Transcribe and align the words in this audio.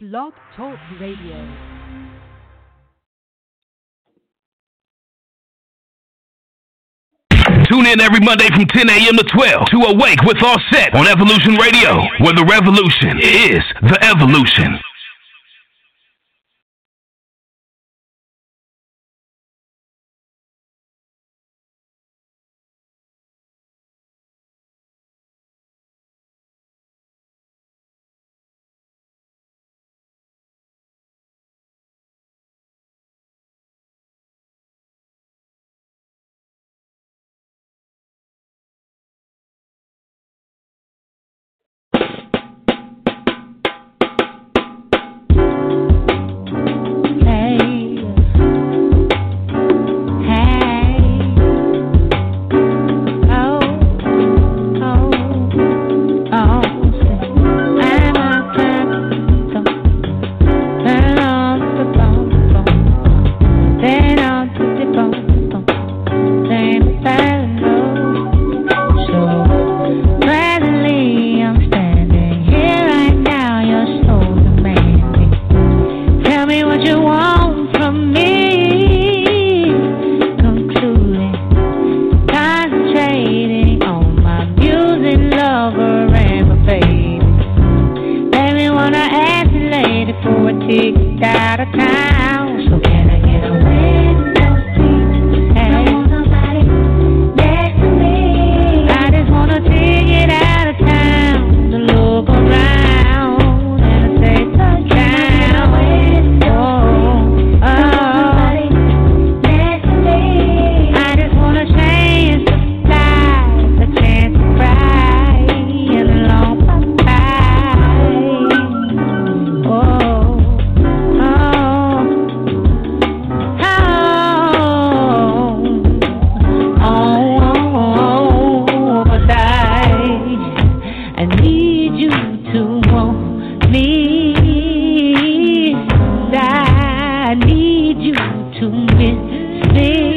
Blog 0.00 0.32
Talk 0.56 0.78
Radio. 0.98 1.36
Tune 7.68 7.84
in 7.84 8.00
every 8.00 8.20
Monday 8.20 8.48
from 8.48 8.64
10 8.64 8.88
a.m. 8.88 9.18
to 9.18 9.24
12 9.24 9.66
to 9.66 9.76
Awake 9.92 10.22
with 10.22 10.38
Auset 10.38 10.94
on 10.94 11.06
Evolution 11.06 11.52
Radio, 11.56 12.00
where 12.20 12.32
the 12.32 12.46
revolution 12.48 13.18
is 13.20 13.60
the 13.82 13.98
evolution. 14.02 14.80
Ah, 139.62 140.09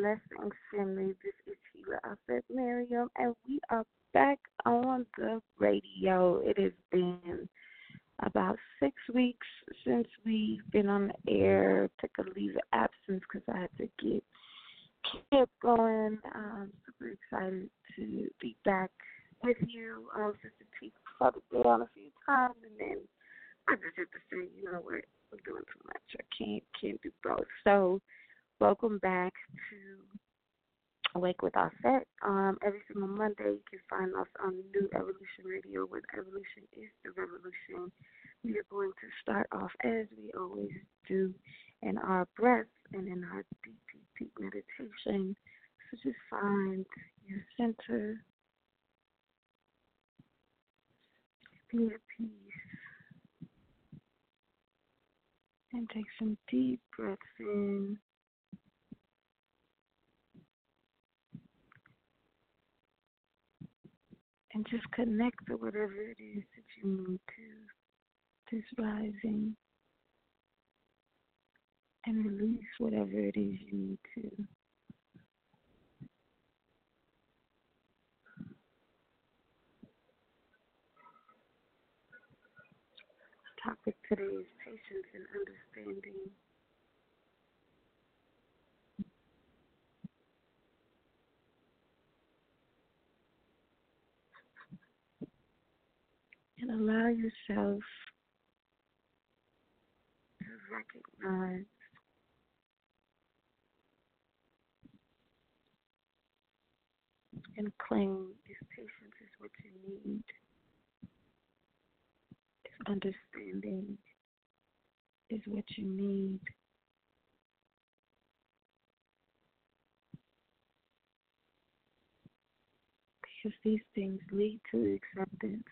Blessings 0.00 0.54
family. 0.72 1.14
This 1.24 1.34
is 1.48 1.56
Hila 1.74 2.16
said 2.28 2.42
Miriam, 2.54 3.10
and 3.16 3.34
we 3.48 3.58
are 3.70 3.84
back 4.14 4.38
on 4.64 5.04
the 5.16 5.42
radio. 5.58 6.38
It 6.38 6.56
has 6.60 6.72
been 6.92 7.48
about 8.22 8.58
six 8.78 8.94
weeks 9.12 9.46
since 9.84 10.06
we've 10.24 10.62
been 10.70 10.88
on 10.88 11.10
the 11.24 11.32
air. 11.32 11.90
Took 12.00 12.12
a 12.20 12.38
leave 12.38 12.54
of 12.54 12.62
absence 12.72 13.24
because 13.28 13.42
I 13.52 13.62
had 13.62 13.70
to 13.78 13.88
get 14.00 14.22
kept 15.32 15.50
going. 15.60 16.18
I'm 16.32 16.72
super 16.86 17.10
excited 17.10 17.68
to 17.96 18.28
be 18.40 18.54
back 18.64 18.90
with 19.42 19.56
you. 19.66 20.08
Um, 20.16 20.34
Sister 20.34 20.64
T 20.78 20.92
tried 21.18 21.30
to 21.30 21.42
get 21.50 21.66
on 21.66 21.82
a 21.82 21.88
few 21.92 22.10
times, 22.24 22.54
and 22.62 22.78
then 22.78 22.98
I 23.68 23.74
just 23.74 23.96
had 23.96 24.04
to 24.12 24.20
say, 24.30 24.48
you 24.56 24.70
know 24.70 24.78
what, 24.78 25.02
I'm 25.32 25.38
doing 25.44 25.62
too 25.62 25.82
much. 25.86 26.20
I 26.20 26.22
can't 26.38 26.62
can't 26.80 27.02
do 27.02 27.10
both. 27.24 27.48
So 27.64 28.00
Welcome 28.60 28.98
back 28.98 29.32
to 29.70 31.16
Awake 31.16 31.42
with 31.42 31.52
Auset. 31.52 32.02
Um, 32.24 32.58
every 32.66 32.80
single 32.88 33.06
Monday, 33.06 33.52
you 33.52 33.62
can 33.70 33.78
find 33.88 34.12
us 34.16 34.26
on 34.44 34.52
New 34.74 34.88
Evolution 34.96 35.44
Radio 35.46 35.86
with 35.88 36.02
Evolution 36.12 36.64
is 36.72 36.90
the 37.04 37.10
Revolution. 37.10 37.92
We 38.42 38.58
are 38.58 38.66
going 38.68 38.90
to 38.90 39.06
start 39.22 39.46
off 39.52 39.70
as 39.84 40.06
we 40.16 40.32
always 40.36 40.72
do 41.06 41.32
in 41.82 41.98
our 41.98 42.26
breath 42.36 42.66
and 42.92 43.06
in 43.06 43.22
our 43.32 43.44
deep, 43.62 43.78
deep, 43.92 44.02
deep 44.18 44.32
meditation. 44.40 45.36
So 45.92 45.98
just 46.02 46.18
find 46.28 46.84
your 47.28 47.40
center, 47.56 48.16
be 51.70 51.86
at 51.86 52.00
peace, 52.16 52.30
and 55.72 55.88
take 55.94 56.06
some 56.18 56.36
deep 56.50 56.80
breaths 56.96 57.22
in. 57.38 57.98
And 64.58 64.66
just 64.68 64.90
connect 64.90 65.46
to 65.46 65.52
whatever 65.54 65.94
it 65.94 66.20
is 66.20 66.42
that 66.56 66.64
you 66.82 67.06
need 67.08 67.20
to 67.28 68.56
this 68.56 68.64
rising 68.76 69.54
and 72.06 72.24
release 72.24 72.66
whatever 72.78 73.12
it 73.12 73.36
is 73.36 73.54
you 73.60 73.72
need 73.72 73.98
to. 74.16 74.28
Topic 83.64 83.94
today 84.08 84.22
is 84.24 84.46
patience 84.64 85.06
and 85.14 85.24
understanding. 85.38 86.30
and 96.60 96.70
allow 96.70 97.08
yourself 97.48 97.82
recognize 100.70 101.64
and 107.56 107.72
claim 107.88 108.28
if 108.46 108.56
patience 108.70 109.16
is 109.22 109.30
what 109.38 109.50
you 109.64 109.70
need, 110.04 110.22
if 112.64 112.72
understanding 112.86 113.98
is 115.30 115.40
what 115.46 115.64
you 115.76 115.84
need. 115.86 116.40
Because 123.22 123.56
these 123.64 123.80
things 123.94 124.20
lead 124.32 124.60
to 124.72 124.98
acceptance. 125.16 125.64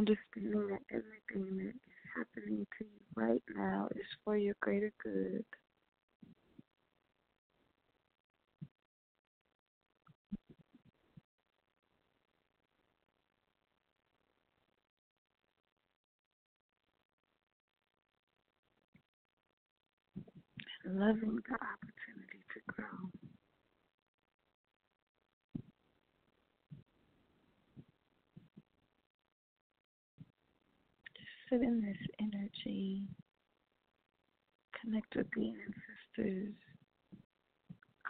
Understanding 0.00 0.68
that 0.68 0.82
everything 0.90 1.58
that 1.58 1.74
is 1.76 2.02
happening 2.16 2.66
to 2.78 2.84
you 2.86 3.00
right 3.16 3.42
now 3.54 3.88
is 3.96 4.06
for 4.24 4.36
your 4.36 4.56
greater 4.60 4.92
good. 5.04 5.44
Loving 20.86 21.36
the 21.48 21.54
opportunity 21.54 22.40
to 22.54 22.60
grow. 22.72 23.09
Sit 31.50 31.62
in 31.62 31.80
this 31.80 31.96
energy, 32.20 33.02
connect 34.80 35.16
with 35.16 35.26
the 35.34 35.48
ancestors, 35.48 36.54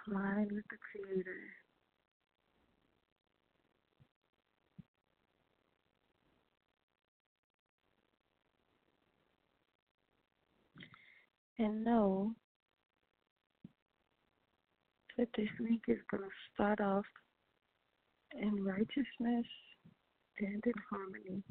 align 0.09 0.49
with 0.53 0.65
the 0.71 0.77
Creator. 0.93 1.37
And 11.59 11.85
know 11.85 12.33
that 15.19 15.29
this 15.37 15.49
week 15.61 15.83
is 15.89 15.99
going 16.11 16.23
to 16.23 16.29
start 16.55 16.81
off 16.81 17.05
in 18.33 18.65
righteousness 18.65 19.47
and 20.39 20.63
in 20.65 20.73
harmony. 20.91 21.43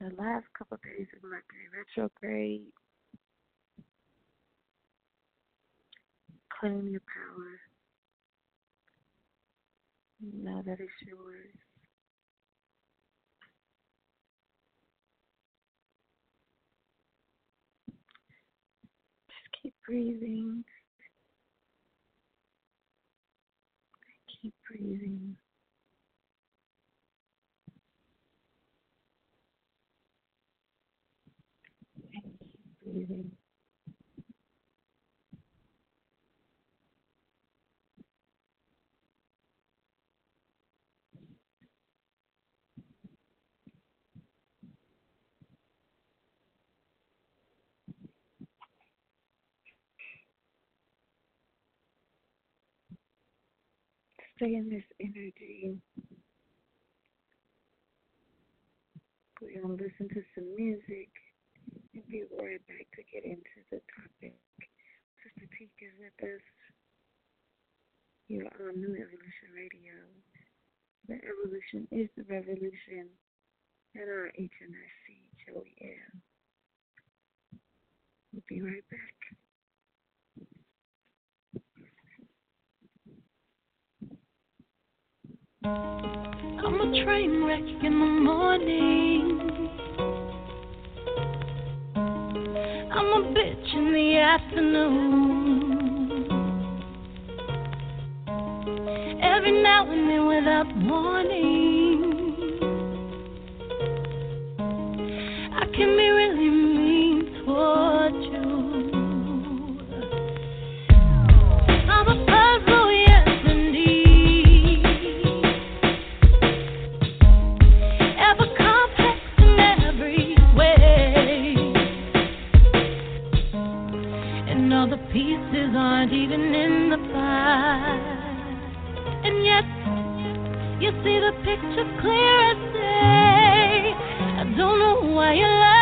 The 0.00 0.14
last 0.16 0.46
couple 0.56 0.76
of 0.76 0.82
days 0.82 1.06
of 1.16 1.22
Mercury 1.22 1.68
retrograde. 1.76 2.62
Claim 6.60 6.88
your 6.88 7.00
power. 7.00 7.60
Know 10.20 10.62
that 10.66 10.80
it's 10.80 10.90
yours. 11.06 11.54
Just 19.28 19.62
keep 19.62 19.74
breathing. 19.86 20.64
Keep 24.42 24.54
breathing. 24.68 25.36
Stay 54.38 54.54
in 54.54 54.70
this 54.70 54.86
energy. 55.02 55.74
We're 59.42 59.60
going 59.60 59.76
to 59.76 59.82
listen 59.82 60.06
to 60.14 60.22
some 60.30 60.54
music 60.54 61.10
and 61.90 62.06
be 62.06 62.22
right 62.38 62.62
back 62.70 62.86
to 62.94 63.02
get 63.10 63.26
into 63.26 63.58
the 63.74 63.82
topic. 63.98 64.38
Sister 65.26 65.50
Teak 65.58 65.74
is 65.82 65.90
with 65.98 66.14
us. 66.22 66.46
You're 68.28 68.46
on 68.62 68.78
New 68.78 68.94
Evolution 68.94 69.50
Radio. 69.58 70.06
The 71.10 71.18
evolution 71.18 71.90
is 71.90 72.06
the 72.14 72.22
revolution. 72.30 73.10
And 73.98 74.06
our 74.06 74.30
HNIC, 74.38 75.18
Joey 75.42 75.74
M. 75.82 76.22
We'll 78.32 78.46
be 78.48 78.62
right 78.62 78.86
back. 78.88 79.18
I'm 86.64 86.80
a 86.80 87.04
train 87.04 87.44
wreck 87.44 87.60
in 87.60 87.98
the 87.98 88.06
morning. 88.30 89.24
I'm 92.92 93.06
a 93.06 93.22
bitch 93.34 93.74
in 93.74 93.92
the 93.92 94.18
afternoon. 94.18 95.28
Every 99.22 99.62
now 99.62 99.90
and 99.90 100.08
then 100.10 100.26
without 100.26 100.68
warning, 100.86 101.77
even 126.28 126.54
in 126.54 126.90
the 126.90 126.98
fight. 127.10 128.00
And 129.24 129.44
yet, 129.46 129.64
you 130.78 130.90
see 131.02 131.18
the 131.20 131.32
picture 131.42 131.88
clear 132.02 132.50
as 132.50 132.72
day. 132.74 133.94
I 134.36 134.44
don't 134.56 134.78
know 134.78 135.14
why 135.14 135.32
you 135.32 135.46
lie. 135.46 135.77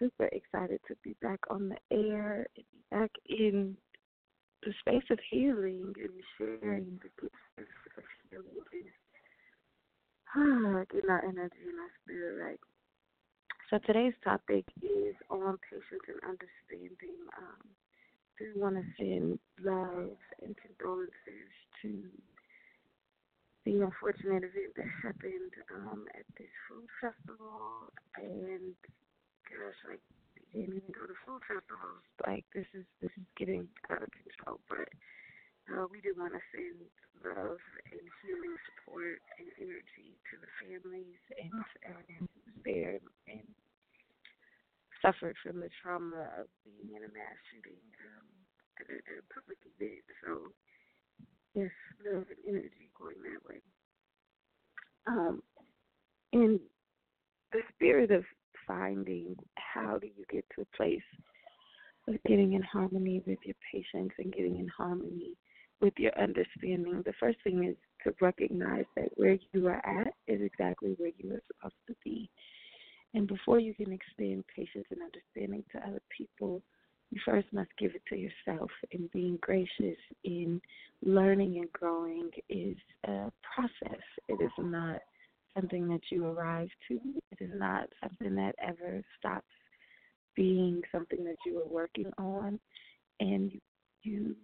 So 0.00 0.10
excited 0.32 0.80
to 0.88 0.96
be 1.04 1.14
back 1.22 1.40
on 1.50 1.68
the 1.68 1.96
air. 1.96 2.46
Back 2.90 3.10
in 3.28 3.76
the 4.64 4.72
space 4.80 5.04
of 5.10 5.18
Michigan 5.30 6.58
and 6.62 7.00
the 7.02 7.10
folks 7.20 7.38
of 7.58 7.64
the 8.30 8.36
Northwestern. 8.36 8.90
Ha, 10.34 10.84
kind 10.90 11.04
of 11.04 11.10
an 11.10 11.38
energetic 11.38 11.92
feel 12.06 12.34
right. 12.42 12.60
So 13.70 13.78
today's 13.86 14.14
topic 14.24 14.64
is 14.82 15.14
on 15.30 15.58
patience 15.70 16.02
and 16.08 16.18
understanding. 16.24 17.18
Um, 17.38 17.62
do 18.38 18.52
want 18.56 18.76
to 18.76 18.84
send 18.96 19.38
love 19.62 20.16
and 20.42 20.56
condolences 20.56 21.52
to 21.82 22.10
the 23.64 23.84
unfortunate 23.84 24.44
event 24.44 24.72
that 24.76 24.90
happened 25.02 25.52
um, 25.74 26.06
at 26.16 26.24
this 26.38 26.52
food 26.68 26.88
festival. 27.00 27.92
And 28.16 28.74
gosh, 29.48 29.80
like 29.88 30.02
didn't 30.52 30.82
even 30.82 30.92
go 30.94 31.06
to 31.06 31.16
food 31.22 31.42
festivals. 31.46 32.02
Like 32.26 32.44
this 32.54 32.66
is 32.74 32.86
this 32.98 33.12
is 33.14 33.26
getting 33.38 33.68
out 33.90 34.02
of 34.02 34.10
control. 34.10 34.58
But 34.66 34.88
uh, 35.70 35.86
we 35.86 36.02
do 36.02 36.14
want 36.18 36.34
to 36.34 36.42
send 36.50 36.82
love 37.22 37.62
and 37.92 38.04
healing 38.24 38.56
support 38.66 39.20
and 39.38 39.48
energy 39.60 40.18
to 40.32 40.34
the 40.40 40.50
families 40.58 41.20
and 41.36 41.52
everyone 41.86 42.26
who's 42.32 42.58
there 42.64 42.98
and 43.28 43.46
suffered 44.98 45.36
from 45.40 45.60
the 45.60 45.72
trauma 45.80 46.28
of 46.36 46.48
being 46.64 46.92
in 46.96 47.02
a 47.04 47.12
mass 47.12 47.38
shooting 47.48 47.80
um, 48.04 48.28
at, 48.80 48.86
a, 48.88 48.96
at 48.98 49.16
a 49.22 49.26
public 49.32 49.60
event. 49.64 50.04
So, 50.24 50.52
yes, 51.54 51.70
love 52.06 52.24
energy 52.48 52.90
going 52.98 53.16
that 53.22 53.48
way. 53.48 53.60
Um, 55.06 55.42
in 56.32 56.60
the 57.52 57.60
spirit 57.74 58.10
of 58.10 58.24
finding 58.66 59.36
how 59.56 59.98
do 59.98 60.06
you 60.06 60.24
get 60.30 60.44
to 60.56 60.62
a 60.62 60.76
place 60.76 61.02
of 62.08 62.16
getting 62.26 62.54
in 62.54 62.62
harmony 62.62 63.22
with 63.26 63.38
your 63.44 63.56
patients 63.72 64.14
and 64.18 64.32
getting 64.32 64.58
in 64.58 64.68
harmony 64.68 65.36
with 65.80 65.94
your 65.98 66.18
understanding, 66.20 67.02
the 67.04 67.12
first 67.20 67.38
thing 67.44 67.64
is 67.64 67.76
to 68.04 68.14
recognize 68.20 68.84
that 68.96 69.08
where 69.16 69.38
you 69.52 69.68
are 69.68 69.84
at 69.86 70.08
is 70.28 70.40
exactly 70.42 70.94
where 70.98 71.12
you 71.18 71.32
are 71.34 71.42
supposed 71.48 71.74
to 71.88 71.94
be 72.04 72.30
And 73.14 73.26
before 73.26 73.58
you 73.58 73.74
can 73.74 73.92
extend 73.92 74.44
patience 74.54 74.86
and 74.90 75.00
understanding 75.02 75.64
to 75.72 75.78
other 75.88 76.02
people, 76.16 76.62
you 77.10 77.20
first 77.24 77.48
must 77.52 77.70
give 77.78 77.92
it 77.94 78.02
to 78.08 78.16
yourself. 78.16 78.70
And 78.92 79.10
being 79.10 79.38
gracious 79.40 79.98
in 80.24 80.60
learning 81.04 81.56
and 81.58 81.72
growing 81.72 82.30
is 82.48 82.76
a 83.04 83.30
process. 83.54 84.00
It 84.28 84.40
is 84.40 84.52
not 84.58 85.00
something 85.54 85.88
that 85.88 86.02
you 86.10 86.26
arrive 86.26 86.68
to. 86.88 87.00
It 87.32 87.44
is 87.44 87.50
not 87.54 87.88
something 88.00 88.34
that 88.36 88.54
ever 88.62 89.02
stops 89.18 89.46
being 90.36 90.80
something 90.92 91.24
that 91.24 91.36
you 91.44 91.60
are 91.60 91.68
working 91.68 92.12
on. 92.16 92.60
And 93.18 93.52
you 94.02 94.36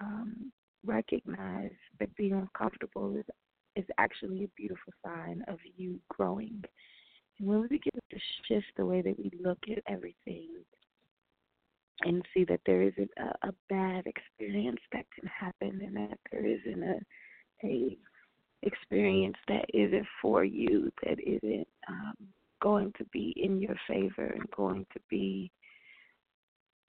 um, 0.00 0.50
recognize 0.84 1.70
that 1.98 2.16
being 2.16 2.32
uncomfortable 2.32 3.16
is 3.16 3.24
is 3.76 3.84
actually 3.98 4.42
a 4.42 4.48
beautiful 4.56 4.92
sign 5.04 5.44
of 5.46 5.58
you 5.76 6.00
growing. 6.08 6.60
And 7.38 7.48
when 7.48 7.60
we 7.60 7.68
begin 7.68 7.92
to 8.10 8.18
shift 8.48 8.66
the 8.76 8.84
way 8.84 9.00
that 9.00 9.16
we 9.16 9.30
look 9.40 9.58
at 9.70 9.82
everything 9.86 10.48
and 12.02 12.24
see 12.32 12.44
that 12.44 12.60
there 12.66 12.82
isn't 12.82 13.10
a, 13.18 13.48
a 13.48 13.54
bad 13.68 14.06
experience 14.06 14.80
that 14.92 15.04
can 15.18 15.28
happen 15.28 15.80
and 15.84 15.96
that 15.96 16.18
there 16.30 16.46
isn't 16.46 16.82
a 16.82 16.98
a 17.62 17.98
experience 18.62 19.36
that 19.48 19.64
isn't 19.72 20.06
for 20.20 20.44
you, 20.44 20.90
that 21.04 21.18
isn't 21.20 21.66
um, 21.88 22.14
going 22.62 22.92
to 22.98 23.04
be 23.12 23.34
in 23.36 23.60
your 23.60 23.76
favor 23.88 24.26
and 24.26 24.50
going 24.50 24.86
to 24.92 25.00
be 25.08 25.50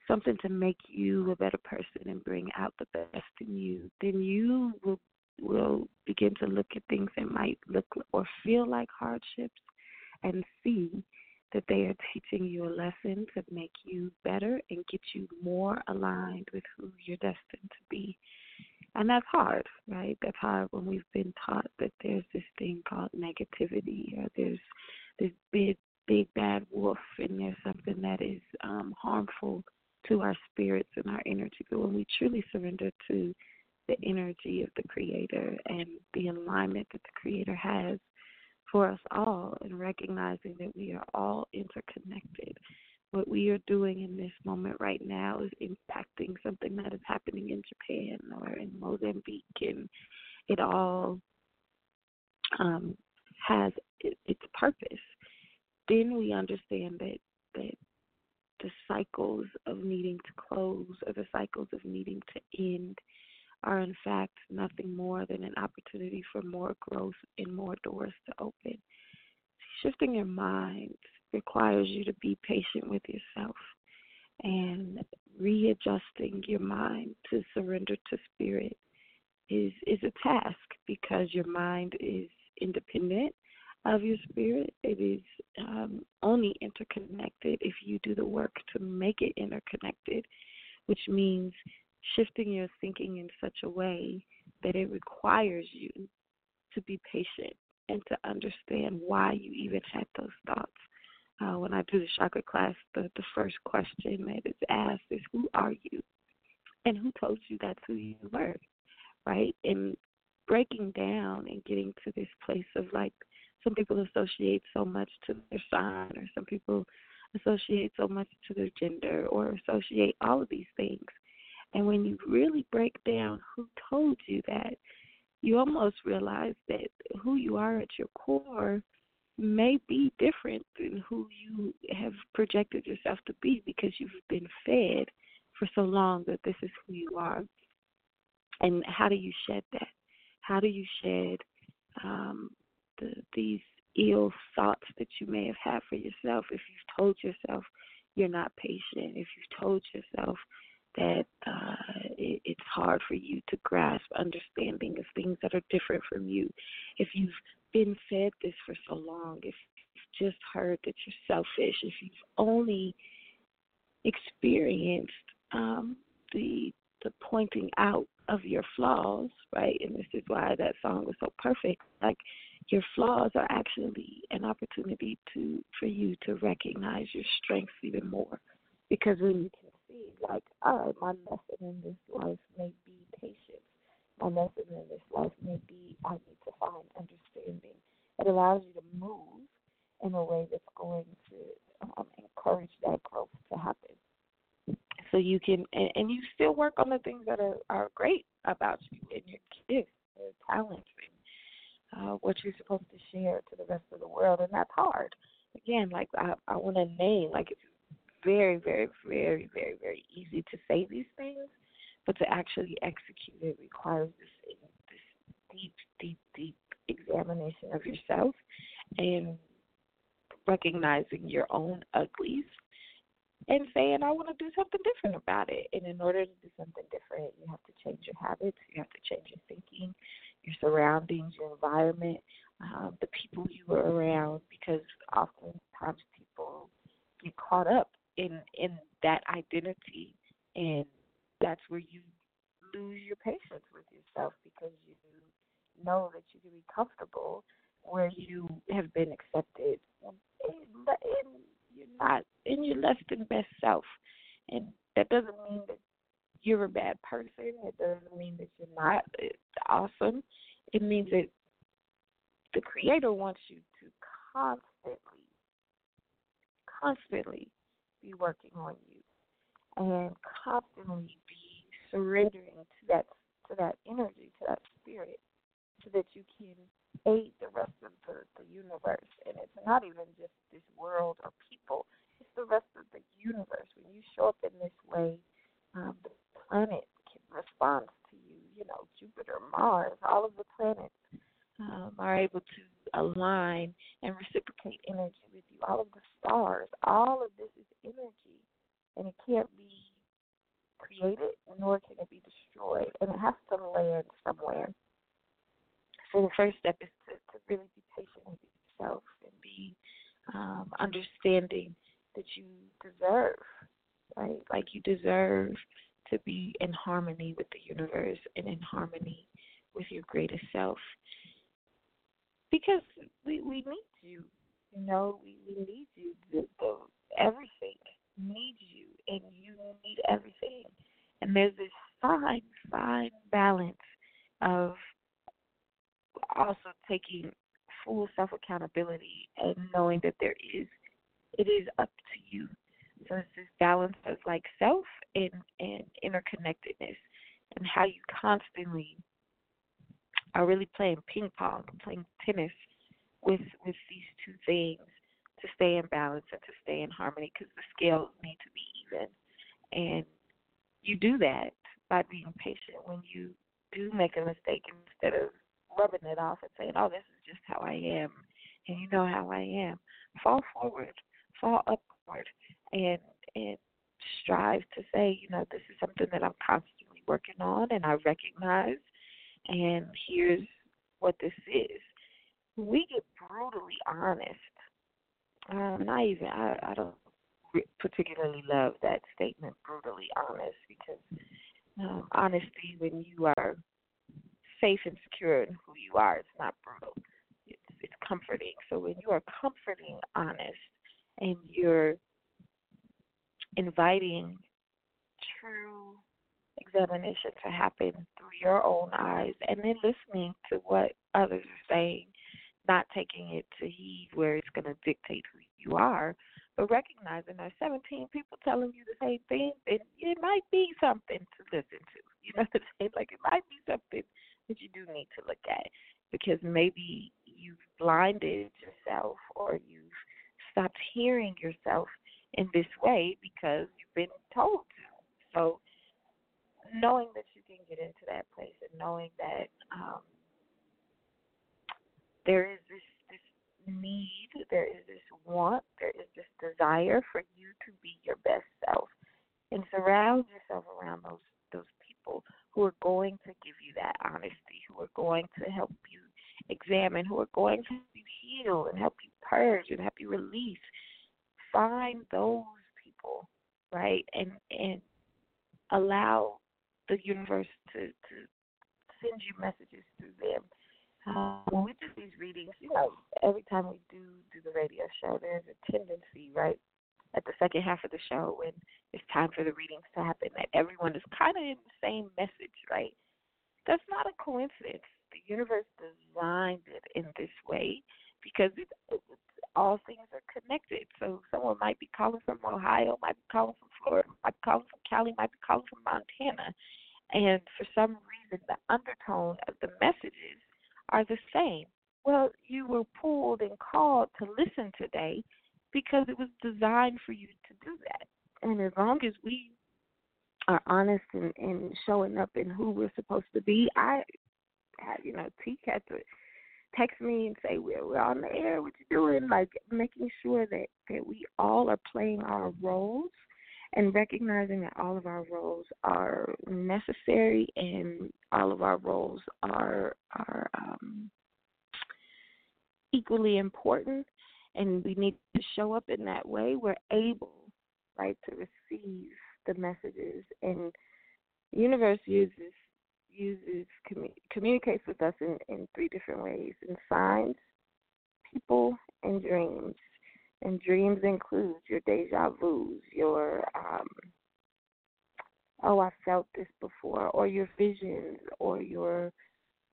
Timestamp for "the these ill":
142.99-144.33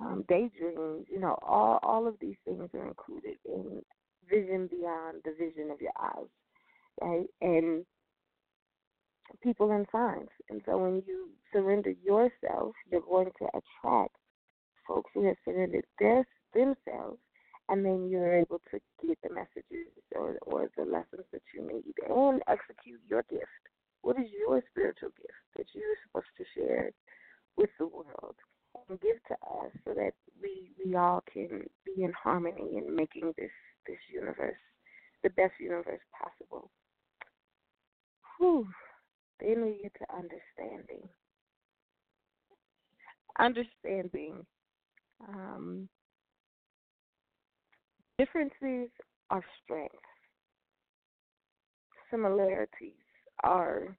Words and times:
um, 0.01 0.25
daydreams. 0.29 1.07
You 1.09 1.21
know, 1.21 1.39
all 1.43 1.79
all 1.83 2.09
of 2.09 2.17
these 2.21 2.37
things 2.45 2.69
are 2.75 2.89
included 2.89 3.37
in 3.45 3.81
vision 4.29 4.69
beyond 4.69 5.23
the 5.25 5.33
vision 5.39 5.71
of 5.71 5.81
your 5.81 5.93
eyes, 6.01 6.29
right? 7.01 7.27
And 7.41 7.87
people 9.43 9.73
and 9.73 9.87
signs. 9.91 10.29
And 10.51 10.63
so 10.67 10.79
when 10.79 11.03
you 11.07 11.29
surrender 11.53 11.93
yourself, 12.03 12.75
you're 12.91 13.01
going 13.01 13.31
to 13.39 13.47
attract 13.47 14.17
folks 14.87 15.11
who 15.15 15.27
have 15.27 15.37
surrendered 15.45 15.85
their 15.99 16.27
themselves 16.55 17.19
and 17.69 17.85
then 17.85 18.09
you're 18.09 18.35
able 18.35 18.61
to 18.71 18.79
get 19.05 19.19
the 19.23 19.35
messages 19.35 19.91
or 20.15 20.37
or 20.47 20.71
the 20.77 20.85
lessons 20.85 21.27
that 21.33 21.43
you 21.55 21.63
need 21.63 21.95
and 22.09 22.43
execute 22.49 23.01
your 23.09 23.25
gift. 23.29 23.63
What 24.03 24.17
is 24.19 24.27
your 24.31 24.63
spiritual 24.71 25.11
gift 25.17 25.43
that 25.57 25.67
you're 25.75 25.97
supposed 26.07 26.33
to 26.39 26.45
share 26.55 26.91
with 27.57 27.71
the 27.79 27.87
world 27.87 28.37
and 28.89 29.01
give 29.01 29.17
to 29.29 29.35
us 29.35 29.73
so 29.85 29.95
that 29.95 30.13
we 30.41 30.71
we 30.85 30.95
all 30.95 31.23
can 31.33 31.65
be 31.85 32.05
in 32.05 32.13
harmony 32.13 32.77
in 32.77 32.95
making 32.95 33.35
this 33.37 33.51
this 33.87 33.99
universe 34.13 34.61
the 35.23 35.31
best 35.31 35.55
universe 35.59 36.01
possible. 36.15 36.71
Whew. 38.39 38.69
Then 39.41 39.65
we 39.65 39.79
get 39.83 39.93
to 39.99 40.17
understanding. 40.17 41.09
Understanding 43.39 44.47
um, 45.29 45.89
differences 48.19 48.91
are 49.31 49.45
strengths. 49.63 49.97
Similarities 52.11 52.93
are 53.43 53.97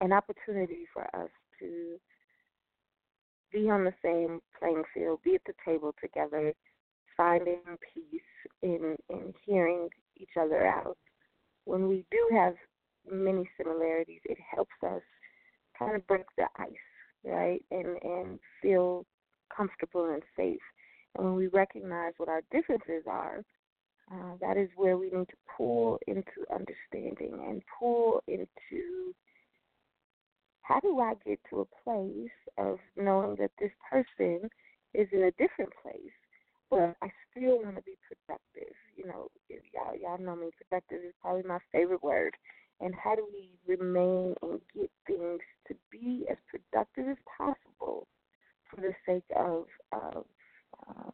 an 0.00 0.12
opportunity 0.12 0.86
for 0.92 1.04
us 1.16 1.30
to 1.58 1.98
be 3.52 3.68
on 3.70 3.84
the 3.84 3.94
same 4.02 4.40
playing 4.58 4.84
field, 4.94 5.20
be 5.24 5.34
at 5.34 5.40
the 5.46 5.54
table 5.64 5.94
together, 6.00 6.52
finding 7.16 7.60
peace 7.94 8.20
in 8.62 8.96
in 9.08 9.32
hearing 9.44 9.88
each 10.16 10.36
other 10.40 10.66
out. 10.66 10.96
When 11.64 11.88
we 11.88 12.04
do 12.10 12.28
have 12.32 12.54
many 13.10 13.48
similarities, 13.56 14.20
it 14.24 14.38
helps 14.54 14.74
us 14.86 15.02
kind 15.78 15.94
of 15.96 16.06
break 16.06 16.24
the 16.36 16.44
ice, 16.58 16.72
right? 17.24 17.62
And 17.70 17.96
and 18.02 18.38
feel 18.62 19.06
comfortable 19.54 20.12
and 20.12 20.22
safe. 20.36 20.60
And 21.16 21.24
when 21.24 21.34
we 21.34 21.46
recognize 21.48 22.12
what 22.18 22.28
our 22.28 22.42
differences 22.50 23.04
are, 23.06 23.42
uh, 24.12 24.36
that 24.40 24.56
is 24.56 24.68
where 24.76 24.96
we 24.96 25.06
need 25.06 25.28
to 25.28 25.36
pull 25.56 25.98
into 26.06 26.44
understanding 26.52 27.44
and 27.46 27.62
pull 27.78 28.22
into 28.26 29.14
how 30.62 30.80
do 30.80 31.00
I 31.00 31.14
get 31.26 31.40
to 31.50 31.60
a 31.60 31.82
place 31.84 32.30
of 32.58 32.78
knowing 32.96 33.36
that 33.36 33.50
this 33.58 33.70
person 33.90 34.48
is 34.94 35.08
in 35.12 35.22
a 35.24 35.30
different 35.32 35.72
place, 35.82 36.12
but 36.70 36.94
I 37.02 37.08
still 37.30 37.62
want 37.62 37.76
to 37.76 37.82
be 37.82 37.96
productive. 38.06 38.74
You 38.96 39.06
know, 39.06 39.28
y'all 39.48 39.96
y'all 39.96 40.18
know 40.18 40.36
me. 40.36 40.50
Productive 40.68 41.04
is 41.06 41.14
probably 41.22 41.42
my 41.44 41.58
favorite 41.72 42.02
word. 42.02 42.34
And 42.80 42.94
how 42.94 43.14
do 43.16 43.26
we 43.32 43.50
remain 43.66 44.34
and 44.42 44.60
get 44.74 44.90
things 45.06 45.40
to 45.66 45.74
be 45.90 46.26
as 46.30 46.36
productive 46.48 47.08
as 47.08 47.16
possible 47.36 48.06
for 48.70 48.80
the 48.80 48.92
sake 49.06 49.24
of, 49.36 49.64
of 49.92 50.24
um, 50.86 51.12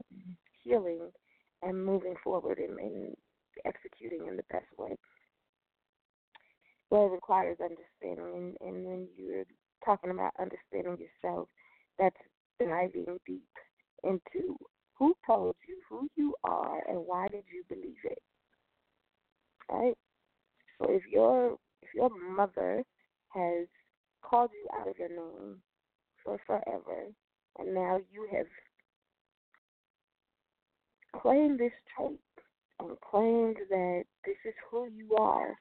healing 0.62 1.10
and 1.62 1.84
moving 1.84 2.14
forward 2.22 2.58
and, 2.58 2.78
and 2.78 3.16
executing 3.64 4.26
in 4.26 4.36
the 4.36 4.44
best 4.50 4.66
way. 4.78 4.96
Well, 6.90 7.06
it 7.06 7.12
requires 7.12 7.56
understanding, 7.60 8.54
and, 8.60 8.68
and 8.68 8.84
when 8.84 9.08
you're 9.16 9.44
talking 9.84 10.10
about 10.10 10.32
understanding 10.38 10.98
yourself, 10.98 11.48
that's 11.98 12.16
diving 12.58 13.18
deep 13.26 13.42
into 14.04 14.56
who 14.98 15.14
told 15.26 15.56
you 15.66 15.78
who 15.88 16.08
you 16.14 16.34
are 16.44 16.80
and 16.88 16.98
why 16.98 17.26
did 17.28 17.44
you 17.52 17.64
believe 17.68 17.96
it. 18.04 18.22
Right? 19.70 19.94
So 20.78 20.90
if 20.90 21.02
your 21.10 21.56
if 21.82 21.88
your 21.94 22.10
mother 22.10 22.82
has 23.28 23.66
called 24.22 24.50
you 24.52 24.68
out 24.80 24.88
of 24.88 24.98
your 24.98 25.08
name 25.08 25.56
for 26.24 26.38
forever, 26.46 27.12
and 27.58 27.74
now 27.74 28.00
you 28.12 28.26
have 28.32 28.46
claimed 31.20 31.58
this 31.58 31.72
trait 31.96 32.18
and 32.80 33.00
claimed 33.00 33.56
that 33.70 34.04
this 34.24 34.36
is 34.44 34.54
who 34.70 34.86
you 34.86 35.14
are. 35.16 35.54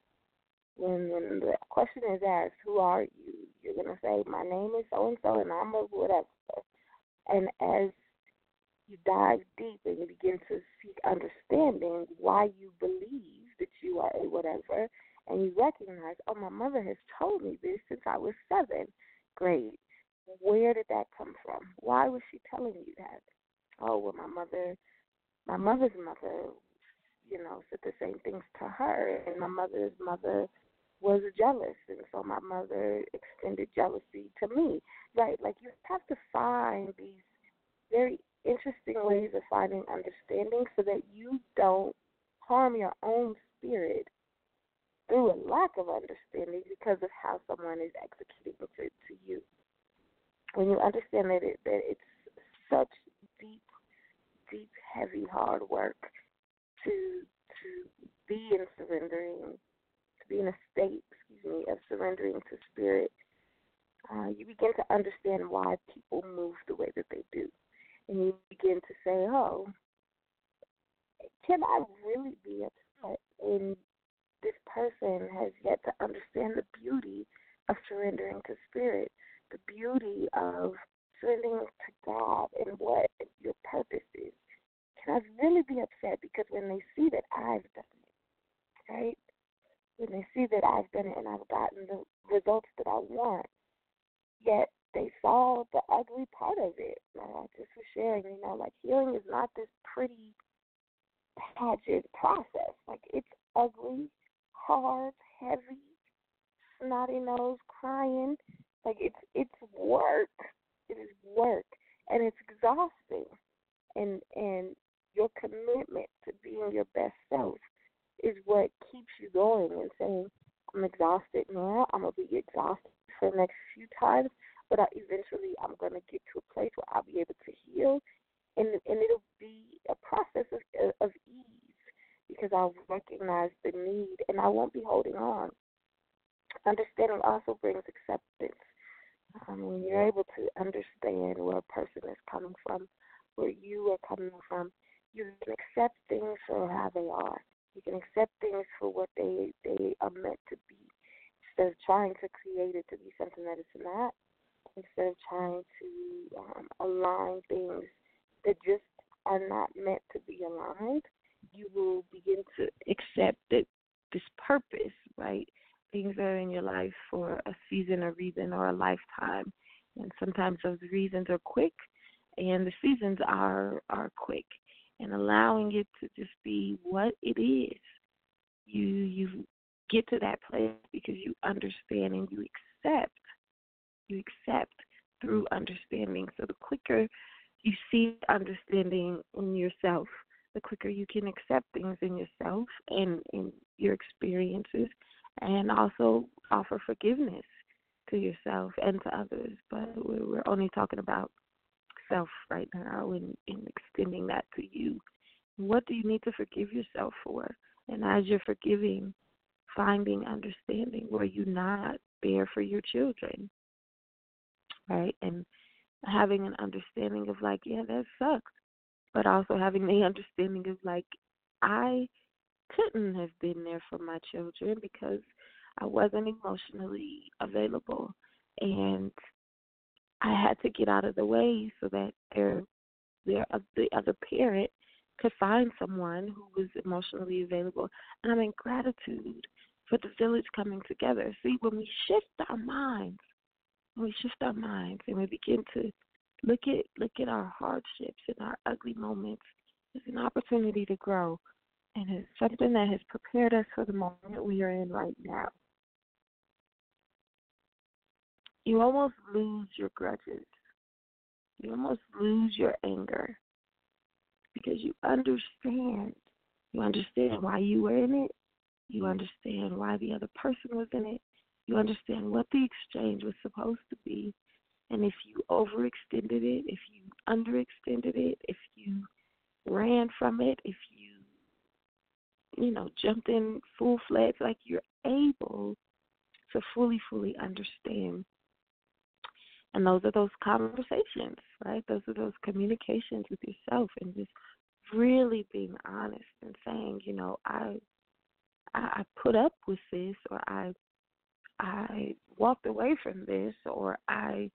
When 0.76 1.10
when 1.10 1.40
the 1.40 1.54
question 1.70 2.02
is 2.12 2.22
asked, 2.28 2.56
who 2.66 2.80
are 2.80 3.04
you? 3.04 3.34
You're 3.62 3.76
gonna 3.76 4.00
say, 4.02 4.24
my 4.26 4.44
name 4.44 4.72
is 4.80 4.86
so 4.92 5.08
and 5.08 5.18
so, 5.22 5.40
and 5.40 5.52
I'm 5.52 5.74
a 5.76 5.86
whatever. 5.92 6.26
And 7.28 7.48
as 7.62 7.92
you 8.88 8.98
dive 9.06 9.40
deep 9.58 9.80
and 9.86 9.98
you 10.00 10.08
begin 10.08 10.40
to 10.50 10.60
seek 10.82 10.98
understanding 11.06 12.06
why 12.18 12.50
you 12.60 12.72
believe 12.80 13.43
that 13.60 13.70
you 13.82 14.00
are 14.00 14.12
a 14.16 14.30
whatever, 14.30 14.90
and 15.28 15.42
you 15.42 15.54
recognize, 15.58 16.16
oh, 16.28 16.36
my 16.36 16.50
mother 16.50 16.82
has 16.84 16.98
told 17.20 17.42
me 17.42 17.58
this 17.62 17.80
since 17.90 18.02
I 18.06 18.18
was 18.18 18.34
seven. 18.50 18.88
Great. 19.36 19.80
Where 20.40 20.74
did 20.74 20.86
that 20.90 21.08
come 21.18 21.34
from? 21.46 21.62
Why 21.78 22.08
was 22.08 22.22
she 22.32 22.40
telling 22.50 22.76
you 22.86 22.94
that? 22.98 23.22
Oh, 23.80 23.98
well, 23.98 24.14
my 24.18 24.28
mother 24.28 24.78
my 25.48 25.58
mother's 25.58 25.92
mother, 26.04 26.50
you 27.30 27.38
know, 27.44 27.62
said 27.70 27.80
the 27.84 27.92
same 28.00 28.20
things 28.24 28.44
to 28.60 28.68
her, 28.68 29.22
and 29.28 29.40
my 29.40 29.48
mother's 29.48 29.92
mother 30.00 30.48
was 31.02 31.22
jealous, 31.38 31.76
and 31.90 32.00
so 32.12 32.24
my 32.24 32.40
mother 32.40 33.04
extended 33.14 33.68
jealousy 33.76 34.32
to 34.40 34.48
me. 34.56 34.82
Right? 35.16 35.38
Like 35.44 35.56
you 35.62 35.70
have 35.84 36.06
to 36.08 36.16
find 36.32 36.94
these 36.98 37.24
very 37.92 38.20
interesting 38.46 38.96
ways 39.04 39.32
of 39.36 39.42
finding 39.50 39.84
understanding, 39.92 40.64
so 40.76 40.82
that 40.84 41.02
you 41.14 41.40
don't 41.58 41.96
harm 42.48 42.76
your 42.76 42.94
own 43.04 43.36
spirit 43.58 44.08
through 45.08 45.32
a 45.32 45.38
lack 45.50 45.72
of 45.78 45.88
understanding 45.90 46.64
because 46.68 46.98
of 47.04 47.10
how 47.12 47.40
someone 47.48 47.80
is 47.80 47.92
executing 48.02 48.54
it 48.80 48.94
to, 49.08 49.16
you. 49.26 49.42
When 50.56 50.70
you 50.70 50.80
understand 50.80 51.30
that 51.30 51.44
it 51.44 51.60
that 51.66 51.82
it's 51.86 52.00
such 52.70 52.90
deep 53.40 53.62
deep, 54.54 54.70
heavy, 54.94 55.26
hard 55.32 55.62
work 55.70 55.98
to 56.84 56.92
to 56.92 58.06
be 58.28 58.50
in 58.52 58.66
surrendering, 58.78 59.38
to 60.20 60.28
be 60.30 60.40
in 60.40 60.48
a 60.48 60.54
state, 60.72 61.04
excuse 61.12 61.54
me, 61.54 61.72
of 61.72 61.78
surrendering 61.90 62.34
to 62.34 62.58
spirit. 62.72 63.12
Uh, 64.14 64.28
you 64.38 64.46
begin 64.46 64.74
to 64.76 64.84
understand 64.94 65.50
why 65.50 65.76
people 65.94 66.24
move 66.36 66.56
the 66.68 66.76
way 66.76 66.92
that 66.96 67.06
they 67.10 67.24
do, 67.32 67.48
and 68.10 68.20
you 68.20 68.36
begin 68.50 68.76
to 68.82 68.94
say, 69.04 69.26
"Oh, 69.30 69.68
can 71.46 71.64
I 71.64 71.84
really 72.06 72.36
be 72.44 72.66
upset?" 72.66 73.20
And 73.42 73.78
this 74.42 74.56
person 74.66 75.30
has 75.30 75.52
yet 75.64 75.80
to 75.86 75.94
understand 76.04 76.56
the 76.56 76.66
beauty 76.80 77.26
of 77.70 77.76
surrendering 77.88 78.42
to 78.48 78.56
spirit, 78.70 79.12
the 79.52 79.60
beauty 79.68 80.28
of 80.34 80.76
surrendering 81.20 81.66
to 81.66 81.92
God 82.06 82.50
and 82.60 82.78
what 82.80 83.10
your 83.40 83.54
purpose 83.64 84.04
is. 84.14 84.34
Can 85.04 85.16
I 85.16 85.44
really 85.44 85.64
be 85.64 85.80
upset 85.80 86.20
because 86.22 86.46
when 86.50 86.68
they 86.68 86.80
see 86.96 87.10
that 87.10 87.24
I've 87.36 87.64
done 87.74 87.94
it, 88.04 88.94
right? 88.94 89.18
When 89.98 90.12
they 90.12 90.28
see 90.34 90.48
that 90.48 90.64
I've 90.64 90.92
done 90.92 91.08
it 91.08 91.18
and 91.18 91.28
I've 91.28 91.48
gotten 91.48 91.88
the 91.88 92.04
results 92.32 92.70
that 92.78 92.88
I 92.88 93.00
want, 93.00 93.46
yet 94.46 94.70
they 94.94 95.12
saw 95.22 95.64
the 95.72 95.82
ugly 95.90 96.28
part 96.38 96.58
of 96.58 96.74
it. 96.78 97.00
Like 97.16 97.30
I 97.30 97.46
just 97.58 97.70
was 97.76 97.86
sharing, 97.94 98.24
you 98.24 98.42
know, 98.42 98.56
like 98.56 98.74
healing 98.82 99.16
is 99.16 99.26
not 99.30 99.50
this 99.56 99.70
pretty 99.94 100.36
pageant 101.58 102.06
process. 102.14 102.74
Like 102.88 103.02
it's 103.14 103.28
ugly, 103.56 104.10
hard, 104.52 105.14
heavy, 105.40 105.82
snotty 106.82 107.20
nose, 107.20 107.58
crying. 107.68 108.36
Like 108.86 108.98
it's 109.00 109.16
it's 109.36 109.52
work. 109.78 110.30
It 110.90 110.98
is 110.98 111.16
work, 111.24 111.66
and 112.10 112.24
it's 112.24 112.38
exhausting. 112.50 113.30
And 113.96 114.22
and 114.36 114.76
your 115.16 115.30
commitment 115.40 116.08
to 116.26 116.32
being 116.44 116.72
your 116.72 116.86
best 116.96 117.14
self 117.30 117.58
is 118.24 118.36
what 118.46 118.72
keeps 118.92 119.12
you 119.22 119.30
going 119.32 119.72
and 119.72 119.92
saying, 120.00 120.28
I'm 120.74 120.84
exhausted 120.84 121.46
now. 121.54 121.86
I'm 121.94 122.02
gonna 122.02 122.14
be 122.14 122.38
exhausted 122.38 122.92
for 123.20 123.30
the 123.32 123.38
next 123.38 123.54
few 123.76 123.88
times, 124.00 124.30
but 124.70 124.80
I, 124.80 124.86
eventually 124.94 125.54
I'm 125.62 125.76
gonna 125.80 126.02
get 126.12 126.22
to 126.34 126.40
a 126.40 126.54
place 126.54 126.72
where 126.76 126.86
I'll 126.90 127.04
be 127.04 127.20
able 127.20 127.36
to 127.46 127.52
heal, 127.66 128.02
and 128.58 128.68
and 128.68 129.02
it'll 129.02 129.24
be 129.40 129.80
a 129.90 129.96
process 129.96 130.46
of, 130.52 130.92
of 131.02 131.12
ease 131.28 131.64
because 132.28 132.50
I'll 132.54 132.74
recognize 132.90 133.52
the 133.64 133.72
need 133.72 134.18
and 134.30 134.40
I 134.40 134.48
won't 134.48 134.74
be 134.74 134.84
holding 134.86 135.16
on. 135.16 135.50
Understanding 136.66 137.20
also 137.24 137.58
brings 137.62 137.84
acceptance. 137.88 138.60
Um, 139.48 139.62
when 139.64 139.84
you're 139.84 140.08
able 140.08 140.26
to 140.38 140.48
understand 140.60 141.38
where 141.38 141.58
a 141.58 141.74
person 141.74 142.04
is 142.10 142.18
coming 142.30 142.54
from, 142.66 142.88
where 143.36 143.50
you 143.50 143.98
are 143.98 144.16
coming 144.16 144.32
from, 144.48 144.72
you 145.14 145.26
can 145.44 145.54
accept 145.54 145.96
things 146.08 146.38
for 146.48 146.70
how 146.70 146.90
they 146.94 147.08
are. 147.12 147.42
You 147.76 147.82
can 147.82 147.96
accept 147.96 148.32
things 148.40 148.66
for 148.80 148.90
what 148.94 149.10
they 149.18 149.52
they 149.64 149.96
are 150.02 150.12
meant 150.12 150.40
to 150.50 150.56
be 150.70 150.78
instead 151.58 151.72
of 151.72 151.78
trying 151.86 152.14
to 152.22 152.28
create 152.30 152.76
it 152.76 152.86
to 152.90 152.98
be 152.98 153.12
something 153.18 153.44
that 153.46 153.58
it's 153.58 153.84
not. 153.84 154.14
Instead 154.78 155.08
of 155.08 155.16
trying 155.30 155.62
to 155.82 156.38
um, 156.38 156.68
align 156.80 157.42
things 157.50 157.84
that 158.46 158.58
just 158.66 158.84
are 159.26 159.48
not 159.48 159.70
meant 159.76 160.02
to 160.12 160.20
be 160.28 160.40
aligned, 160.46 161.04
you 161.54 161.70
will 161.74 162.04
begin 162.12 162.44
to 162.58 162.68
accept 162.90 163.38
that 163.52 163.66
this 164.12 164.22
purpose, 164.38 164.94
right? 165.18 165.48
Things 165.92 166.16
are 166.18 166.38
in 166.38 166.52
your 166.52 166.62
life 166.62 166.94
for 167.10 167.42
a 167.46 167.54
season, 167.70 168.04
a 168.04 168.12
reason, 168.14 168.54
or 168.54 168.70
a 168.70 168.74
lifetime. 168.74 169.52
And 169.98 170.12
sometimes 170.20 170.58
those 170.64 170.80
reasons 170.92 171.28
are 171.30 171.40
quick, 171.44 171.74
and 172.38 172.66
the 172.66 172.74
seasons 172.82 173.20
are 173.28 173.82
are 173.90 174.12
quick. 174.18 174.46
And 175.00 175.14
allowing 175.14 175.74
it 175.74 175.88
to 176.00 176.10
just 176.18 176.34
be 176.44 176.78
what 176.84 177.14
it 177.22 177.40
is, 177.42 177.80
you 178.66 178.86
you 178.86 179.46
get 179.90 180.08
to 180.08 180.20
that 180.20 180.40
place 180.50 180.72
because 180.92 181.16
you 181.24 181.36
understand 181.44 182.14
and 182.14 182.28
you 182.32 182.46
accept. 182.86 183.12
You 184.08 184.22
accept 184.48 184.74
through 185.22 185.46
understanding. 185.52 186.28
So 186.38 186.46
the 186.48 186.56
quicker 186.60 187.08
you 187.64 187.74
see 187.90 188.18
understanding 188.30 189.22
in 189.38 189.56
yourself, 189.56 190.08
the 190.54 190.62
quicker 190.62 190.90
you 190.90 191.06
can 191.10 191.28
accept 191.28 191.66
things 191.74 191.98
in 192.02 192.18
yourself 192.18 192.68
and 192.90 193.20
in 193.32 193.52
your 193.78 193.94
experiences 193.94 194.88
and 195.42 195.72
also 195.72 196.26
offer 196.52 196.80
forgiveness 196.86 197.46
to 198.10 198.18
yourself 198.18 198.72
and 198.82 199.02
to 199.02 199.18
others. 199.18 199.58
But 199.72 199.90
we're 199.96 200.44
only 200.46 200.70
talking 200.76 201.00
about 201.00 201.32
self 202.10 202.30
right 202.50 202.70
now 202.76 203.14
and, 203.14 203.36
and 203.48 203.68
extending 203.68 204.28
that 204.28 204.46
to 204.56 204.64
you. 204.72 205.00
What 205.58 205.86
do 205.86 205.94
you 205.94 206.04
need 206.04 206.22
to 206.24 206.32
forgive 206.34 206.72
yourself 206.72 207.14
for? 207.24 207.56
And 207.88 208.04
as 208.04 208.26
you're 208.26 208.40
forgiving, 208.46 209.14
finding 209.76 210.26
understanding 210.26 211.08
where 211.10 211.26
you 211.26 211.46
not 211.46 211.96
there 212.22 212.48
for 212.54 212.62
your 212.62 212.82
children. 212.82 213.50
Right? 214.90 215.16
And 215.22 215.46
having 216.06 216.46
an 216.46 216.56
understanding 216.60 217.30
of 217.30 217.42
like, 217.42 217.62
yeah, 217.66 217.84
that 217.88 218.06
sucks. 218.20 218.52
But 219.14 219.26
also 219.26 219.58
having 219.58 219.86
the 219.86 220.04
understanding 220.06 220.70
of 220.70 220.78
like 220.84 221.06
I 221.62 222.08
couldn't 222.76 223.16
have 223.16 223.30
been 223.40 223.64
there 223.64 223.82
for 223.90 224.00
my 224.00 224.20
children 224.32 224.78
because 224.82 225.22
I 225.80 225.86
wasn't 225.86 226.28
emotionally 226.28 227.22
available 227.40 228.14
and 228.62 229.12
I 230.22 230.42
had 230.42 230.60
to 230.62 230.70
get 230.70 230.88
out 230.88 231.06
of 231.06 231.16
the 231.16 231.26
way 231.26 231.72
so 231.80 231.90
that 231.90 232.12
their 232.34 232.64
their 233.26 233.46
uh, 233.54 233.60
the 233.76 233.90
other 233.96 234.16
parent 234.30 234.70
could 235.20 235.32
find 235.40 235.72
someone 235.80 236.28
who 236.28 236.46
was 236.58 236.70
emotionally 236.84 237.44
available. 237.44 237.90
And 238.24 238.32
I'm 238.32 238.40
in 238.40 238.54
gratitude 238.58 239.46
for 239.88 239.98
the 240.02 240.10
village 240.18 240.46
coming 240.56 240.82
together. 240.88 241.36
See, 241.44 241.58
when 241.62 241.78
we 241.78 241.90
shift 242.08 242.50
our 242.50 242.58
minds, 242.58 243.20
we 243.96 244.14
shift 244.22 244.36
our 244.42 244.54
minds 244.54 245.02
and 245.08 245.18
we 245.18 245.26
begin 245.26 245.64
to 245.74 245.92
look 246.44 246.60
at 246.68 246.86
look 247.00 247.12
at 247.22 247.30
our 247.30 247.54
hardships 247.58 248.22
and 248.28 248.38
our 248.40 248.58
ugly 248.66 248.94
moments, 248.94 249.44
as 249.96 250.02
an 250.08 250.18
opportunity 250.18 250.86
to 250.86 250.96
grow. 250.98 251.40
And 251.96 252.10
it's 252.10 252.28
something 252.40 252.74
that 252.74 252.90
has 252.90 253.00
prepared 253.08 253.54
us 253.54 253.66
for 253.76 253.86
the 253.86 253.94
moment 253.94 254.44
we 254.44 254.64
are 254.64 254.72
in 254.72 254.90
right 254.90 255.16
now. 255.24 255.48
You 258.66 258.82
almost 258.82 259.14
lose 259.34 259.68
your 259.78 259.92
grudges. 259.94 260.46
You 261.62 261.72
almost 261.72 262.02
lose 262.20 262.54
your 262.58 262.76
anger 262.84 263.38
because 264.54 264.80
you 264.80 264.94
understand. 265.04 266.16
You 266.72 266.82
understand 266.82 267.42
why 267.42 267.60
you 267.60 267.84
were 267.84 267.98
in 267.98 268.26
it. 268.26 268.32
You 268.90 269.06
understand 269.06 269.78
why 269.78 269.98
the 269.98 270.14
other 270.14 270.30
person 270.36 270.72
was 270.72 270.88
in 270.94 271.06
it. 271.06 271.22
You 271.66 271.78
understand 271.78 272.30
what 272.30 272.48
the 272.52 272.66
exchange 272.66 273.24
was 273.24 273.34
supposed 273.42 273.80
to 273.90 273.96
be. 274.04 274.34
And 274.90 275.04
if 275.04 275.14
you 275.26 275.42
overextended 275.50 276.44
it, 276.44 276.66
if 276.68 276.80
you 276.92 277.04
underextended 277.30 278.16
it, 278.16 278.38
if 278.48 278.58
you 278.76 279.04
ran 279.66 280.10
from 280.20 280.42
it, 280.42 280.60
if 280.66 280.76
you, 280.92 282.64
you 282.64 282.72
know, 282.72 282.90
jumped 283.02 283.30
in 283.30 283.62
full 283.78 284.00
fledged, 284.08 284.42
like 284.42 284.58
you're 284.66 284.82
able 285.06 285.76
to 286.52 286.62
fully, 286.74 287.02
fully 287.10 287.36
understand. 287.42 288.26
And 289.74 289.88
those 289.88 290.02
are 290.04 290.12
those 290.12 290.30
conversations, 290.44 291.38
right? 291.66 291.84
Those 291.88 292.02
are 292.08 292.14
those 292.14 292.34
communications 292.44 293.26
with 293.32 293.40
yourself 293.42 293.90
and 294.02 294.14
just 294.14 294.30
really 294.94 295.48
being 295.52 295.76
honest 295.86 296.24
and 296.44 296.56
saying, 296.66 297.02
you 297.06 297.14
know, 297.14 297.40
I 297.46 297.78
I 298.76 299.04
put 299.22 299.36
up 299.36 299.54
with 299.68 299.80
this 299.92 300.16
or 300.32 300.42
I 300.48 300.74
I 301.60 302.16
walked 302.38 302.66
away 302.66 302.96
from 303.02 303.26
this 303.26 303.54
or 303.66 303.98
I 304.08 304.50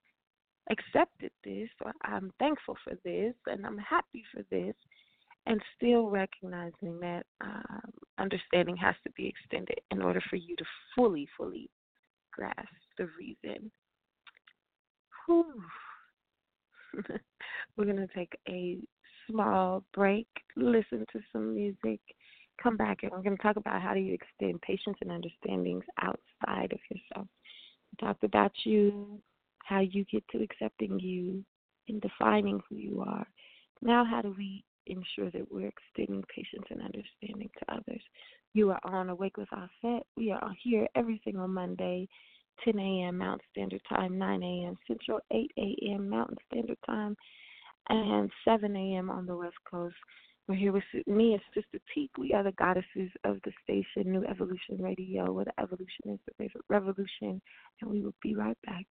accepted 0.71 1.31
this 1.45 1.69
or 1.85 1.93
I'm 2.03 2.33
thankful 2.39 2.77
for 2.85 2.95
this 3.05 3.35
and 3.47 3.65
I'm 3.65 3.79
happy 3.79 4.25
for 4.35 4.43
this 4.51 4.75
and 5.47 5.61
still 5.77 6.09
recognizing 6.09 7.01
that 7.01 7.25
um, 7.41 7.91
understanding 8.19 8.77
has 8.77 8.95
to 9.05 9.11
be 9.13 9.27
extended 9.27 9.81
in 9.91 10.03
order 10.03 10.23
for 10.29 10.37
you 10.37 10.55
to 10.57 10.65
fully, 10.95 11.27
fully 11.37 11.71
grasp 12.33 12.59
the 12.99 13.09
reason. 13.19 13.71
We're 17.77 17.85
going 17.85 17.97
to 17.97 18.09
take 18.15 18.37
a 18.49 18.79
small 19.31 19.85
break, 19.95 20.27
listen 20.57 21.07
to 21.13 21.21
some 21.33 21.55
music, 21.55 22.01
come 22.63 22.77
back, 22.77 23.03
and 23.03 23.13
we're 23.13 23.23
going 23.23 23.37
to 23.37 23.43
talk 23.43 23.57
about 23.57 23.83
how 23.83 23.95
do 23.95 24.01
you 24.01 24.15
extend 24.15 24.61
patience 24.63 24.97
and 25.01 25.11
understandings 25.11 25.85
outside 26.01 26.73
of 26.73 26.79
yourself. 26.91 27.27
We 27.93 28.07
talked 28.07 28.25
about 28.25 28.53
you, 28.65 29.21
how 29.65 29.81
you 29.81 30.05
get 30.05 30.27
to 30.29 30.43
accepting 30.43 30.99
you 30.99 31.45
and 31.89 32.01
defining 32.01 32.61
who 32.69 32.77
you 32.77 33.05
are. 33.07 33.27
Now, 33.83 34.05
how 34.05 34.23
do 34.23 34.35
we 34.37 34.65
ensure 34.87 35.31
that 35.31 35.51
we're 35.51 35.69
extending 35.69 36.25
patience 36.35 36.67
and 36.71 36.81
understanding 36.83 37.51
to 37.59 37.75
others? 37.75 38.03
You 38.55 38.71
are 38.71 38.81
on 38.85 39.11
Awake 39.11 39.37
with 39.37 39.49
Auset. 39.51 40.03
We 40.17 40.33
are 40.33 40.53
here 40.63 40.87
every 40.95 41.21
single 41.25 41.49
Monday, 41.49 42.09
10 42.65 42.79
a.m. 42.79 43.19
Mountain 43.19 43.47
Standard 43.53 43.83
Time, 43.89 44.19
9 44.19 44.43
a.m. 44.43 44.77
Central, 44.87 45.21
8 45.31 45.53
a.m. 45.59 46.09
Mountain 46.09 46.39
Standard 46.51 46.79
Time, 46.87 47.17
and 47.89 48.31
7 48.45 48.75
a.m. 48.75 49.11
on 49.11 49.27
the 49.27 49.37
West 49.37 49.57
Coast. 49.71 49.95
We're 50.49 50.55
here 50.55 50.73
with 50.73 50.85
me 51.07 51.35
and 51.35 51.43
Sister 51.55 51.79
Teak. 51.95 52.11
We 52.17 52.33
are 52.33 52.43
the 52.43 52.53
goddesses 52.53 53.11
of 53.25 53.37
the 53.45 53.53
station, 53.63 54.11
New 54.11 54.25
Evolution 54.25 54.79
Radio, 54.81 55.31
where 55.31 55.45
the 55.45 55.61
evolution 55.61 56.07
is 56.07 56.19
the 56.25 56.33
favorite 56.39 56.65
revolution. 56.71 57.43
And 57.83 57.91
we 57.91 58.01
will 58.01 58.15
be 58.23 58.35
right 58.35 58.57
back. 58.65 58.87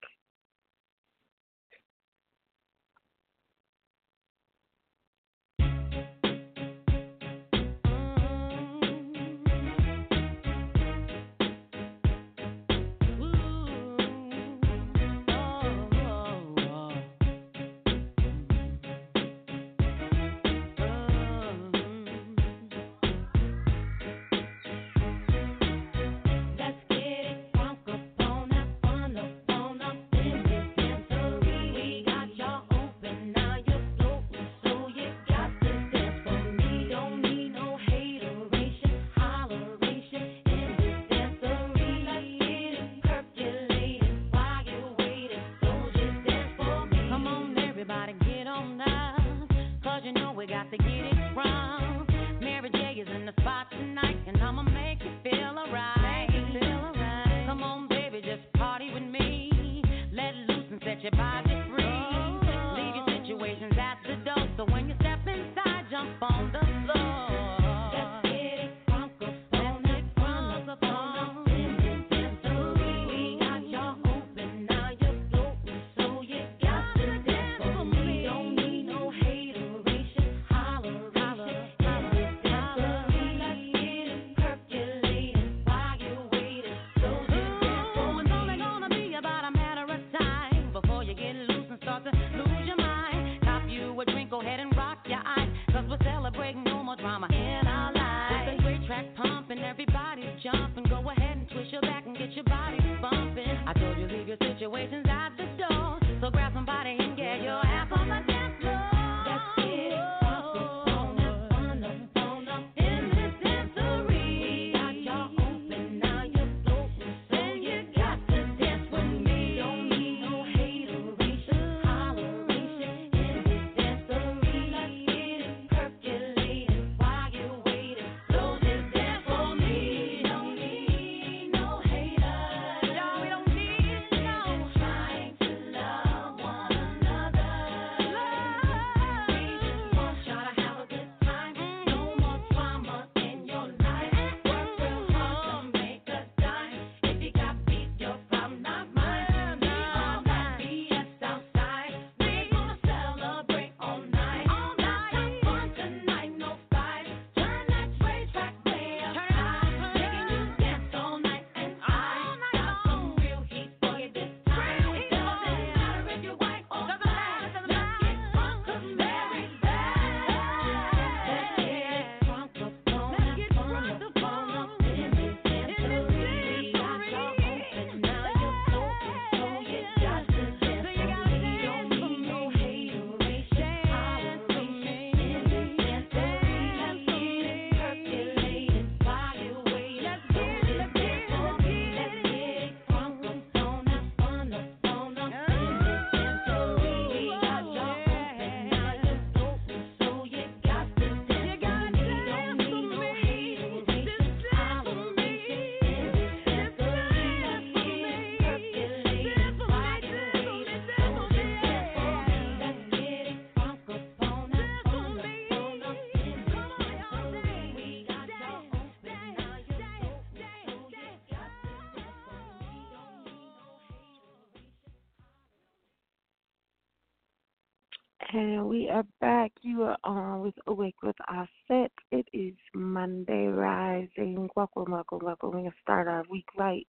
And 228.48 228.70
we 228.70 228.88
are 228.88 229.04
back. 229.20 229.52
You 229.62 229.84
are 229.84 229.98
on 230.06 230.40
with 230.40 230.54
Awake 230.68 230.96
with 231.04 231.18
our 231.28 231.50
set. 231.68 231.92
It 232.14 232.26
is 232.32 232.54
Monday 232.74 233.48
Rising. 233.48 234.48
Welcome, 234.56 234.86
welcome, 234.90 235.20
welcome. 235.22 235.50
We're 235.50 235.58
going 235.58 235.70
to 235.70 235.78
start 235.82 236.08
our 236.08 236.24
week 236.30 236.46
right 236.58 236.88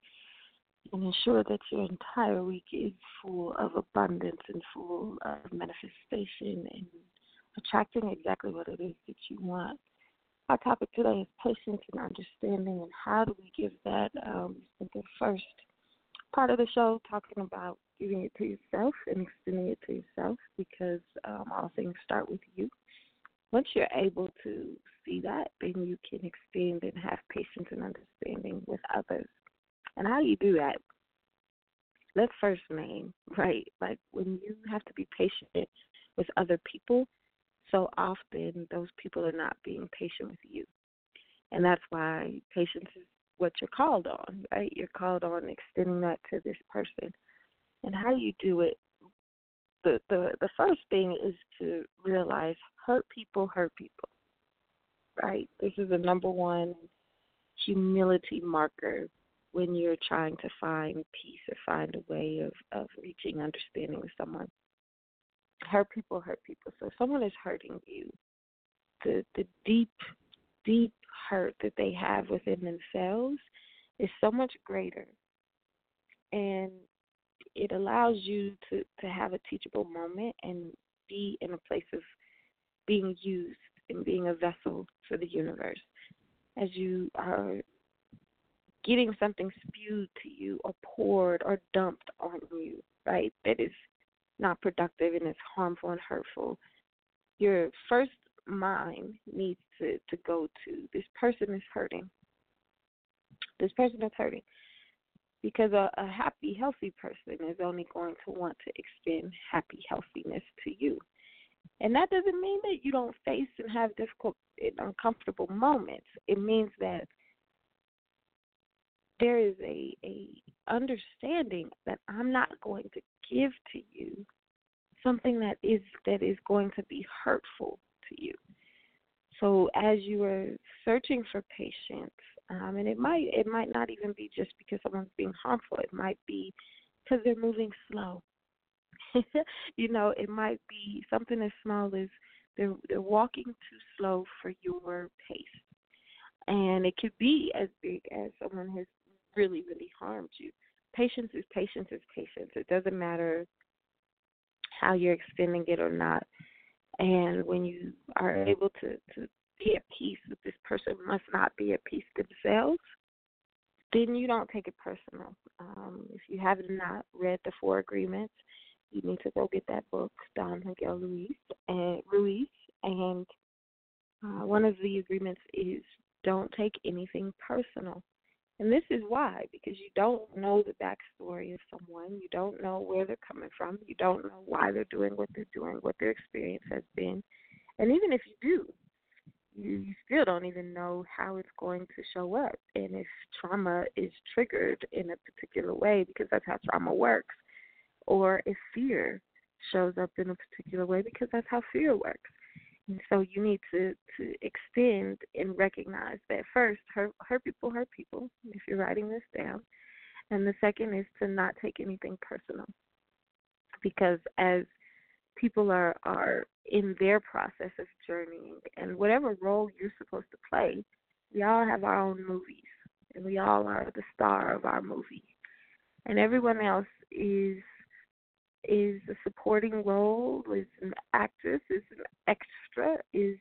and 0.92 1.02
ensure 1.02 1.42
that 1.44 1.60
your 1.72 1.88
entire 1.88 2.44
week 2.44 2.66
is 2.74 2.92
full 3.22 3.54
of 3.58 3.70
abundance 3.74 4.42
and 4.52 4.60
full 4.74 5.16
of 5.24 5.50
manifestation 5.50 6.68
and 6.74 6.86
attracting 7.56 8.10
exactly 8.10 8.52
what 8.52 8.68
it 8.68 8.78
is 8.78 8.94
that 9.08 9.16
you 9.30 9.38
want. 9.40 9.80
Our 10.50 10.58
topic 10.58 10.92
today 10.92 11.22
is 11.22 11.28
patience 11.42 11.80
and 11.90 12.02
understanding, 12.02 12.82
and 12.82 12.90
how 13.02 13.24
do 13.24 13.34
we 13.38 13.50
give 13.56 13.72
that? 13.86 14.10
Um, 14.26 14.56
the 14.78 15.02
first 15.18 15.42
part 16.34 16.50
of 16.50 16.58
the 16.58 16.66
show 16.74 17.00
talking 17.08 17.42
about 17.42 17.78
giving 17.98 18.22
it 18.22 18.32
to 18.38 18.44
yourself 18.44 18.94
and 19.06 19.26
extending 19.26 19.68
it 19.68 19.78
to 19.86 19.94
yourself 19.94 20.38
because 20.56 21.00
um, 21.24 21.44
all 21.52 21.70
things 21.76 21.94
start 22.04 22.30
with 22.30 22.40
you. 22.54 22.68
Once 23.52 23.66
you're 23.74 23.88
able 23.94 24.28
to 24.42 24.76
see 25.04 25.20
that, 25.20 25.48
then 25.60 25.74
you 25.76 25.96
can 26.08 26.20
extend 26.24 26.82
and 26.82 27.02
have 27.02 27.18
patience 27.30 27.68
and 27.70 27.82
understanding 27.82 28.62
with 28.66 28.80
others. 28.94 29.28
And 29.96 30.06
how 30.06 30.20
you 30.20 30.36
do 30.36 30.54
that? 30.54 30.76
Let's 32.14 32.32
first 32.40 32.62
name, 32.70 33.12
right? 33.36 33.66
Like 33.80 33.98
when 34.10 34.38
you 34.42 34.56
have 34.70 34.84
to 34.86 34.94
be 34.94 35.06
patient 35.16 35.68
with 36.16 36.26
other 36.36 36.58
people, 36.70 37.06
so 37.70 37.88
often 37.98 38.66
those 38.70 38.88
people 39.02 39.24
are 39.24 39.32
not 39.32 39.56
being 39.64 39.88
patient 39.98 40.30
with 40.30 40.38
you. 40.48 40.64
And 41.52 41.64
that's 41.64 41.82
why 41.90 42.40
patience 42.54 42.88
is 42.96 43.06
what 43.38 43.52
you're 43.60 43.68
called 43.68 44.06
on, 44.06 44.44
right? 44.52 44.72
You're 44.74 44.88
called 44.96 45.24
on 45.24 45.48
extending 45.48 46.00
that 46.00 46.18
to 46.30 46.40
this 46.44 46.56
person. 46.72 47.12
And 47.84 47.94
how 47.94 48.14
you 48.14 48.32
do 48.40 48.60
it, 48.60 48.76
the 49.84 50.00
the 50.08 50.30
the 50.40 50.48
first 50.56 50.80
thing 50.90 51.16
is 51.24 51.34
to 51.60 51.84
realize 52.04 52.56
hurt 52.84 53.06
people 53.08 53.48
hurt 53.54 53.72
people, 53.76 54.08
right? 55.22 55.48
This 55.60 55.72
is 55.78 55.90
the 55.90 55.98
number 55.98 56.30
one 56.30 56.74
humility 57.64 58.40
marker 58.44 59.06
when 59.52 59.74
you're 59.74 59.96
trying 60.06 60.36
to 60.38 60.48
find 60.60 60.96
peace 61.12 61.40
or 61.48 61.56
find 61.64 61.94
a 61.94 62.12
way 62.12 62.40
of 62.40 62.52
of 62.72 62.88
reaching 63.00 63.40
understanding 63.40 64.00
with 64.00 64.10
someone. 64.18 64.48
Hurt 65.62 65.88
people 65.90 66.20
hurt 66.20 66.40
people. 66.44 66.72
So 66.78 66.86
if 66.86 66.92
someone 66.98 67.22
is 67.22 67.32
hurting 67.42 67.80
you, 67.86 68.12
the 69.04 69.24
the 69.36 69.46
deep 69.64 69.90
deep 70.64 70.92
hurt 71.30 71.54
that 71.62 71.72
they 71.76 71.92
have 71.92 72.28
within 72.28 72.60
themselves 72.60 73.38
is 73.98 74.10
so 74.20 74.30
much 74.30 74.52
greater 74.64 75.06
and 76.32 76.70
it 77.56 77.72
allows 77.72 78.16
you 78.20 78.52
to 78.70 78.84
to 79.00 79.06
have 79.06 79.32
a 79.32 79.40
teachable 79.50 79.84
moment 79.84 80.34
and 80.42 80.72
be 81.08 81.38
in 81.40 81.52
a 81.52 81.58
place 81.58 81.84
of 81.92 82.00
being 82.86 83.16
used 83.22 83.58
and 83.90 84.04
being 84.04 84.28
a 84.28 84.34
vessel 84.34 84.86
for 85.08 85.16
the 85.16 85.26
universe. 85.26 85.80
As 86.56 86.68
you 86.72 87.10
are 87.14 87.60
getting 88.84 89.14
something 89.18 89.50
spewed 89.66 90.08
to 90.22 90.28
you 90.28 90.60
or 90.64 90.72
poured 90.84 91.42
or 91.44 91.60
dumped 91.72 92.08
on 92.20 92.38
you 92.52 92.80
right 93.04 93.32
that 93.44 93.58
is 93.58 93.72
not 94.38 94.60
productive 94.60 95.14
and 95.14 95.26
is 95.26 95.36
harmful 95.56 95.90
and 95.90 96.00
hurtful 96.00 96.56
your 97.38 97.70
first 97.88 98.12
mind 98.46 99.14
needs 99.32 99.60
to 99.78 99.98
to 100.08 100.16
go 100.26 100.48
to 100.64 100.88
this 100.92 101.04
person 101.18 101.54
is 101.54 101.62
hurting. 101.72 102.08
This 103.58 103.72
person 103.72 104.02
is 104.02 104.12
hurting 104.16 104.42
because 105.42 105.72
a, 105.72 105.90
a 105.98 106.06
happy, 106.06 106.54
healthy 106.58 106.92
person 107.00 107.46
is 107.48 107.56
only 107.62 107.86
going 107.92 108.14
to 108.24 108.30
want 108.30 108.56
to 108.64 108.72
extend 108.76 109.32
happy 109.50 109.80
healthiness 109.88 110.42
to 110.64 110.72
you. 110.78 110.98
And 111.80 111.94
that 111.94 112.10
doesn't 112.10 112.40
mean 112.40 112.60
that 112.62 112.78
you 112.82 112.92
don't 112.92 113.14
face 113.24 113.48
and 113.58 113.70
have 113.70 113.94
difficult 113.96 114.36
and 114.60 114.72
uncomfortable 114.78 115.48
moments. 115.48 116.06
It 116.26 116.40
means 116.40 116.70
that 116.80 117.06
there 119.20 119.38
is 119.38 119.54
a, 119.62 119.96
a 120.04 120.28
understanding 120.68 121.70
that 121.86 121.98
I'm 122.08 122.32
not 122.32 122.48
going 122.60 122.88
to 122.94 123.00
give 123.30 123.52
to 123.72 123.80
you 123.92 124.24
something 125.02 125.38
that 125.40 125.58
is 125.62 125.80
that 126.06 126.22
is 126.22 126.36
going 126.46 126.70
to 126.76 126.82
be 126.84 127.06
hurtful 127.24 127.78
to 128.08 128.22
you. 128.22 128.34
So 129.40 129.68
as 129.74 129.98
you 130.02 130.22
are 130.24 130.48
searching 130.84 131.22
for 131.30 131.42
patience, 131.56 132.10
um, 132.50 132.76
and 132.76 132.86
it 132.86 132.98
might 132.98 133.26
it 133.32 133.46
might 133.46 133.72
not 133.72 133.90
even 133.90 134.12
be 134.12 134.30
just 134.36 134.50
because 134.58 134.78
someone's 134.82 135.10
being 135.16 135.32
harmful. 135.42 135.78
It 135.78 135.92
might 135.92 136.18
be 136.26 136.52
because 137.04 137.22
they're 137.24 137.34
moving 137.36 137.70
slow. 137.90 138.22
you 139.76 139.88
know, 139.88 140.14
it 140.16 140.28
might 140.28 140.60
be 140.68 141.04
something 141.10 141.42
as 141.42 141.50
small 141.62 141.94
as 141.94 142.08
they're 142.56 142.74
they're 142.88 143.00
walking 143.00 143.44
too 143.44 143.78
slow 143.98 144.24
for 144.40 144.52
your 144.62 145.10
pace, 145.28 145.38
and 146.46 146.86
it 146.86 146.96
could 146.98 147.12
be 147.18 147.52
as 147.54 147.68
big 147.82 148.00
as 148.12 148.30
someone 148.40 148.68
has 148.76 148.86
really 149.36 149.62
really 149.68 149.90
harmed 149.98 150.30
you. 150.38 150.50
Patience 150.94 151.30
is 151.34 151.44
patience 151.52 151.88
is 151.90 152.00
patience. 152.14 152.50
It 152.54 152.66
doesn't 152.68 152.98
matter 152.98 153.46
how 154.80 154.94
you're 154.94 155.14
extending 155.14 155.64
it 155.66 155.80
or 155.80 155.90
not. 155.90 156.22
And 156.98 157.44
when 157.44 157.64
you 157.64 157.92
are 158.16 158.36
able 158.36 158.70
to, 158.80 158.96
to 159.14 159.28
be 159.58 159.76
at 159.76 159.82
peace 159.96 160.18
with 160.28 160.38
this 160.44 160.54
person 160.64 160.94
must 161.06 161.24
not 161.32 161.52
be 161.56 161.72
at 161.72 161.84
peace 161.84 162.04
themselves, 162.16 162.78
then 163.92 164.14
you 164.14 164.26
don't 164.26 164.48
take 164.50 164.68
it 164.68 164.74
personal. 164.82 165.34
Um, 165.58 166.06
if 166.12 166.20
you 166.28 166.38
have 166.40 166.58
not 166.68 167.04
read 167.14 167.38
the 167.44 167.52
Four 167.60 167.78
Agreements, 167.78 168.34
you 168.90 169.02
need 169.02 169.18
to 169.22 169.30
go 169.30 169.48
get 169.52 169.64
that 169.68 169.84
book, 169.90 170.12
Don 170.34 170.62
Miguel 170.64 170.96
Ruiz 170.96 171.36
and 171.68 172.02
Ruiz. 172.10 172.48
And 172.82 173.26
uh, 174.24 174.46
one 174.46 174.64
of 174.64 174.76
the 174.82 174.98
agreements 174.98 175.40
is 175.54 175.82
don't 176.24 176.50
take 176.52 176.74
anything 176.84 177.32
personal. 177.46 178.02
And 178.58 178.72
this 178.72 178.84
is 178.90 179.02
why, 179.06 179.44
because 179.52 179.78
you 179.78 179.90
don't 179.94 180.22
know 180.34 180.62
the 180.62 180.72
backstory 180.82 181.52
of 181.52 181.60
someone, 181.70 182.18
you 182.18 182.28
don't 182.32 182.62
know 182.62 182.80
where 182.80 183.04
they're 183.04 183.16
coming 183.26 183.50
from, 183.56 183.78
you 183.86 183.94
don't 183.98 184.24
know 184.24 184.42
why 184.46 184.72
they're 184.72 184.86
doing 184.90 185.12
what 185.14 185.28
they're 185.34 185.44
doing, 185.52 185.76
what 185.82 185.94
their 186.00 186.10
experience 186.10 186.64
has 186.70 186.82
been. 186.94 187.22
And 187.78 187.90
even 187.92 188.12
if 188.12 188.22
you 188.26 188.34
do, 188.40 188.72
you, 189.56 189.94
still 190.04 190.24
don't 190.24 190.44
even 190.44 190.74
know 190.74 191.04
how 191.14 191.36
it's 191.36 191.48
going 191.58 191.86
to 191.86 192.02
show 192.14 192.36
up 192.36 192.56
and 192.74 192.94
if 192.94 193.06
trauma 193.40 193.84
is 193.96 194.12
triggered 194.34 194.86
in 194.92 195.10
a 195.10 195.16
particular 195.16 195.74
way, 195.74 196.04
because 196.06 196.26
that's 196.30 196.44
how 196.46 196.58
trauma 196.70 196.92
works, 196.92 197.34
or 198.06 198.42
if 198.46 198.56
fear 198.74 199.20
shows 199.72 199.94
up 200.00 200.10
in 200.18 200.30
a 200.30 200.36
particular 200.36 200.86
way, 200.86 201.02
because 201.02 201.28
that's 201.32 201.46
how 201.50 201.62
fear 201.72 201.96
works. 201.96 202.30
And 202.88 203.00
so 203.08 203.24
you 203.28 203.42
need 203.42 203.60
to 203.72 203.94
to 204.16 204.32
extend 204.42 205.18
and 205.34 205.58
recognize 205.58 206.18
that 206.28 206.44
first, 206.54 206.80
hurt 206.94 207.12
hurt 207.20 207.42
people 207.42 207.70
hurt 207.70 207.90
people. 207.90 208.30
If 208.52 208.62
you're 208.68 208.78
writing 208.78 209.08
this 209.08 209.24
down, 209.36 209.60
and 210.30 210.46
the 210.46 210.54
second 210.60 210.94
is 210.94 211.06
to 211.18 211.26
not 211.26 211.54
take 211.60 211.80
anything 211.80 212.16
personal, 212.22 212.66
because 213.82 214.20
as 214.38 214.62
people 215.36 215.70
are 215.70 215.96
are 216.04 216.46
in 216.66 216.96
their 216.98 217.20
process 217.20 217.70
of 217.78 217.86
journeying 218.06 218.56
and 218.76 218.96
whatever 218.98 219.36
role 219.40 219.70
you're 219.78 219.92
supposed 219.98 220.26
to 220.32 220.38
play, 220.50 220.84
we 221.34 221.42
all 221.42 221.64
have 221.64 221.84
our 221.84 222.00
own 222.00 222.26
movies, 222.26 222.64
and 223.14 223.24
we 223.24 223.38
all 223.38 223.66
are 223.66 223.90
the 223.94 224.02
star 224.14 224.54
of 224.54 224.64
our 224.64 224.82
movie, 224.82 225.24
and 226.06 226.18
everyone 226.18 226.60
else 226.60 226.86
is 227.12 227.58
is 228.64 229.00
a 229.08 229.14
supporting 229.22 229.84
role, 229.84 230.42
is 230.54 230.66
an 230.82 230.92
actress, 231.14 231.60
is 231.70 231.82
an 231.96 232.04
extra, 232.26 232.96
is 233.12 233.38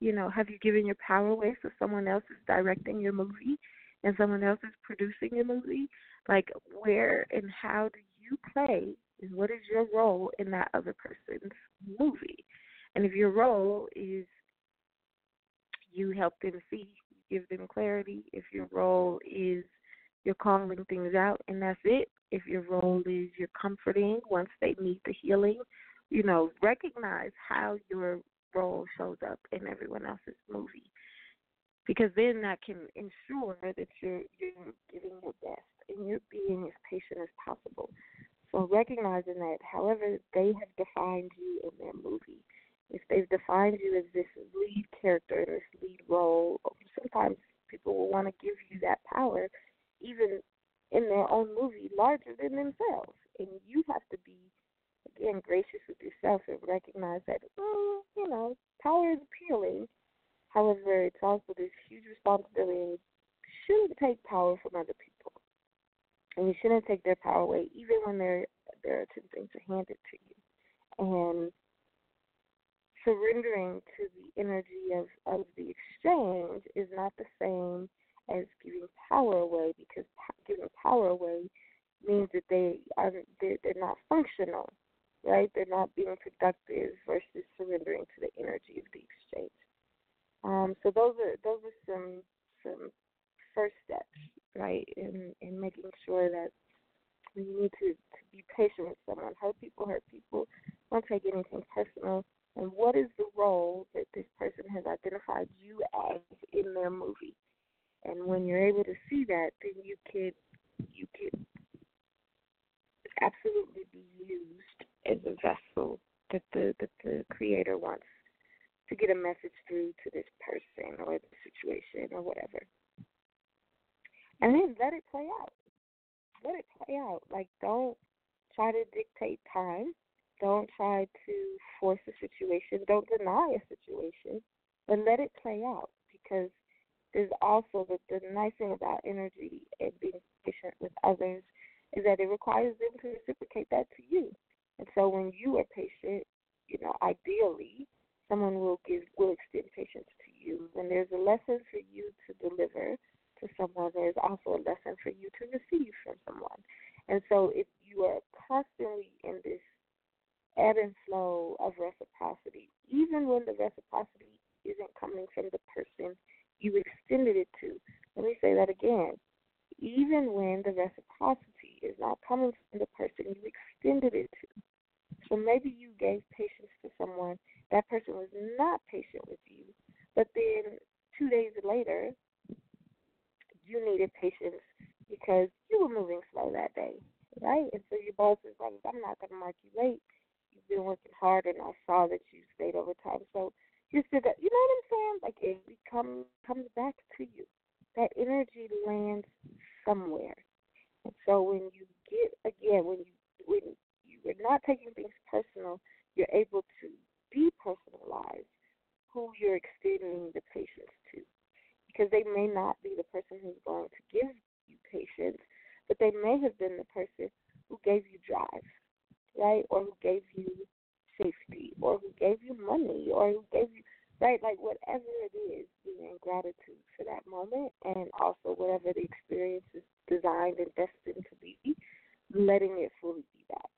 you 0.00 0.12
know, 0.12 0.28
have 0.28 0.50
you 0.50 0.58
given 0.58 0.86
your 0.86 0.96
power 1.06 1.28
away 1.28 1.56
so 1.62 1.70
someone 1.78 2.06
else 2.06 2.24
is 2.30 2.36
directing 2.46 3.00
your 3.00 3.12
movie 3.12 3.58
and 4.04 4.14
someone 4.18 4.42
else 4.42 4.60
is 4.62 4.74
producing 4.82 5.36
your 5.36 5.44
movie? 5.44 5.88
Like 6.28 6.50
where 6.72 7.26
and 7.30 7.50
how 7.50 7.88
do 7.92 8.00
you 8.20 8.38
play 8.52 8.94
and 9.20 9.34
what 9.34 9.50
is 9.50 9.60
your 9.70 9.86
role 9.94 10.30
in 10.38 10.50
that 10.50 10.70
other 10.74 10.94
person's 10.94 11.52
movie? 11.98 12.44
And 12.94 13.04
if 13.04 13.12
your 13.12 13.30
role 13.30 13.88
is 13.94 14.26
you 15.92 16.10
help 16.10 16.34
them 16.42 16.60
see, 16.70 16.88
give 17.30 17.48
them 17.48 17.66
clarity, 17.72 18.24
if 18.32 18.44
your 18.52 18.68
role 18.70 19.18
is 19.24 19.64
you're 20.24 20.34
calling 20.34 20.84
things 20.88 21.14
out 21.14 21.40
and 21.48 21.62
that's 21.62 21.78
it, 21.84 22.08
if 22.30 22.46
your 22.46 22.62
role 22.62 23.00
is 23.06 23.28
you're 23.38 23.48
comforting 23.60 24.20
once 24.28 24.48
they 24.60 24.74
need 24.80 25.00
the 25.04 25.14
healing, 25.22 25.60
you 26.10 26.22
know, 26.22 26.50
recognize 26.62 27.30
how 27.48 27.76
your 27.90 28.20
role 28.54 28.84
shows 28.96 29.16
up 29.28 29.38
in 29.52 29.66
everyone 29.66 30.04
else's 30.04 30.34
movie. 30.50 30.90
Because 31.86 32.10
then 32.16 32.42
that 32.42 32.58
can 32.62 32.88
ensure 32.96 33.56
that 33.62 33.88
you're 34.02 34.22
you're 34.38 34.72
giving 34.92 35.18
your 35.22 35.34
best 35.42 35.60
and 35.88 36.08
you're 36.08 36.20
being 36.30 36.64
as 36.66 36.72
patient 36.90 37.20
as 37.22 37.28
possible. 37.44 37.90
So 38.56 38.66
recognizing 38.72 39.38
that 39.40 39.58
however 39.60 40.18
they 40.32 40.46
have 40.46 40.86
defined 40.86 41.30
you 41.36 41.60
in 41.62 41.70
their 41.78 41.92
movie, 41.92 42.40
if 42.88 43.02
they've 43.10 43.28
defined 43.28 43.76
you 43.84 43.98
as 43.98 44.04
this 44.14 44.24
lead 44.54 44.86
character, 44.98 45.44
this 45.46 45.82
lead 45.82 46.00
role, 46.08 46.58
sometimes 46.98 47.36
people 47.68 47.94
will 47.94 48.10
want 48.10 48.28
to 48.28 48.32
give 48.40 48.56
you 48.70 48.80
that 48.80 49.04
power 49.12 49.48
even 50.00 50.40
in 50.90 51.02
their 51.02 51.30
own 51.30 51.54
movie 51.54 51.90
larger 51.98 52.32
than 52.40 52.56
themselves. 52.56 53.12
And 53.38 53.48
you 53.66 53.84
have 53.88 54.00
to 54.10 54.16
be, 54.24 54.38
again, 55.14 55.42
gracious 55.46 55.84
with 55.86 55.98
yourself 56.00 56.40
and 56.48 56.56
recognize 56.66 57.20
that, 57.26 57.42
mm, 57.60 58.00
you 58.16 58.26
know, 58.26 58.56
power 58.82 59.10
is 59.10 59.18
appealing. 59.20 59.86
However, 60.48 61.04
it's 61.04 61.22
also 61.22 61.52
this 61.58 61.68
huge 61.90 62.04
responsibility. 62.08 62.96
You 62.96 63.52
shouldn't 63.66 63.98
take 63.98 64.24
power 64.24 64.56
from 64.62 64.80
other 64.80 64.94
people. 64.98 65.42
And 66.36 66.48
you 66.48 66.54
shouldn't 66.60 66.86
take 66.86 67.02
their 67.02 67.16
power 67.16 67.40
away, 67.40 67.68
even 67.74 67.96
when 68.04 68.18
they're 68.18 68.46
they're 68.84 69.02
attempting 69.02 69.48
to 69.52 69.72
hand 69.72 69.86
it 69.88 69.98
to 70.10 70.18
you. 70.28 70.34
And 70.98 71.52
surrendering 73.04 73.80
to 73.96 74.08
the 74.14 74.40
energy 74.40 74.92
of, 74.94 75.06
of 75.26 75.46
the 75.56 75.70
exchange 75.70 76.62
is 76.74 76.88
not 76.94 77.12
the 77.16 77.24
same 77.40 77.88
as 78.28 78.44
giving 78.62 78.88
power 79.08 79.38
away 79.38 79.72
because 79.78 80.04
giving 80.46 80.68
power 80.82 81.08
away 81.08 81.48
means 82.06 82.28
that 82.34 82.42
they 82.50 82.80
are 82.96 83.12
they're, 83.40 83.56
they're 83.62 83.74
not 83.76 83.96
functional, 84.08 84.68
right? 85.24 85.50
They're 85.54 85.64
not 85.68 85.94
being 85.94 86.16
productive 86.20 86.90
versus 87.06 87.46
surrendering 87.56 88.02
to 88.02 88.20
the 88.20 88.42
energy 88.42 88.78
of 88.78 88.84
the 88.92 89.02
exchange. 89.02 89.52
Um, 90.44 90.74
so 90.82 90.90
those 90.90 91.14
are 91.22 91.36
those 91.44 91.60
are 91.64 91.78
some 91.86 92.22
some 92.62 92.90
first 93.54 93.74
steps, 93.84 94.04
right? 94.58 94.88
And 94.96 95.34
and 95.42 95.60
making 95.60 95.90
sure 96.04 96.28
that 96.28 96.48
you 97.34 97.60
need 97.60 97.70
to, 97.80 97.92
to 97.92 98.20
be 98.32 98.44
patient 98.56 98.88
with 98.88 98.98
someone. 99.08 99.32
Hurt 99.40 99.60
people 99.60 99.86
hurt 99.86 100.02
people. 100.10 100.46
Don't 100.90 101.04
take 101.06 101.22
anything 101.30 101.62
personal. 101.74 102.24
And 102.56 102.72
what 102.74 102.96
is 102.96 103.08
the 103.18 103.26
role 103.36 103.86
that 103.94 104.06
this 104.14 104.24
person 104.38 104.64
has 104.72 104.84
identified 104.86 105.48
you 105.60 105.82
as 106.12 106.20
in 106.52 106.72
their 106.72 106.90
movie? 106.90 107.36
And 108.04 108.24
when 108.24 108.46
you're 108.46 108.66
able 108.66 108.84
to 108.84 108.94
see 109.10 109.24
that, 109.24 109.50
then 109.62 109.72
you 109.84 109.96
can 110.10 110.32
you 110.92 111.06
can 111.14 111.46
absolutely 113.20 113.84
be 113.92 114.04
used 114.26 114.84
as 115.06 115.18
a 115.26 115.34
vessel 115.42 115.98
that 116.32 116.42
the 116.52 116.74
that 116.80 116.90
the 117.04 117.24
creator 117.30 117.76
wants 117.76 118.06
to 118.88 118.94
get 118.94 119.10
a 119.10 119.14
message 119.14 119.54
through 119.68 119.92
to 120.04 120.10
this 120.12 120.26
person 120.40 120.94
or 121.04 121.18
the 121.18 121.36
situation 121.44 122.08
or 122.12 122.22
whatever. 122.22 122.62
And 124.40 124.54
then 124.54 124.76
let 124.78 124.92
it 124.92 125.04
play 125.10 125.28
out. 125.40 125.52
Let 126.44 126.56
it 126.56 126.66
play 126.76 126.96
out. 126.96 127.22
Like 127.30 127.48
don't 127.60 127.96
try 128.54 128.72
to 128.72 128.84
dictate 128.92 129.40
time. 129.52 129.92
Don't 130.40 130.68
try 130.76 131.04
to 131.04 131.32
force 131.80 132.00
a 132.08 132.12
situation. 132.20 132.84
Don't 132.86 133.08
deny 133.16 133.56
a 133.56 133.62
situation. 133.68 134.42
But 134.86 135.00
let 135.00 135.20
it 135.20 135.32
play 135.42 135.62
out 135.66 135.90
because 136.12 136.50
there's 137.14 137.30
also 137.40 137.86
the, 137.88 137.98
the 138.10 138.20
nice 138.32 138.52
thing 138.58 138.72
about 138.72 139.00
energy 139.06 139.62
and 139.80 139.92
being 140.00 140.20
patient 140.44 140.74
with 140.80 140.92
others 141.02 141.42
is 141.94 142.04
that 142.04 142.20
it 142.20 142.28
requires 142.28 142.74
them 142.78 142.98
to 143.00 143.16
reciprocate 143.16 143.68
that 143.70 143.86
to 143.96 144.02
you. 144.08 144.30
And 144.78 144.86
so 144.94 145.08
when 145.08 145.32
you 145.32 145.56
are 145.56 145.64
patient, 145.74 146.24
you 146.68 146.78
know, 146.82 146.92
ideally, 147.02 147.86
someone 148.28 148.60
will 148.60 148.80
give 148.86 149.02
will 149.16 149.32
extend 149.32 149.72
patience 149.74 150.08
to 150.20 150.30
you. 150.36 150.68
When 150.74 150.88
there's 150.88 151.08
a 151.14 151.18
lesson 151.18 151.60
for 151.70 151.80
you 151.90 152.10
to 152.26 152.48
deliver 152.48 152.96
to 153.40 153.48
someone, 153.56 153.90
there's 153.94 154.18
also 154.22 154.56
a 154.56 154.64
lesson 154.64 154.96
for 155.02 155.10
you 155.10 155.28
to 155.38 155.44
receive 155.52 155.92
from 156.04 156.14
someone. 156.26 156.60
And 157.08 157.22
so 157.28 157.52
if 157.54 157.66
you 157.84 158.02
are 158.04 158.20
constantly 158.48 159.10
in 159.24 159.40
this 159.44 159.60
ebb 160.58 160.76
and 160.82 160.94
flow 161.06 161.56
of 161.60 161.72
reciprocity, 161.78 162.70
even 162.90 163.28
when 163.28 163.44
the 163.44 163.56
reciprocity 163.58 164.40
isn't 164.64 164.90
coming 164.98 165.26
from 165.34 165.46
the 165.52 165.60
person 165.74 166.16
you 166.60 166.76
extended 166.76 167.36
it 167.36 167.48
to. 167.60 167.78
Let 168.16 168.24
me 168.24 168.36
say 168.40 168.54
that 168.54 168.70
again. 168.70 169.12
Even 169.78 170.32
when 170.32 170.62
the 170.64 170.72
reciprocity 170.72 171.78
is 171.82 171.94
not 172.00 172.18
coming 172.26 172.52
from 172.70 172.80
the 172.80 172.88
person 172.96 173.36
you 173.36 173.42
extended 173.44 174.14
it 174.14 174.30
to. 174.40 174.48
So 175.28 175.36
maybe 175.36 175.74
you 175.76 175.90
gave 175.98 176.22
patience 176.30 176.72
to 176.82 176.90
someone, 176.98 177.38
that 177.70 177.88
person 177.88 178.14
was 178.14 178.28
not 178.58 178.80
patient 178.90 179.26
with 179.28 179.40
you, 179.46 179.64
but 180.14 180.28
then 180.34 180.78
two 181.18 181.28
days 181.28 181.52
later, 181.64 182.10
you 183.66 183.84
needed 183.84 184.10
patience 184.14 184.62
because 185.08 185.48
you 185.70 185.80
were 185.82 185.92
moving 186.00 186.20
slow 186.32 186.50
that 186.52 186.74
day, 186.74 186.94
right? 187.40 187.68
And 187.72 187.82
so 187.90 187.96
your 188.02 188.14
boss 188.16 188.38
is 188.44 188.54
like, 188.60 188.72
I'm 188.86 189.00
not 189.00 189.18
going 189.20 189.30
to 189.30 189.36
mark 189.36 189.54
you 189.62 189.70
late. 189.76 190.02
You've 190.52 190.68
been 190.68 190.84
working 190.84 191.12
hard, 191.18 191.46
and 191.46 191.56
I 191.62 191.72
saw 191.86 192.06
that 192.06 192.20
you 192.32 192.40
stayed 192.54 192.74
overtime. 192.74 193.26
So 193.32 193.52
just 193.92 194.10
to, 194.10 194.16
you 194.16 194.50
know 194.50 194.62
what 194.64 194.76
I'm 194.76 194.88
saying? 194.90 195.18
Like 195.22 195.36
it 195.40 195.78
comes 195.90 196.24
comes 196.46 196.66
back 196.74 196.94
to 197.18 197.24
you. 197.24 197.44
That 197.96 198.10
energy 198.16 198.68
lands 198.86 199.26
somewhere. 199.84 200.34
And 201.04 201.14
so 201.24 201.42
when 201.42 201.70
you 201.72 201.86
get 202.10 202.32
again, 202.44 202.84
when 202.84 202.98
you 202.98 203.14
when 203.46 203.60
you 204.04 204.18
are 204.30 204.42
not 204.42 204.60
taking 204.66 204.90
things 204.92 205.14
personal, 205.30 205.80
you're 206.14 206.26
able 206.32 206.64
to 206.80 206.88
depersonalize 207.34 208.46
who 209.12 209.30
you're 209.40 209.56
extending 209.56 210.30
the 210.34 210.40
patience 210.52 210.92
to. 211.14 211.20
Because 211.96 212.10
they 212.10 212.24
may 212.28 212.46
not 212.46 212.76
be 212.82 212.92
the 212.96 213.04
person 213.04 213.40
who's 213.42 213.56
going 213.64 213.88
to 213.88 214.02
give 214.12 214.36
you 214.68 214.76
patience, 214.92 215.40
but 215.88 215.96
they 215.98 216.10
may 216.10 216.38
have 216.42 216.58
been 216.58 216.76
the 216.76 216.84
person 216.92 217.30
who 217.70 217.80
gave 217.84 218.04
you 218.12 218.18
drive, 218.26 218.66
right? 219.38 219.64
Or 219.70 219.80
who 219.84 219.96
gave 220.02 220.22
you 220.34 220.50
safety 221.16 221.72
or 221.80 221.98
who 221.98 222.12
gave 222.20 222.42
you 222.42 222.54
money 222.60 223.08
or 223.12 223.30
who 223.30 223.44
gave 223.50 223.68
you 223.72 223.82
right? 224.20 224.42
Like 224.42 224.58
whatever 224.60 225.04
it 225.24 225.36
is, 225.36 225.66
being 225.84 226.10
in 226.10 226.16
gratitude 226.20 226.80
for 226.96 227.04
that 227.04 227.28
moment 227.28 227.72
and 227.84 228.08
also 228.20 228.56
whatever 228.56 228.92
the 228.94 229.04
experience 229.04 229.64
is 229.74 229.82
designed 230.08 230.58
and 230.58 230.72
destined 230.76 231.24
to 231.28 231.36
be, 231.40 231.58
letting 232.34 232.80
it 232.80 232.92
fully 233.00 233.24
be 233.34 233.44
that. 233.50 233.70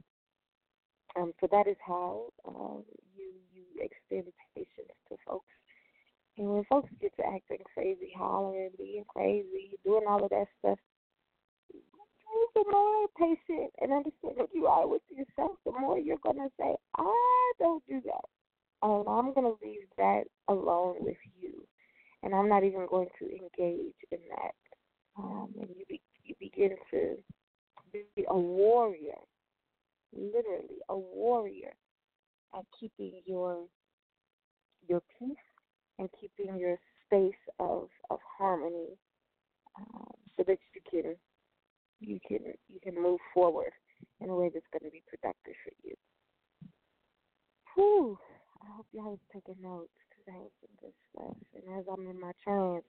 Um, 1.20 1.32
so 1.40 1.48
that 1.50 1.66
is 1.66 1.76
how 1.84 2.26
um, 2.46 2.84
you 3.16 3.32
you 3.52 3.64
extend 3.82 4.32
patience 4.54 4.94
to 5.08 5.16
folks. 5.26 5.50
And 6.38 6.48
when 6.48 6.64
folks 6.64 6.88
get 7.00 7.16
to 7.16 7.26
acting 7.26 7.58
crazy, 7.74 8.12
hollering, 8.16 8.70
being 8.78 9.04
crazy, 9.08 9.72
doing 9.84 10.04
all 10.08 10.22
of 10.22 10.30
that 10.30 10.46
stuff, 10.60 10.78
the 12.54 12.64
more 12.70 13.08
patient 13.18 13.72
and 13.80 13.92
understanding 13.92 14.46
you 14.52 14.66
are 14.66 14.86
with 14.86 15.02
yourself, 15.10 15.56
the 15.64 15.72
more 15.72 15.98
you're 15.98 16.18
going 16.22 16.36
to 16.36 16.48
say, 16.58 16.74
I 16.96 17.52
don't 17.58 17.82
do 17.88 18.00
that. 18.04 18.86
Um, 18.86 19.04
I'm 19.08 19.34
going 19.34 19.46
to 19.46 19.66
leave 19.66 19.88
that 19.96 20.24
alone 20.46 20.96
with 21.00 21.16
you. 21.40 21.66
And 22.22 22.34
I'm 22.34 22.48
not 22.48 22.62
even 22.62 22.86
going 22.88 23.08
to 23.18 23.24
engage 23.24 23.96
in 24.12 24.18
that. 24.30 24.54
Um, 25.16 25.48
and 25.60 25.68
you, 25.76 25.84
be, 25.88 26.00
you 26.24 26.34
begin 26.38 26.76
to 26.92 27.16
be 27.92 28.24
a 28.28 28.38
warrior, 28.38 29.18
literally 30.12 30.78
a 30.88 30.96
warrior 30.96 31.72
at 32.54 32.64
keeping 32.78 33.20
your 33.26 33.64
your 34.88 35.02
peace 35.18 35.36
and 35.98 36.08
keeping 36.20 36.58
your 36.58 36.76
space 37.06 37.40
of, 37.58 37.88
of 38.10 38.18
harmony 38.38 38.96
um, 39.78 40.12
so 40.36 40.44
that 40.46 40.58
you 40.74 40.80
can 40.90 41.16
you 42.00 42.18
can 42.26 42.38
you 42.68 42.78
can 42.80 42.94
move 42.94 43.18
forward 43.34 43.72
in 44.20 44.30
a 44.30 44.34
way 44.34 44.50
that's 44.52 44.66
going 44.72 44.88
to 44.88 44.92
be 44.92 45.02
productive 45.08 45.54
for 45.64 45.72
you. 45.82 45.94
Whew. 47.74 48.18
I 48.62 48.66
hope 48.76 48.86
y'all 48.92 49.10
was 49.10 49.26
taking 49.32 49.60
notes 49.62 49.94
because 50.08 50.34
I 50.34 50.38
was 50.38 50.56
in 50.62 50.74
good 50.80 50.94
stuff. 51.10 51.36
And 51.54 51.78
as 51.78 51.84
I'm 51.90 52.06
in 52.08 52.20
my 52.20 52.32
trance, 52.42 52.84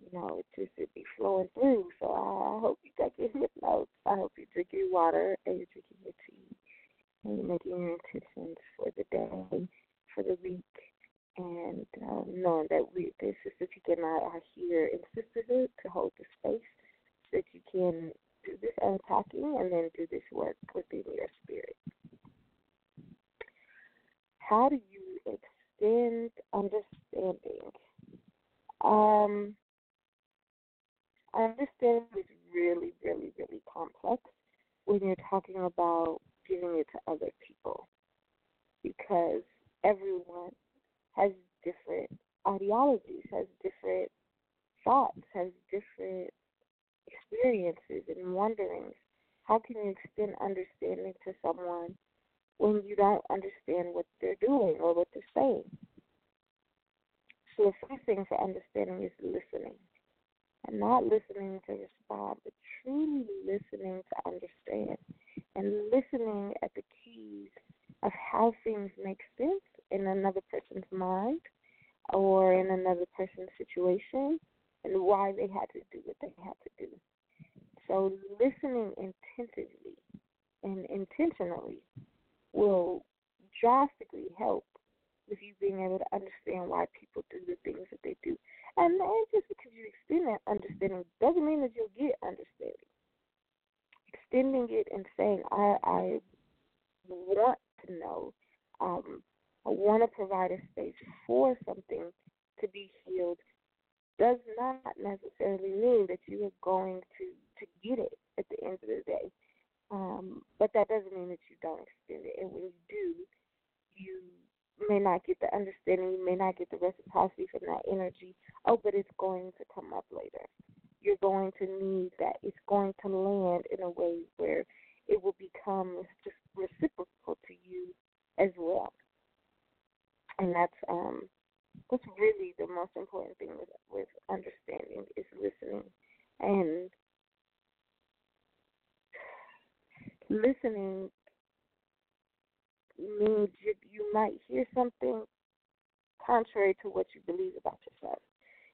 you 0.00 0.18
know, 0.18 0.38
it 0.38 0.46
just 0.58 0.72
it 0.76 0.90
be 0.94 1.04
flowing 1.16 1.48
through. 1.54 1.88
So 2.00 2.10
I, 2.10 2.60
hope 2.60 2.78
you 2.82 2.90
taking 2.98 3.40
your 3.40 3.50
notes. 3.62 3.90
I 4.06 4.16
hope 4.16 4.32
you're 4.36 4.50
drinking 4.52 4.90
water 4.90 5.36
and 5.46 5.58
you're 5.58 5.70
drinking 5.72 5.98
your 6.02 6.14
tea 6.26 6.56
and 7.24 7.36
you're 7.36 7.46
making 7.46 7.78
your 7.78 7.96
intentions 7.98 8.56
for 8.76 8.90
the 8.96 9.04
day, 9.10 9.68
for 10.14 10.22
the 10.24 10.36
week, 10.42 10.64
and 11.36 11.86
um, 12.08 12.26
knowing 12.34 12.66
that 12.70 12.82
we, 12.94 13.12
the 13.20 13.32
Sister 13.42 13.66
Tika 13.72 13.92
and 13.92 14.04
I 14.04 14.18
are 14.24 14.42
here 14.54 14.86
in 14.86 14.98
sisterhood 15.14 15.70
to 15.82 15.88
hold 15.88 16.12
the 16.18 16.24
space 16.38 16.68
so 17.30 17.38
that 17.38 17.44
you 17.52 17.60
can 17.70 18.12
do 18.44 18.52
this 18.60 18.72
unpacking 18.82 19.56
and 19.58 19.72
then 19.72 19.90
do 19.96 20.06
this 20.10 20.22
work 20.32 20.56
within 20.74 21.04
your 21.16 21.28
spirit. 21.42 21.76
How 24.38 24.68
do 24.68 24.78
you 24.90 25.20
extend 25.26 26.30
understanding? 26.52 27.70
Um, 28.82 29.54
understanding 31.34 32.06
is 32.18 32.26
really, 32.52 32.92
really, 33.02 33.32
really 33.38 33.62
complex 33.72 34.22
when 34.84 35.00
you're 35.00 35.16
talking 35.30 35.64
about 35.64 36.20
giving 36.48 36.78
it 36.78 36.86
to 36.92 37.12
other 37.12 37.30
people 37.46 37.88
because 38.82 39.42
everyone 39.84 40.50
has 41.16 41.32
different 41.64 42.10
ideologies, 42.46 43.24
has 43.30 43.46
different 43.62 44.10
thoughts, 44.84 45.20
has 45.34 45.48
different 45.70 46.30
experiences 47.06 48.04
and 48.08 48.34
wonderings. 48.34 48.94
How 49.44 49.58
can 49.58 49.76
you 49.76 49.94
extend 49.94 50.34
understanding 50.40 51.14
to 51.24 51.32
someone 51.42 51.94
when 52.58 52.82
you 52.86 52.96
don't 52.96 53.24
understand 53.30 53.94
what 53.94 54.06
they're 54.20 54.36
doing 54.40 54.76
or 54.80 54.94
what 54.94 55.08
they're 55.12 55.22
saying? 55.34 55.64
So 57.56 57.64
the 57.64 57.86
first 57.88 58.04
thing 58.06 58.24
for 58.28 58.40
understanding 58.42 59.04
is 59.04 59.12
listening. 59.20 59.74
And 60.68 60.78
not 60.78 61.02
listening 61.04 61.60
to 61.66 61.72
respond, 61.72 62.38
but 62.44 62.52
truly 62.82 63.26
listening 63.44 64.02
to 64.08 64.16
understand. 64.26 64.96
And 65.56 65.90
listening 65.90 66.54
at 66.62 66.70
the 66.76 66.82
keys 67.04 67.50
of 68.02 68.12
how 68.12 68.52
things 68.64 68.90
make 69.02 69.20
sense 69.36 69.62
in 69.92 70.06
another 70.06 70.40
person's 70.50 70.86
mind 70.90 71.40
or 72.12 72.54
in 72.54 72.70
another 72.70 73.06
person's 73.16 73.50
situation 73.58 74.38
and 74.84 75.00
why 75.00 75.32
they 75.36 75.48
had 75.48 75.66
to 75.72 75.80
do 75.92 76.00
what 76.04 76.16
they 76.20 76.32
had 76.42 76.54
to 76.64 76.86
do. 76.86 76.88
So 77.86 78.12
listening 78.40 78.92
intensively 78.96 79.96
and 80.62 80.86
intentionally 80.86 81.78
will 82.52 83.04
drastically 83.60 84.28
help 84.38 84.64
with 85.28 85.38
you 85.40 85.54
being 85.60 85.84
able 85.84 85.98
to 85.98 86.04
understand 86.12 86.68
why 86.68 86.86
people 86.98 87.24
do 87.30 87.38
the 87.46 87.56
things 87.64 87.86
that 87.90 88.00
they 88.02 88.16
do. 88.22 88.36
And 88.76 89.00
just 89.32 89.46
because 89.48 89.72
you 89.72 89.86
extend 89.86 90.28
that 90.28 90.50
understanding 90.50 91.04
doesn't 91.20 91.44
mean 91.44 91.60
that 91.62 91.72
you'll 91.76 91.92
get 91.98 92.16
understanding. 92.22 92.88
Extending 94.12 94.66
it 94.70 94.88
and 94.92 95.06
saying, 95.16 95.42
I, 95.52 95.76
I 95.84 96.20
want 97.08 97.58
to 97.86 97.92
know, 97.92 98.32
um, 98.80 99.22
I 99.66 99.70
want 99.70 100.02
to 100.02 100.08
provide 100.08 100.50
a 100.50 100.58
space 100.72 100.94
for 101.26 101.56
something 101.64 102.10
to 102.60 102.68
be 102.68 102.90
healed 103.04 103.38
does 104.18 104.38
not 104.58 104.94
necessarily 105.00 105.70
mean 105.70 106.06
that 106.08 106.20
you 106.26 106.44
are 106.44 106.58
going 106.62 107.00
to, 107.18 107.24
to 107.58 107.66
get 107.82 107.98
it 107.98 108.12
at 108.38 108.44
the 108.50 108.64
end 108.64 108.78
of 108.82 108.88
the 108.88 109.02
day. 109.06 109.30
Um, 109.90 110.42
but 110.58 110.70
that 110.74 110.88
doesn't 110.88 111.14
mean 111.14 111.28
that 111.28 111.42
you 111.50 111.56
don't 111.60 111.80
extend 111.82 112.24
it. 112.26 112.36
And 112.40 112.50
when 112.50 112.64
you 112.64 112.72
do, 112.88 113.14
you 113.94 114.20
may 114.88 114.98
not 114.98 115.24
get 115.24 115.38
the 115.40 115.54
understanding, 115.54 116.12
you 116.12 116.24
may 116.24 116.34
not 116.34 116.56
get 116.56 116.70
the 116.70 116.78
reciprocity 116.78 117.46
from 117.50 117.60
that 117.66 117.82
energy. 117.90 118.34
Oh, 118.66 118.80
but 118.82 118.94
it's 118.94 119.10
going 119.18 119.52
to 119.58 119.64
come 119.74 119.92
up 119.92 120.06
later. 120.10 120.46
You're 121.00 121.20
going 121.20 121.52
to 121.58 121.66
need 121.66 122.12
that. 122.18 122.36
It's 122.42 122.56
going 122.68 122.94
to 123.02 123.08
land 123.08 123.64
in 123.76 123.82
a 123.82 123.90
way 123.90 124.20
where 124.36 124.64
it 125.08 125.22
will 125.22 125.36
become 125.38 126.02
just 126.24 126.36
reciprocal 126.56 127.38
to 127.46 127.54
you 127.62 127.94
as 128.38 128.50
well. 128.56 128.92
And 130.38 130.54
that's 130.54 130.72
um 130.88 131.22
that's 131.90 132.04
really 132.18 132.54
the 132.58 132.66
most 132.66 132.90
important 132.96 133.36
thing 133.38 133.50
with 133.58 133.68
with 133.90 134.08
understanding 134.30 135.04
is 135.16 135.26
listening 135.36 135.82
and 136.40 136.90
listening 140.28 141.10
means 142.98 143.48
you, 143.62 143.74
you 143.90 144.10
might 144.12 144.34
hear 144.46 144.64
something 144.74 145.24
contrary 146.24 146.76
to 146.82 146.88
what 146.88 147.06
you 147.14 147.20
believe 147.26 147.52
about 147.58 147.78
yourself. 147.86 148.18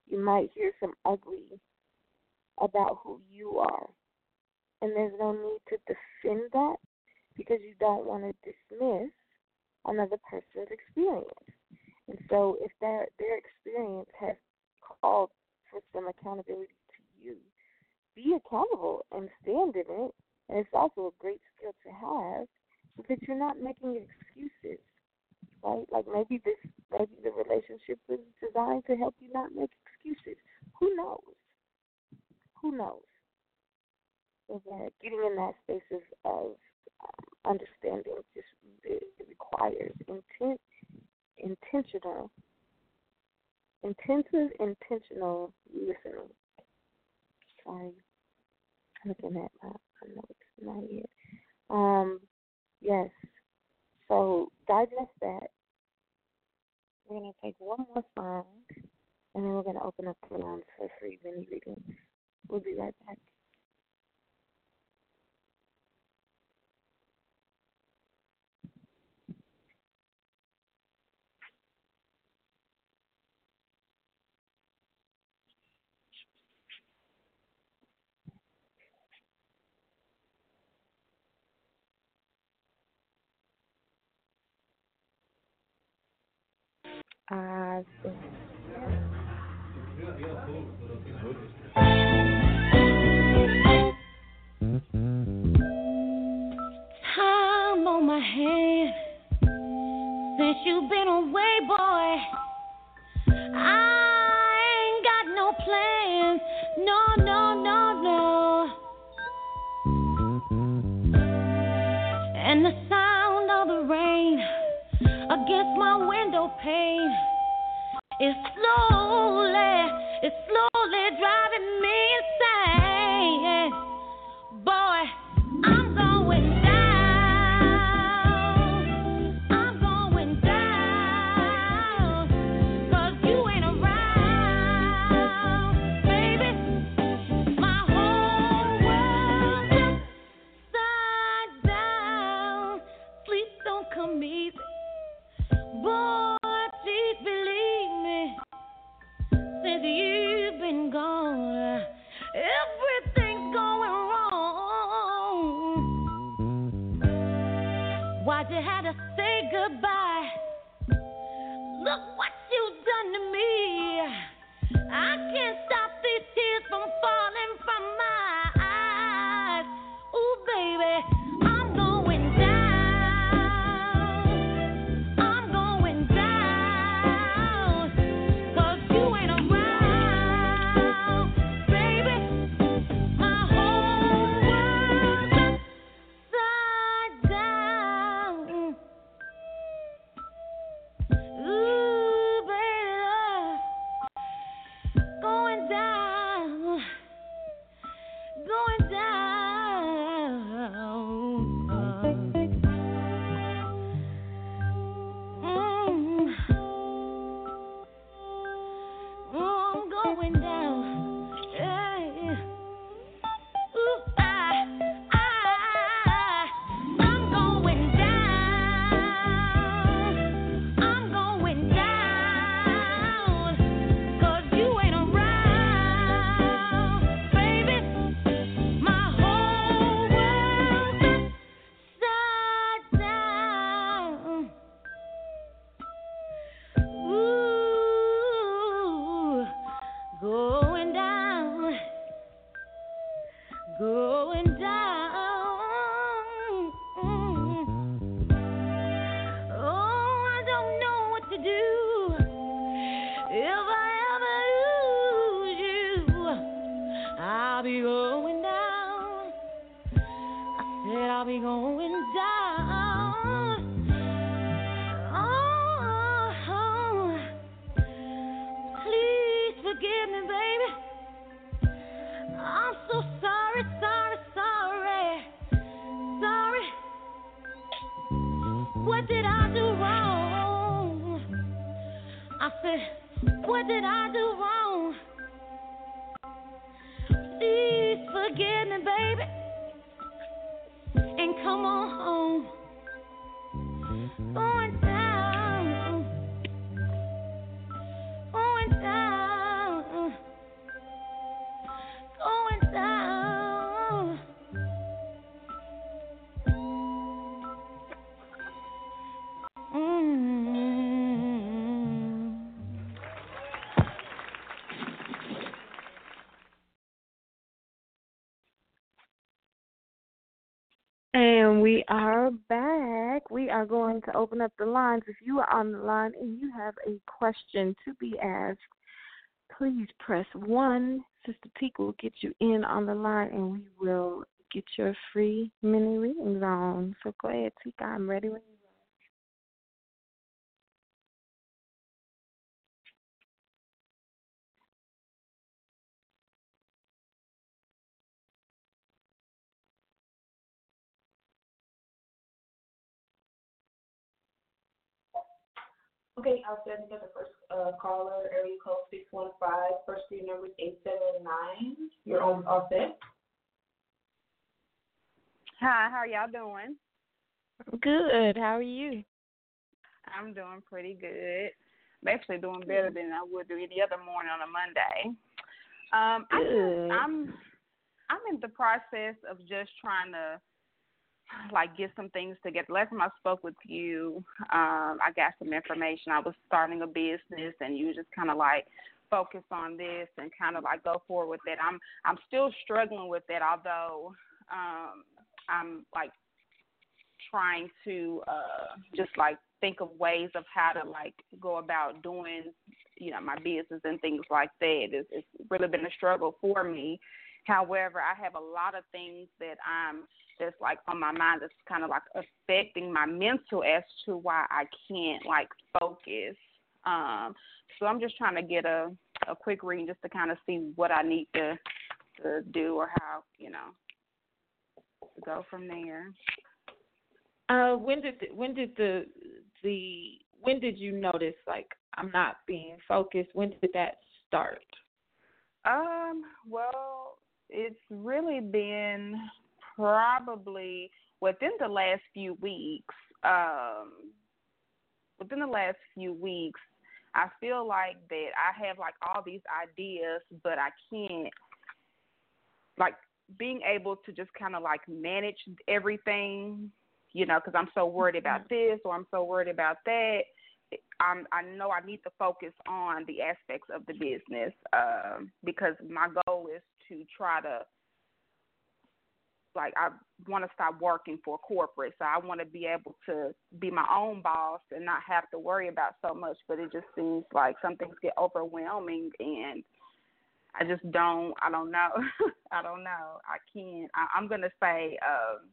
You 0.06 0.18
might 0.18 0.50
hear 0.54 0.72
some 0.80 0.92
ugly 1.04 1.60
about 2.60 2.98
who 3.02 3.20
you 3.30 3.58
are. 3.58 3.88
And 4.80 4.94
there's 4.94 5.12
no 5.18 5.32
need 5.32 5.58
to 5.68 5.76
defend 5.86 6.50
that 6.52 6.76
because 7.36 7.58
you 7.60 7.74
don't 7.80 8.06
want 8.06 8.22
to 8.22 8.32
dismiss 8.44 9.10
another 9.88 10.18
person's 10.28 10.70
experience. 10.70 11.26
And 12.08 12.18
so 12.30 12.56
if 12.60 12.72
their 12.80 13.06
their 13.18 13.38
experience 13.38 14.08
has 14.18 14.36
called 14.80 15.30
for 15.70 15.80
some 15.92 16.08
accountability 16.08 16.72
to 16.92 17.00
you, 17.22 17.36
be 18.16 18.34
accountable 18.34 19.04
and 19.12 19.28
stand 19.42 19.76
in 19.76 19.88
it. 19.88 20.14
And 20.48 20.58
it's 20.58 20.72
also 20.72 21.08
a 21.08 21.20
great 21.20 21.40
skill 21.56 21.74
to 21.84 21.90
have 21.92 22.46
because 22.96 23.18
you're 23.28 23.38
not 23.38 23.60
making 23.60 24.00
excuses, 24.00 24.80
right? 25.62 25.84
Like 25.92 26.06
maybe 26.12 26.40
this, 26.44 26.56
maybe 26.90 27.12
the 27.22 27.30
relationship 27.30 27.98
was 28.08 28.18
designed 28.40 28.84
to 28.86 28.96
help 28.96 29.14
you 29.20 29.30
not 29.32 29.54
make 29.54 29.70
excuses. 29.84 30.40
Who 30.80 30.96
knows? 30.96 31.36
Who 32.62 32.76
knows? 32.76 33.04
So 34.48 34.62
that 34.64 34.86
uh, 34.86 34.88
getting 35.02 35.22
in 35.26 35.36
that 35.36 35.52
space 35.64 35.84
of, 35.92 36.00
of 36.24 36.56
understanding 37.44 38.14
just 38.34 38.46
it, 38.84 39.02
requires 39.28 39.92
intent 40.08 40.60
intentional, 41.38 42.30
intensive, 43.82 44.50
intentional 44.60 45.52
listening. 45.72 46.28
Sorry, 47.64 47.92
looking 49.04 49.36
at 49.36 49.50
my, 49.62 49.70
my 49.70 50.14
notes 50.14 50.34
my 50.64 50.74
head. 50.74 51.06
Um, 51.70 52.20
yes. 52.80 53.08
So 54.08 54.48
digest 54.66 55.12
that. 55.20 55.48
We're 57.08 57.20
gonna 57.20 57.32
take 57.42 57.54
one 57.58 57.86
more 57.94 58.04
song, 58.16 58.44
and 59.34 59.44
then 59.44 59.52
we're 59.52 59.62
gonna 59.62 59.84
open 59.84 60.08
up 60.08 60.16
the 60.30 60.38
lines 60.38 60.64
for 60.76 60.88
free 61.00 61.18
mini 61.24 61.48
readings. 61.50 61.96
We'll 62.48 62.60
be 62.60 62.74
right 62.74 62.94
back. 63.06 63.18
I 87.30 87.84
think. 88.02 88.14
Time 97.14 97.86
on 97.86 98.06
my 98.06 98.18
hand 98.18 98.94
since 100.38 100.56
you've 100.64 100.88
been 100.88 101.08
away, 101.08 101.60
boy. 101.68 102.47
My 116.48 116.54
window 116.56 117.12
pane 119.38 119.47
open 324.18 324.40
up 324.40 324.52
the 324.58 324.66
lines. 324.66 325.04
If 325.06 325.16
you 325.24 325.38
are 325.38 325.50
on 325.50 325.72
the 325.72 325.78
line 325.78 326.12
and 326.20 326.38
you 326.38 326.50
have 326.56 326.74
a 326.86 327.00
question 327.06 327.74
to 327.84 327.94
be 327.94 328.18
asked, 328.18 328.58
please 329.56 329.88
press 329.98 330.26
one. 330.34 331.04
Sister 331.24 331.48
Teak 331.58 331.78
will 331.78 331.94
get 332.00 332.12
you 332.20 332.34
in 332.40 332.64
on 332.64 332.86
the 332.86 332.94
line 332.94 333.28
and 333.28 333.52
we 333.52 333.66
will 333.80 334.24
get 334.52 334.64
your 334.76 334.94
free 335.12 335.50
mini 335.62 335.98
readings 335.98 336.42
on. 336.42 336.94
So 337.02 337.14
go 337.22 337.28
ahead, 337.28 337.52
Tika. 337.62 337.84
I'm 337.84 338.08
ready 338.08 338.28
when 338.28 338.42
you 338.48 338.57
Okay, 356.18 356.42
I'll 356.48 356.58
send 356.66 356.90
you 356.90 356.98
the 356.98 357.06
first 357.14 357.30
uh, 357.48 357.78
caller, 357.80 358.26
area 358.34 358.58
code 358.64 358.90
615. 358.90 359.38
First 359.86 360.02
three 360.08 360.26
numbers 360.26 360.50
879. 360.58 361.90
You're 362.04 362.22
on 362.22 362.44
all 362.44 362.66
set. 362.72 362.98
Hi, 365.60 365.88
how 365.90 366.02
are 366.02 366.06
y'all 366.08 366.26
doing? 366.26 366.74
Good. 367.82 368.36
How 368.36 368.58
are 368.58 368.62
you? 368.62 369.04
I'm 370.10 370.34
doing 370.34 370.62
pretty 370.68 370.98
good. 371.00 371.50
I'm 372.02 372.08
actually 372.08 372.38
doing 372.38 372.60
better 372.66 372.90
than 372.90 373.12
I 373.14 373.22
would 373.22 373.46
do 373.46 373.54
any 373.54 373.78
other 373.78 374.02
morning 374.02 374.32
on 374.34 374.42
a 374.42 374.50
Monday. 374.50 375.14
Um, 375.94 376.26
I'm, 376.30 376.42
Good. 376.42 376.90
I'm 376.90 377.34
I'm 378.10 378.24
in 378.34 378.40
the 378.40 378.48
process 378.48 379.14
of 379.30 379.38
just 379.46 379.70
trying 379.80 380.12
to 380.12 380.40
like 381.52 381.76
get 381.76 381.90
some 381.96 382.10
things 382.10 382.36
together. 382.44 382.66
Last 382.70 382.90
time 382.90 383.00
I 383.00 383.08
spoke 383.18 383.44
with 383.44 383.54
you, 383.64 384.24
um, 384.52 384.98
I 385.02 385.10
got 385.14 385.34
some 385.38 385.52
information. 385.52 386.12
I 386.12 386.20
was 386.20 386.34
starting 386.46 386.82
a 386.82 386.86
business, 386.86 387.54
and 387.60 387.76
you 387.76 387.94
just 387.94 388.08
kind 388.14 388.30
of 388.30 388.36
like 388.36 388.66
focus 389.10 389.42
on 389.50 389.76
this 389.76 390.08
and 390.18 390.30
kind 390.38 390.56
of 390.56 390.64
like 390.64 390.84
go 390.84 391.02
forward 391.06 391.30
with 391.30 391.40
it. 391.46 391.58
I'm 391.62 391.78
I'm 392.04 392.18
still 392.26 392.50
struggling 392.62 393.08
with 393.08 393.24
it, 393.28 393.42
although 393.42 394.12
um, 394.52 395.04
I'm 395.48 395.86
like 395.94 396.10
trying 397.30 397.68
to 397.84 398.22
uh, 398.26 398.76
just 398.96 399.10
like 399.16 399.38
think 399.60 399.80
of 399.80 399.90
ways 399.98 400.30
of 400.34 400.44
how 400.52 400.72
to 400.72 400.88
like 400.88 401.14
go 401.40 401.58
about 401.58 402.02
doing 402.02 402.44
you 402.98 403.10
know 403.10 403.20
my 403.20 403.36
business 403.36 403.80
and 403.84 404.00
things 404.00 404.22
like 404.30 404.50
that. 404.60 404.88
It's, 404.92 405.08
it's 405.10 405.26
really 405.50 405.68
been 405.68 405.86
a 405.86 405.90
struggle 405.96 406.36
for 406.40 406.64
me. 406.64 407.00
However, 407.46 408.00
I 408.00 408.20
have 408.22 408.34
a 408.34 408.40
lot 408.40 408.76
of 408.76 408.84
things 408.92 409.28
that 409.40 409.56
I'm 409.64 410.02
that's 410.38 410.56
like 410.60 410.78
on 410.88 411.00
my 411.00 411.12
mind 411.12 411.40
that's 411.42 411.52
kind 411.68 411.84
of 411.84 411.90
like 411.90 412.02
affecting 412.14 412.92
my 412.92 413.06
mental 413.06 413.64
as 413.64 413.82
to 414.04 414.16
why 414.16 414.46
I 414.50 414.64
can't 414.88 415.24
like 415.26 415.48
focus. 415.78 416.36
Um, 416.84 417.34
so 417.78 417.86
I'm 417.86 418.00
just 418.00 418.16
trying 418.16 418.36
to 418.36 418.42
get 418.42 418.64
a 418.64 418.90
a 419.28 419.34
quick 419.34 419.62
read 419.62 419.88
just 419.88 420.00
to 420.02 420.08
kind 420.08 420.30
of 420.30 420.38
see 420.46 420.70
what 420.76 420.90
I 420.90 421.02
need 421.02 421.28
to 421.34 421.58
to 422.22 422.42
do 422.52 422.76
or 422.76 422.90
how 423.00 423.22
you 423.38 423.50
know 423.50 423.74
to 425.14 425.20
go 425.24 425.44
from 425.50 425.68
there. 425.68 426.06
Uh, 427.48 427.76
when 427.76 428.00
did 428.00 428.14
the, 428.20 428.26
when 428.34 428.54
did 428.54 428.76
the 428.76 429.06
the 429.62 430.18
when 430.40 430.60
did 430.60 430.78
you 430.78 430.92
notice 430.92 431.34
like 431.46 431.68
I'm 431.96 432.10
not 432.12 432.36
being 432.46 432.76
focused? 432.86 433.30
When 433.32 433.50
did 433.60 433.70
that 433.74 433.96
start? 434.26 434.64
Um, 435.64 436.22
well, 436.48 437.18
it's 437.50 437.80
really 437.90 438.40
been 438.40 439.20
probably 439.78 440.90
within 441.20 441.50
the 441.60 441.68
last 441.68 442.02
few 442.12 442.34
weeks. 442.40 442.94
Um, 443.22 444.12
within 445.18 445.40
the 445.40 445.46
last 445.46 445.76
few 445.94 446.12
weeks, 446.12 446.60
I 447.14 447.28
feel 447.40 447.66
like 447.66 447.96
that 448.10 448.28
I 448.36 448.66
have 448.66 448.78
like 448.78 448.94
all 449.02 449.22
these 449.24 449.40
ideas, 449.62 450.20
but 450.42 450.58
I 450.58 450.70
can't 450.92 451.32
like 452.78 452.94
being 453.38 453.60
able 453.62 453.96
to 454.06 454.12
just 454.12 454.30
kind 454.38 454.54
of 454.56 454.62
like 454.62 454.80
manage 454.88 455.36
everything, 455.66 456.70
you 457.12 457.26
know, 457.26 457.40
because 457.44 457.58
I'm 457.58 457.70
so 457.74 457.86
worried 457.86 458.16
about 458.16 458.42
Mm-hmm. 458.42 458.70
this 458.72 458.80
or 458.84 458.94
I'm 458.94 459.06
so 459.10 459.24
worried 459.24 459.48
about 459.48 459.76
that. 459.86 460.20
I'm, 461.00 461.26
I 461.32 461.42
know 461.42 461.70
I 461.70 461.84
need 461.84 462.00
to 462.04 462.10
focus 462.18 462.52
on 462.68 463.04
the 463.06 463.22
aspects 463.22 463.68
of 463.74 463.86
the 463.86 463.94
business 463.94 464.52
um, 464.72 465.32
because 465.44 465.74
my 465.88 466.08
goal 466.26 466.48
is 466.54 466.62
to 466.88 467.04
try 467.16 467.40
to 467.40 467.60
like 469.58 469.74
I 469.76 469.90
want 470.26 470.44
to 470.44 470.50
stop 470.54 470.80
working 470.80 471.18
for 471.24 471.36
corporate, 471.38 471.92
so 471.98 472.06
I 472.06 472.24
want 472.24 472.40
to 472.40 472.46
be 472.46 472.64
able 472.64 472.96
to 473.06 473.34
be 473.58 473.70
my 473.70 473.86
own 473.94 474.22
boss 474.22 474.60
and 474.74 474.86
not 474.86 475.00
have 475.06 475.28
to 475.30 475.38
worry 475.38 475.68
about 475.68 475.96
so 476.06 476.14
much. 476.14 476.38
But 476.48 476.60
it 476.60 476.72
just 476.72 476.86
seems 476.96 477.24
like 477.34 477.56
some 477.60 477.76
things 477.76 477.96
get 478.00 478.14
overwhelming, 478.16 479.10
and 479.18 479.62
I 480.58 480.64
just 480.64 480.88
don't. 480.92 481.34
I 481.42 481.50
don't 481.50 481.70
know. 481.70 481.90
I 482.52 482.62
don't 482.62 482.84
know. 482.84 483.18
I 483.26 483.36
can't. 483.52 483.90
I, 483.94 484.06
I'm 484.16 484.28
gonna 484.28 484.50
say 484.62 484.96
um, 485.04 485.50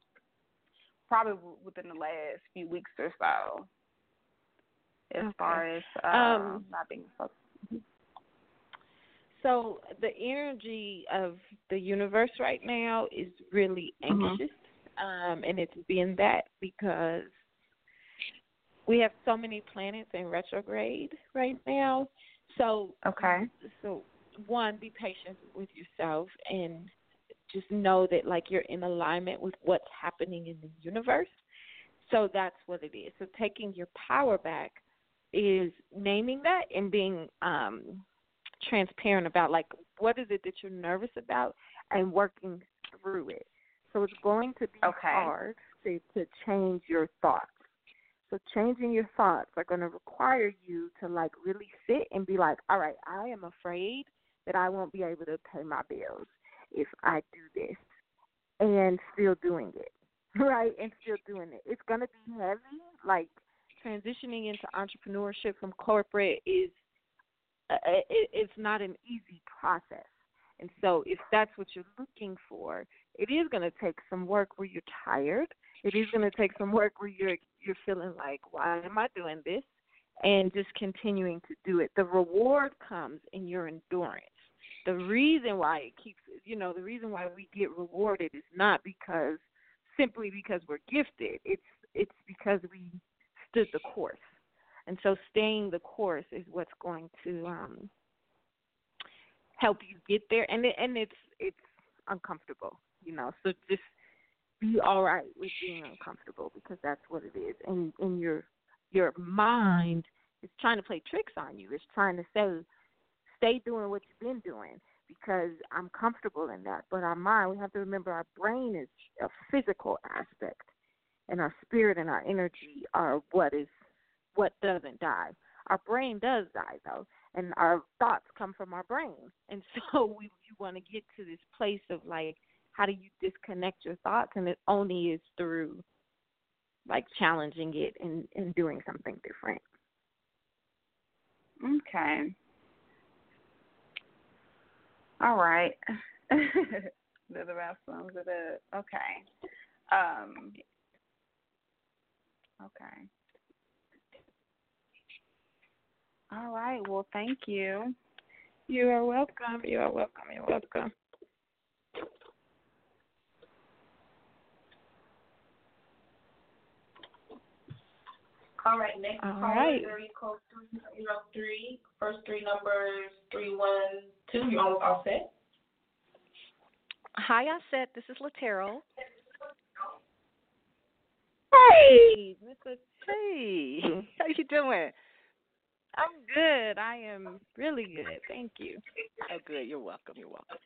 probably 1.10 1.34
within 1.64 1.90
the 1.90 2.00
last 2.00 2.42
few 2.54 2.70
weeks 2.70 2.92
or 3.00 3.12
so, 3.20 3.66
as 5.16 5.24
Okay. 5.24 5.34
far 5.38 5.68
as 5.78 5.84
uh, 6.04 6.08
Um, 6.08 6.66
not 6.72 6.88
being 6.90 7.06
focused. 7.18 7.36
So 9.46 9.80
the 10.02 10.10
energy 10.20 11.06
of 11.14 11.38
the 11.70 11.78
universe 11.78 12.32
right 12.40 12.62
now 12.64 13.06
is 13.16 13.28
really 13.52 13.94
Mhm. 14.10 14.40
anxious, 14.40 14.56
um, 14.98 15.44
and 15.44 15.60
it's 15.60 15.78
been 15.88 16.16
that 16.18 16.46
because 16.62 17.22
we 18.88 18.98
have 19.00 19.12
so 19.24 19.38
many 19.38 19.62
planets 19.72 20.10
in 20.14 20.30
retrograde 20.30 21.12
right 21.36 21.58
now. 21.68 22.08
So 22.58 22.96
Okay. 23.06 23.48
so 23.84 24.04
one, 24.48 24.78
be 24.78 24.92
patient 25.00 25.38
with 25.54 25.70
yourself 25.76 26.28
and 26.50 26.90
just 27.54 27.70
know 27.70 28.08
that 28.10 28.26
like 28.26 28.50
you're 28.50 28.62
in 28.62 28.82
alignment 28.82 29.40
with 29.42 29.54
what's 29.64 29.86
happening 30.02 30.48
in 30.48 30.58
the 30.64 30.72
universe. 30.82 31.28
So 32.10 32.30
that's 32.34 32.56
what 32.66 32.82
it 32.82 32.98
is. 32.98 33.14
So 33.20 33.28
taking 33.38 33.76
your 33.76 33.90
power 34.08 34.40
back 34.40 34.72
is 35.34 35.72
naming 35.96 36.42
that 36.44 36.64
and 36.76 36.90
being 36.90 37.28
um 37.44 38.02
transparent 38.70 39.28
about 39.28 39.52
like 39.52 39.68
what 40.00 40.18
is 40.18 40.28
it 40.30 40.42
that 40.44 40.54
you're 40.62 40.72
nervous 40.72 41.10
about 41.18 41.56
and 41.92 42.12
working 42.12 42.62
through 43.02 43.30
it. 43.30 43.48
So 43.94 44.04
it's 44.04 44.14
going 44.22 44.54
to 44.60 44.68
be 44.68 44.80
Okay. 44.84 44.96
hard 45.02 45.56
to 45.84 46.00
to 46.14 46.26
change 46.46 46.84
your 46.88 47.08
thoughts. 47.22 47.50
So 48.30 48.40
changing 48.54 48.92
your 48.92 49.10
thoughts 49.16 49.52
are 49.56 49.64
going 49.64 49.82
to 49.82 49.88
require 49.88 50.54
you 50.66 50.90
to 51.00 51.08
like 51.08 51.32
really 51.46 51.70
sit 51.88 52.08
and 52.12 52.26
be 52.26 52.38
like, 52.38 52.58
all 52.70 52.80
right, 52.80 52.96
I 53.06 53.28
am 53.28 53.44
afraid 53.44 54.06
that 54.46 54.56
I 54.56 54.70
won't 54.70 54.92
be 54.92 55.04
able 55.04 55.26
to 55.26 55.38
pay 55.54 55.64
my 55.64 55.82
bills 55.88 56.28
if 56.72 56.88
I 57.04 57.22
do 57.32 57.40
this, 57.62 57.78
and 58.60 59.00
still 59.14 59.36
doing 59.42 59.72
it, 59.76 59.92
right? 60.40 60.72
And 60.82 60.92
still 61.02 61.18
doing 61.26 61.50
it. 61.54 61.62
It's 61.66 61.82
going 61.88 62.02
to 62.02 62.08
be 62.08 62.34
heavy. 62.34 62.60
Like 63.06 63.30
transitioning 63.86 64.50
into 64.50 64.68
entrepreneurship 64.76 65.56
from 65.60 65.72
corporate 65.74 66.42
is 66.46 66.72
Uh, 67.70 67.76
it, 68.10 68.30
it's 68.34 68.54
not 68.58 68.82
an 68.82 68.96
easy 69.06 69.42
process. 69.60 70.06
And 70.60 70.70
so, 70.80 71.04
if 71.06 71.20
that's 71.32 71.52
what 71.58 71.68
you're 71.74 71.84
looking 72.00 72.38
for, 72.48 72.86
it 73.16 73.32
is 73.32 73.48
going 73.50 73.64
to 73.64 73.74
take 73.82 73.98
some 74.10 74.26
work 74.26 74.58
where 74.58 74.68
you're 74.68 74.82
tired. 75.04 75.54
It 75.84 75.96
is 75.96 76.08
going 76.12 76.30
to 76.30 76.36
take 76.36 76.52
some 76.58 76.72
work 76.72 76.94
where 77.00 77.10
you're 77.10 77.38
you're 77.62 77.76
feeling 77.86 78.14
like, 78.18 78.42
why 78.52 78.80
am 78.84 78.98
I 78.98 79.08
doing 79.16 79.42
this? 79.46 79.64
And 80.24 80.54
just 80.54 80.74
continuing 80.76 81.42
to 81.42 81.56
do 81.66 81.80
it. 81.80 81.92
The 81.96 82.06
reward 82.06 82.72
comes 82.88 83.20
in 83.34 83.48
your 83.48 83.68
endurance. 83.68 84.24
The 84.86 84.94
reason 84.94 85.58
why 85.58 85.80
it 85.80 85.94
keeps, 86.02 86.20
you 86.44 86.56
know, 86.56 86.72
the 86.72 86.82
reason 86.82 87.10
why 87.10 87.28
we 87.36 87.50
get 87.54 87.76
rewarded 87.76 88.32
is 88.34 88.44
not 88.56 88.84
because 88.84 89.38
simply 89.98 90.30
because 90.30 90.62
we're 90.68 90.80
gifted. 90.90 91.40
It's 91.44 91.62
it's 91.94 92.12
because 92.28 92.60
we 92.72 92.92
stood 93.50 93.68
the 93.74 93.80
course. 93.80 94.18
And 94.88 94.98
so 95.02 95.16
staying 95.32 95.72
the 95.72 95.80
course 95.80 96.26
is 96.32 96.44
what's 96.52 96.72
going 96.82 97.10
to 97.24 97.48
um 97.48 97.90
help 99.58 99.78
you 99.88 99.98
get 100.08 100.22
there 100.30 100.50
and 100.52 100.66
it, 100.66 100.76
and 100.78 100.98
it's 100.98 101.12
it's 101.40 101.58
uncomfortable, 102.08 102.80
you 103.04 103.16
know. 103.16 103.32
So 103.44 103.52
just 103.70 103.82
be 104.60 104.80
all 104.80 105.04
right 105.04 105.26
with 105.38 105.52
being 105.66 105.84
uncomfortable 105.86 106.52
because 106.54 106.78
that's 106.84 107.02
what 107.10 107.24
it 107.24 107.38
is. 107.38 107.56
And 107.68 107.94
and 108.00 108.20
your 108.20 108.46
your 108.92 109.14
mind 109.18 110.06
is 110.44 110.50
trying 110.60 110.78
to 110.78 110.84
play 110.84 111.02
tricks 111.10 111.34
on 111.38 111.58
you. 111.58 111.70
It's 111.72 111.84
trying 111.94 112.18
to 112.18 112.24
say, 112.34 112.48
stay 113.38 113.62
doing 113.66 113.90
what 113.90 114.04
you've 114.08 114.28
been 114.28 114.40
doing 114.40 114.80
because 115.08 115.52
I'm 115.72 115.90
comfortable 115.90 116.50
in 116.50 116.64
that. 116.64 116.86
But 116.90 117.04
our 117.04 117.16
mind, 117.16 117.52
we 117.52 117.58
have 117.58 117.72
to 117.74 117.80
remember 117.80 118.12
our 118.12 118.26
brain 118.38 118.76
is 118.76 118.88
a 119.22 119.28
physical 119.52 119.98
aspect 120.16 120.70
and 121.30 121.40
our 121.40 121.54
spirit 121.66 121.98
and 121.98 122.10
our 122.10 122.24
energy 122.28 122.84
are 122.94 123.22
what 123.32 123.54
is 123.54 123.68
what 124.36 124.54
doesn't 124.62 125.00
die. 125.00 125.32
Our 125.68 125.80
brain 125.86 126.20
does 126.20 126.46
die 126.54 126.80
though, 126.86 127.06
and 127.34 127.54
our 127.58 127.82
thoughts 128.00 128.26
come 128.38 128.54
from 128.54 128.74
our 128.74 128.84
brain. 128.84 129.16
And 129.50 129.62
so 129.92 130.06
we 130.06 130.26
you 130.26 130.56
want 130.60 130.76
to 130.76 130.82
get 130.92 131.04
to 131.18 131.26
this 131.26 131.40
place 131.58 131.82
of 131.90 132.02
like 132.06 132.38
how 132.72 132.86
do 132.86 132.92
you 132.92 133.10
disconnect 133.22 133.86
your 133.86 133.96
thoughts 134.04 134.32
and 134.36 134.48
it 134.48 134.60
only 134.68 135.08
is 135.08 135.22
through 135.38 135.82
like 136.88 137.06
challenging 137.18 137.74
it 137.76 137.96
and, 138.02 138.28
and 138.36 138.54
doing 138.56 138.82
something 138.86 139.20
different. 139.26 139.62
Okay. 141.64 142.36
All 145.22 145.38
right. 145.38 145.74
That 147.34 147.50
about 147.50 147.78
sums 147.88 148.12
it. 148.16 148.62
Okay. 148.76 148.98
Um. 149.92 150.52
Okay. 152.62 153.02
All 156.36 156.54
right. 156.54 156.82
Well, 156.88 157.06
thank 157.14 157.40
you. 157.48 157.94
You 158.68 158.90
are 158.90 159.06
welcome. 159.06 159.62
You 159.64 159.80
are 159.80 159.92
welcome. 159.92 160.24
You're 160.34 160.46
welcome. 160.46 160.92
All 168.66 168.80
right, 168.80 169.00
next 169.00 169.24
All 169.24 169.34
caller, 169.34 169.54
right. 169.54 169.84
area 169.84 170.08
code 170.20 170.38
three 170.52 170.80
zero 170.98 171.22
three. 171.34 171.80
First 172.00 172.20
three 172.26 172.44
numbers 172.44 173.12
three 173.32 173.56
one 173.56 174.10
two. 174.32 174.50
You're 174.50 174.62
almost 174.62 174.82
all 174.82 175.04
set. 175.04 175.32
Hi, 177.14 177.46
Auset. 177.46 177.86
This 177.94 178.04
is 178.10 178.18
Laterrell. 178.18 178.80
Hey, 181.54 182.36
Mr. 182.44 182.76
Hey, 183.08 183.82
how 184.18 184.26
you 184.36 184.44
doing? 184.50 184.90
I'm 185.98 186.34
good. 186.34 186.78
I 186.78 186.96
am 186.96 187.40
really 187.58 187.86
good. 187.96 188.20
Thank 188.28 188.52
you. 188.58 188.80
Oh, 189.32 189.38
good. 189.46 189.68
You're 189.68 189.80
welcome. 189.80 190.16
You're 190.18 190.28
welcome. 190.28 190.58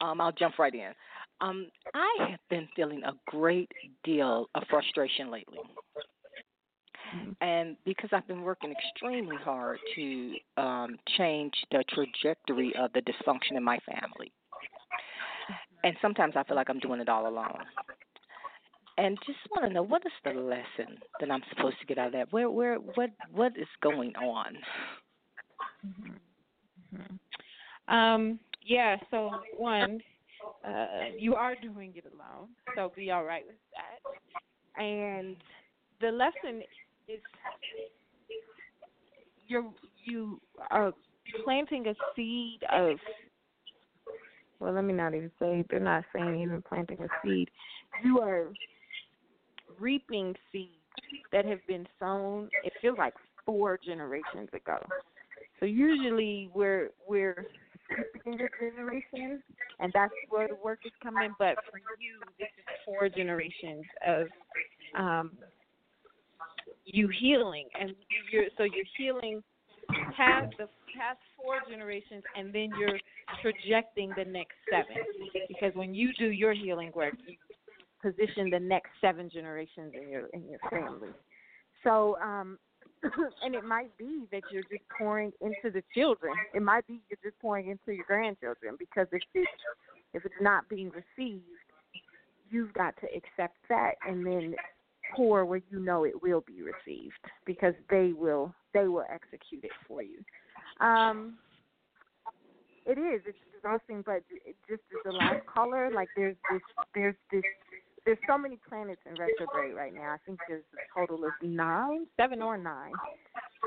Um, 0.00 0.20
I'll 0.20 0.32
jump 0.32 0.58
right 0.58 0.74
in. 0.74 0.92
Um, 1.40 1.68
I 1.94 2.30
have 2.30 2.40
been 2.50 2.68
feeling 2.76 3.02
a 3.04 3.12
great 3.26 3.70
deal 4.04 4.48
of 4.54 4.62
frustration 4.68 5.30
lately. 5.30 5.58
And 7.40 7.76
because 7.84 8.10
I've 8.12 8.26
been 8.28 8.42
working 8.42 8.72
extremely 8.72 9.36
hard 9.36 9.78
to 9.94 10.34
um, 10.56 10.98
change 11.16 11.54
the 11.70 11.82
trajectory 11.88 12.74
of 12.78 12.92
the 12.92 13.00
dysfunction 13.00 13.56
in 13.56 13.64
my 13.64 13.78
family. 13.90 14.32
And 15.84 15.96
sometimes 16.02 16.34
I 16.36 16.42
feel 16.42 16.56
like 16.56 16.68
I'm 16.68 16.80
doing 16.80 17.00
it 17.00 17.08
all 17.08 17.26
alone. 17.26 17.64
And 18.98 19.16
just 19.24 19.38
want 19.52 19.68
to 19.68 19.72
know 19.72 19.82
what 19.82 20.02
is 20.04 20.12
the 20.24 20.38
lesson 20.38 20.98
that 21.20 21.30
I'm 21.30 21.42
supposed 21.54 21.76
to 21.80 21.86
get 21.86 21.98
out 21.98 22.08
of 22.08 22.12
that? 22.14 22.32
Where, 22.32 22.50
where, 22.50 22.76
what, 22.76 23.10
what 23.32 23.52
is 23.56 23.68
going 23.80 24.14
on? 24.16 24.56
Mm-hmm. 25.86 27.94
Um, 27.94 28.40
yeah, 28.66 28.96
so 29.10 29.30
one, 29.56 30.00
uh, 30.66 30.86
you 31.16 31.36
are 31.36 31.54
doing 31.62 31.92
it 31.94 32.04
alone, 32.06 32.48
so 32.74 32.92
be 32.94 33.12
all 33.12 33.24
right 33.24 33.44
with 33.46 33.56
that. 33.74 34.82
And 34.82 35.36
the 36.00 36.10
lesson 36.10 36.62
is 37.08 37.20
you're 39.46 39.70
you 40.04 40.40
are 40.70 40.92
planting 41.44 41.86
a 41.86 41.94
seed 42.14 42.60
of 42.70 42.98
well 44.60 44.72
let 44.72 44.84
me 44.84 44.92
not 44.92 45.14
even 45.14 45.30
say 45.38 45.64
they're 45.70 45.80
not 45.80 46.04
saying 46.14 46.40
even 46.40 46.62
planting 46.62 46.98
a 47.00 47.08
seed 47.22 47.50
you 48.04 48.20
are 48.20 48.48
reaping 49.80 50.34
seeds 50.52 50.72
that 51.32 51.44
have 51.44 51.60
been 51.66 51.86
sown 51.98 52.48
it 52.64 52.72
feels 52.80 52.98
like 52.98 53.14
four 53.44 53.78
generations 53.82 54.48
ago. 54.52 54.78
So 55.60 55.66
usually 55.66 56.50
we're 56.54 56.90
we're 57.08 57.46
skipping 57.84 58.34
a 58.34 58.48
generation 58.60 59.42
and 59.80 59.90
that's 59.94 60.12
where 60.28 60.48
the 60.48 60.56
work 60.62 60.80
is 60.84 60.92
coming. 61.02 61.34
But 61.38 61.56
for 61.70 61.78
you 61.98 62.20
this 62.38 62.48
is 62.58 62.64
four 62.84 63.08
generations 63.08 63.84
of 64.06 64.26
um 64.98 65.32
you 66.84 67.08
healing 67.20 67.68
and 67.78 67.94
you're 68.32 68.44
so 68.56 68.64
you're 68.64 68.84
healing 68.96 69.42
past 70.16 70.52
the 70.58 70.68
past 70.96 71.18
four 71.36 71.60
generations 71.70 72.22
and 72.36 72.52
then 72.52 72.70
you're 72.78 72.98
projecting 73.40 74.12
the 74.16 74.24
next 74.24 74.56
seven. 74.70 75.02
Because 75.48 75.74
when 75.74 75.94
you 75.94 76.10
do 76.18 76.26
your 76.26 76.52
healing 76.52 76.92
work 76.94 77.14
you 77.26 77.36
position 78.00 78.50
the 78.50 78.60
next 78.60 78.90
seven 79.00 79.30
generations 79.32 79.92
in 79.94 80.08
your 80.08 80.26
in 80.28 80.48
your 80.48 80.60
family. 80.70 81.08
So 81.84 82.16
um 82.22 82.58
and 83.44 83.54
it 83.54 83.64
might 83.64 83.96
be 83.96 84.24
that 84.32 84.42
you're 84.52 84.62
just 84.62 84.82
pouring 84.98 85.32
into 85.40 85.70
the 85.72 85.82
children. 85.94 86.32
It 86.54 86.62
might 86.62 86.86
be 86.86 87.00
you're 87.08 87.30
just 87.30 87.40
pouring 87.40 87.68
into 87.68 87.92
your 87.92 88.04
grandchildren 88.06 88.76
because 88.78 89.06
if 89.12 89.22
it's 89.34 89.50
if 90.14 90.24
it's 90.24 90.34
not 90.40 90.68
being 90.68 90.90
received 90.90 91.44
you've 92.50 92.72
got 92.72 92.94
to 93.00 93.06
accept 93.06 93.56
that 93.68 93.92
and 94.06 94.24
then 94.26 94.54
pour 95.14 95.44
where 95.44 95.60
you 95.70 95.80
know 95.80 96.04
it 96.04 96.22
will 96.22 96.42
be 96.46 96.60
received 96.62 97.12
because 97.46 97.74
they 97.90 98.12
will 98.12 98.54
they 98.74 98.88
will 98.88 99.04
execute 99.12 99.64
it 99.64 99.70
for 99.86 100.02
you. 100.02 100.18
Um, 100.84 101.34
it 102.86 102.98
is 102.98 103.22
it's 103.26 103.38
exhausting, 103.56 104.02
but 104.04 104.22
it 104.30 104.56
just 104.68 104.82
as 104.92 104.98
the 105.04 105.12
last 105.12 105.44
caller, 105.46 105.90
like 105.90 106.08
there's 106.16 106.36
this 106.50 106.62
there's 106.94 107.16
this 107.30 107.42
there's 108.08 108.18
so 108.26 108.38
many 108.38 108.58
planets 108.66 109.02
in 109.04 109.12
retrograde 109.16 109.76
right 109.76 109.92
now. 109.92 110.14
I 110.14 110.16
think 110.24 110.38
there's 110.48 110.64
a 110.72 110.98
total 110.98 111.26
of 111.26 111.32
nine, 111.42 112.06
seven 112.16 112.40
or 112.40 112.56
nine. 112.56 112.92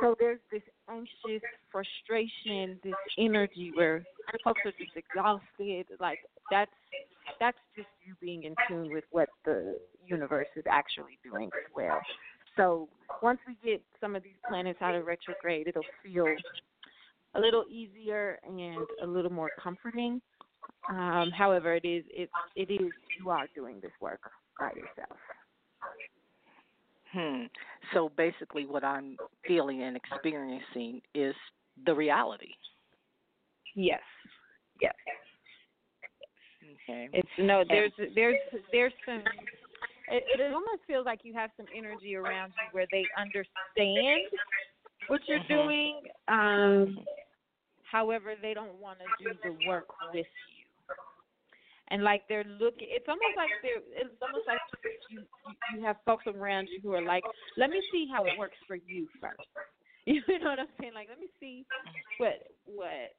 So 0.01 0.15
there's 0.19 0.39
this 0.51 0.63
anxious 0.89 1.47
frustration, 1.71 2.79
this 2.83 2.95
energy 3.19 3.71
where 3.75 4.03
folks 4.43 4.61
are 4.65 4.71
just 4.71 4.97
exhausted. 4.97 5.85
Like 5.99 6.17
that's 6.49 6.71
that's 7.39 7.57
just 7.75 7.87
you 8.03 8.15
being 8.19 8.45
in 8.45 8.55
tune 8.67 8.91
with 8.91 9.03
what 9.11 9.29
the 9.45 9.77
universe 10.07 10.47
is 10.55 10.63
actually 10.67 11.19
doing 11.23 11.45
as 11.47 11.71
well. 11.75 12.01
So 12.57 12.89
once 13.21 13.39
we 13.47 13.55
get 13.63 13.83
some 13.99 14.15
of 14.15 14.23
these 14.23 14.41
planets 14.49 14.79
out 14.81 14.95
of 14.95 15.05
retrograde, 15.05 15.67
it'll 15.67 15.83
feel 16.03 16.25
a 17.35 17.39
little 17.39 17.65
easier 17.69 18.39
and 18.43 18.87
a 19.03 19.05
little 19.05 19.31
more 19.31 19.51
comforting. 19.61 20.19
Um, 20.91 21.31
however, 21.31 21.73
it 21.73 21.85
is 21.85 22.03
it 22.09 22.29
it 22.55 22.69
is 22.71 22.93
you 23.17 23.29
are 23.29 23.47
doing 23.55 23.79
this 23.81 23.91
work 24.01 24.19
by 24.59 24.71
yourself. 24.75 25.17
Hmm. 27.13 27.45
So 27.93 28.11
basically, 28.17 28.65
what 28.65 28.83
I'm 28.83 29.17
feeling 29.47 29.83
and 29.83 29.95
experiencing 29.97 31.01
is 31.15 31.35
the 31.85 31.95
reality. 31.95 32.51
Yes. 33.75 34.01
Yes. 34.81 34.93
Okay. 36.63 37.09
It's 37.13 37.29
no. 37.37 37.63
There's 37.67 37.91
there's 38.15 38.37
there's 38.71 38.93
some. 39.05 39.23
It, 40.09 40.23
it 40.37 40.53
almost 40.53 40.81
feels 40.87 41.05
like 41.05 41.19
you 41.23 41.33
have 41.33 41.51
some 41.55 41.67
energy 41.73 42.15
around 42.15 42.49
you 42.49 42.67
where 42.73 42.85
they 42.91 43.07
understand 43.17 44.27
what 45.07 45.21
you're 45.27 45.39
Mhm. 45.39 45.47
doing. 45.47 46.01
Um, 46.27 47.05
however, 47.83 48.35
they 48.41 48.53
don't 48.53 48.75
want 48.75 48.99
to 48.99 49.05
do 49.23 49.37
the 49.43 49.53
work 49.65 49.87
with 50.13 50.25
you. 50.25 50.50
And 51.91 52.03
like 52.03 52.23
they're 52.29 52.45
looking, 52.45 52.87
it's 52.89 53.07
almost 53.09 53.35
like 53.35 53.49
they're. 53.61 53.83
It's 53.93 54.15
almost 54.21 54.47
like 54.47 54.59
you 55.09 55.19
you 55.19 55.77
you 55.77 55.83
have 55.85 55.97
folks 56.05 56.23
around 56.27 56.69
you 56.71 56.79
who 56.81 56.93
are 56.93 57.01
like, 57.05 57.23
let 57.57 57.69
me 57.69 57.81
see 57.91 58.07
how 58.11 58.23
it 58.25 58.37
works 58.39 58.57
for 58.67 58.75
you 58.75 59.07
first. 59.19 59.39
You 60.07 60.19
know 60.39 60.49
what 60.49 60.59
I'm 60.59 60.67
saying? 60.79 60.93
Like, 60.95 61.09
let 61.09 61.19
me 61.19 61.27
see 61.39 61.63
what 62.17 62.41
what 62.65 63.13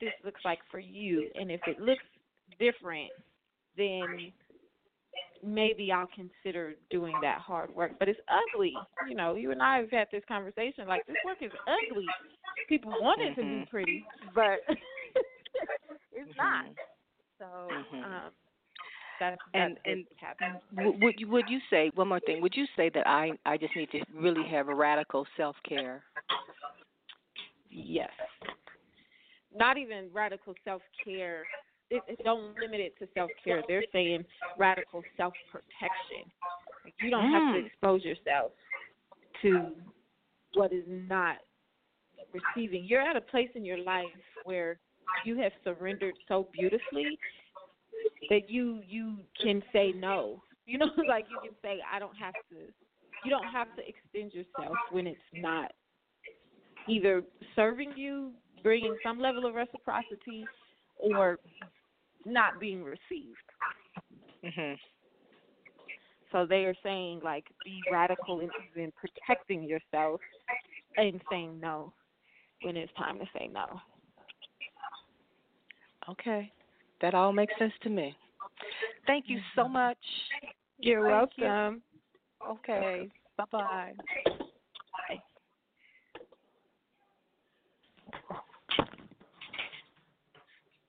this 0.00 0.10
looks 0.24 0.40
like 0.44 0.58
for 0.70 0.80
you, 0.80 1.30
and 1.36 1.52
if 1.52 1.60
it 1.68 1.78
looks 1.78 2.02
different, 2.58 3.10
then 3.76 4.32
maybe 5.44 5.92
I'll 5.92 6.08
consider 6.14 6.74
doing 6.90 7.14
that 7.22 7.38
hard 7.38 7.74
work. 7.74 7.92
But 7.98 8.08
it's 8.08 8.18
ugly. 8.28 8.74
You 9.08 9.14
know, 9.14 9.34
you 9.36 9.52
and 9.52 9.62
I 9.62 9.78
have 9.78 9.90
had 9.90 10.08
this 10.10 10.22
conversation. 10.26 10.88
Like 10.88 11.06
this 11.06 11.16
work 11.24 11.38
is 11.42 11.52
ugly. 11.68 12.06
People 12.68 12.92
want 13.00 13.20
it 13.22 13.34
to 13.36 13.42
be 13.42 13.46
Mhm. 13.46 13.68
pretty, 13.68 14.04
but 14.34 14.58
it's 16.12 16.36
not. 16.36 16.66
So 17.38 17.44
Mhm. 17.44 18.04
um, 18.04 18.32
that's, 19.20 19.42
And- 19.54 19.78
that's 19.84 20.40
and. 20.40 20.60
W- 20.76 20.98
Would 21.04 21.20
you 21.20 21.28
would 21.28 21.48
you 21.48 21.60
say 21.70 21.90
one 21.94 22.08
more 22.08 22.20
thing? 22.20 22.40
Would 22.40 22.56
you 22.56 22.66
say 22.76 22.88
that 22.90 23.06
I 23.06 23.32
I 23.46 23.56
just 23.56 23.74
need 23.76 23.90
to 23.92 24.02
really 24.12 24.42
have 24.44 24.68
a 24.68 24.74
radical 24.74 25.26
self 25.36 25.56
care? 25.62 26.04
Yes. 27.70 28.10
Not 29.54 29.78
even 29.78 30.10
radical 30.12 30.54
self 30.64 30.82
care. 31.04 31.44
It, 31.90 32.02
it 32.08 32.24
don't 32.24 32.58
limit 32.58 32.80
it 32.80 32.98
to 32.98 33.08
self 33.14 33.30
care. 33.44 33.62
They're 33.68 33.84
saying 33.92 34.24
radical 34.56 35.02
self 35.16 35.34
protection. 35.50 36.30
Like 36.84 36.94
you 37.00 37.10
don't 37.10 37.30
have 37.30 37.54
to 37.54 37.60
Mm. 37.60 37.66
expose 37.66 38.04
yourself 38.04 38.52
to 39.42 39.74
what 40.54 40.72
is 40.72 40.84
not 40.86 41.38
receiving. 42.32 42.84
You're 42.84 43.00
at 43.02 43.16
a 43.16 43.20
place 43.20 43.50
in 43.54 43.64
your 43.64 43.78
life 43.78 44.10
where 44.44 44.78
you 45.24 45.38
have 45.38 45.52
surrendered 45.62 46.14
so 46.28 46.48
beautifully 46.52 47.18
that 48.30 48.48
you 48.50 48.80
you 48.86 49.16
can 49.40 49.62
say 49.72 49.92
no. 49.96 50.42
You 50.66 50.78
know, 50.78 50.86
like 51.08 51.26
you 51.30 51.38
can 51.42 51.56
say 51.62 51.80
I 51.90 51.98
don't 51.98 52.16
have 52.16 52.34
to. 52.50 52.56
You 53.24 53.30
don't 53.30 53.46
have 53.52 53.68
to 53.76 53.82
extend 53.86 54.34
yourself 54.34 54.76
when 54.90 55.06
it's 55.06 55.18
not 55.34 55.72
either 56.86 57.22
serving 57.56 57.92
you, 57.96 58.32
bringing 58.62 58.94
some 59.02 59.18
level 59.18 59.46
of 59.46 59.54
reciprocity, 59.54 60.44
or 60.98 61.38
not 62.26 62.60
being 62.60 62.82
received. 62.84 63.38
Mhm. 64.44 64.78
So 66.32 66.44
they 66.44 66.64
are 66.64 66.74
saying 66.82 67.20
like 67.22 67.46
be 67.64 67.80
radical 67.90 68.40
in 68.40 68.50
even 68.70 68.92
protecting 68.92 69.62
yourself 69.62 70.20
and 70.96 71.20
saying 71.30 71.60
no 71.60 71.92
when 72.62 72.76
it's 72.76 72.92
time 72.94 73.18
to 73.18 73.26
say 73.38 73.48
no. 73.52 73.80
Okay. 76.08 76.52
That 77.00 77.14
all 77.14 77.32
makes 77.32 77.52
sense 77.58 77.72
to 77.82 77.90
me. 77.90 78.16
Thank 79.06 79.24
you 79.28 79.40
so 79.54 79.62
mm-hmm. 79.62 79.72
much. 79.72 79.98
You're 80.78 81.08
Thank 81.08 81.32
you. 81.36 81.44
welcome. 81.44 81.82
Okay. 82.50 83.08
Bye 83.36 83.44
bye. 83.50 83.92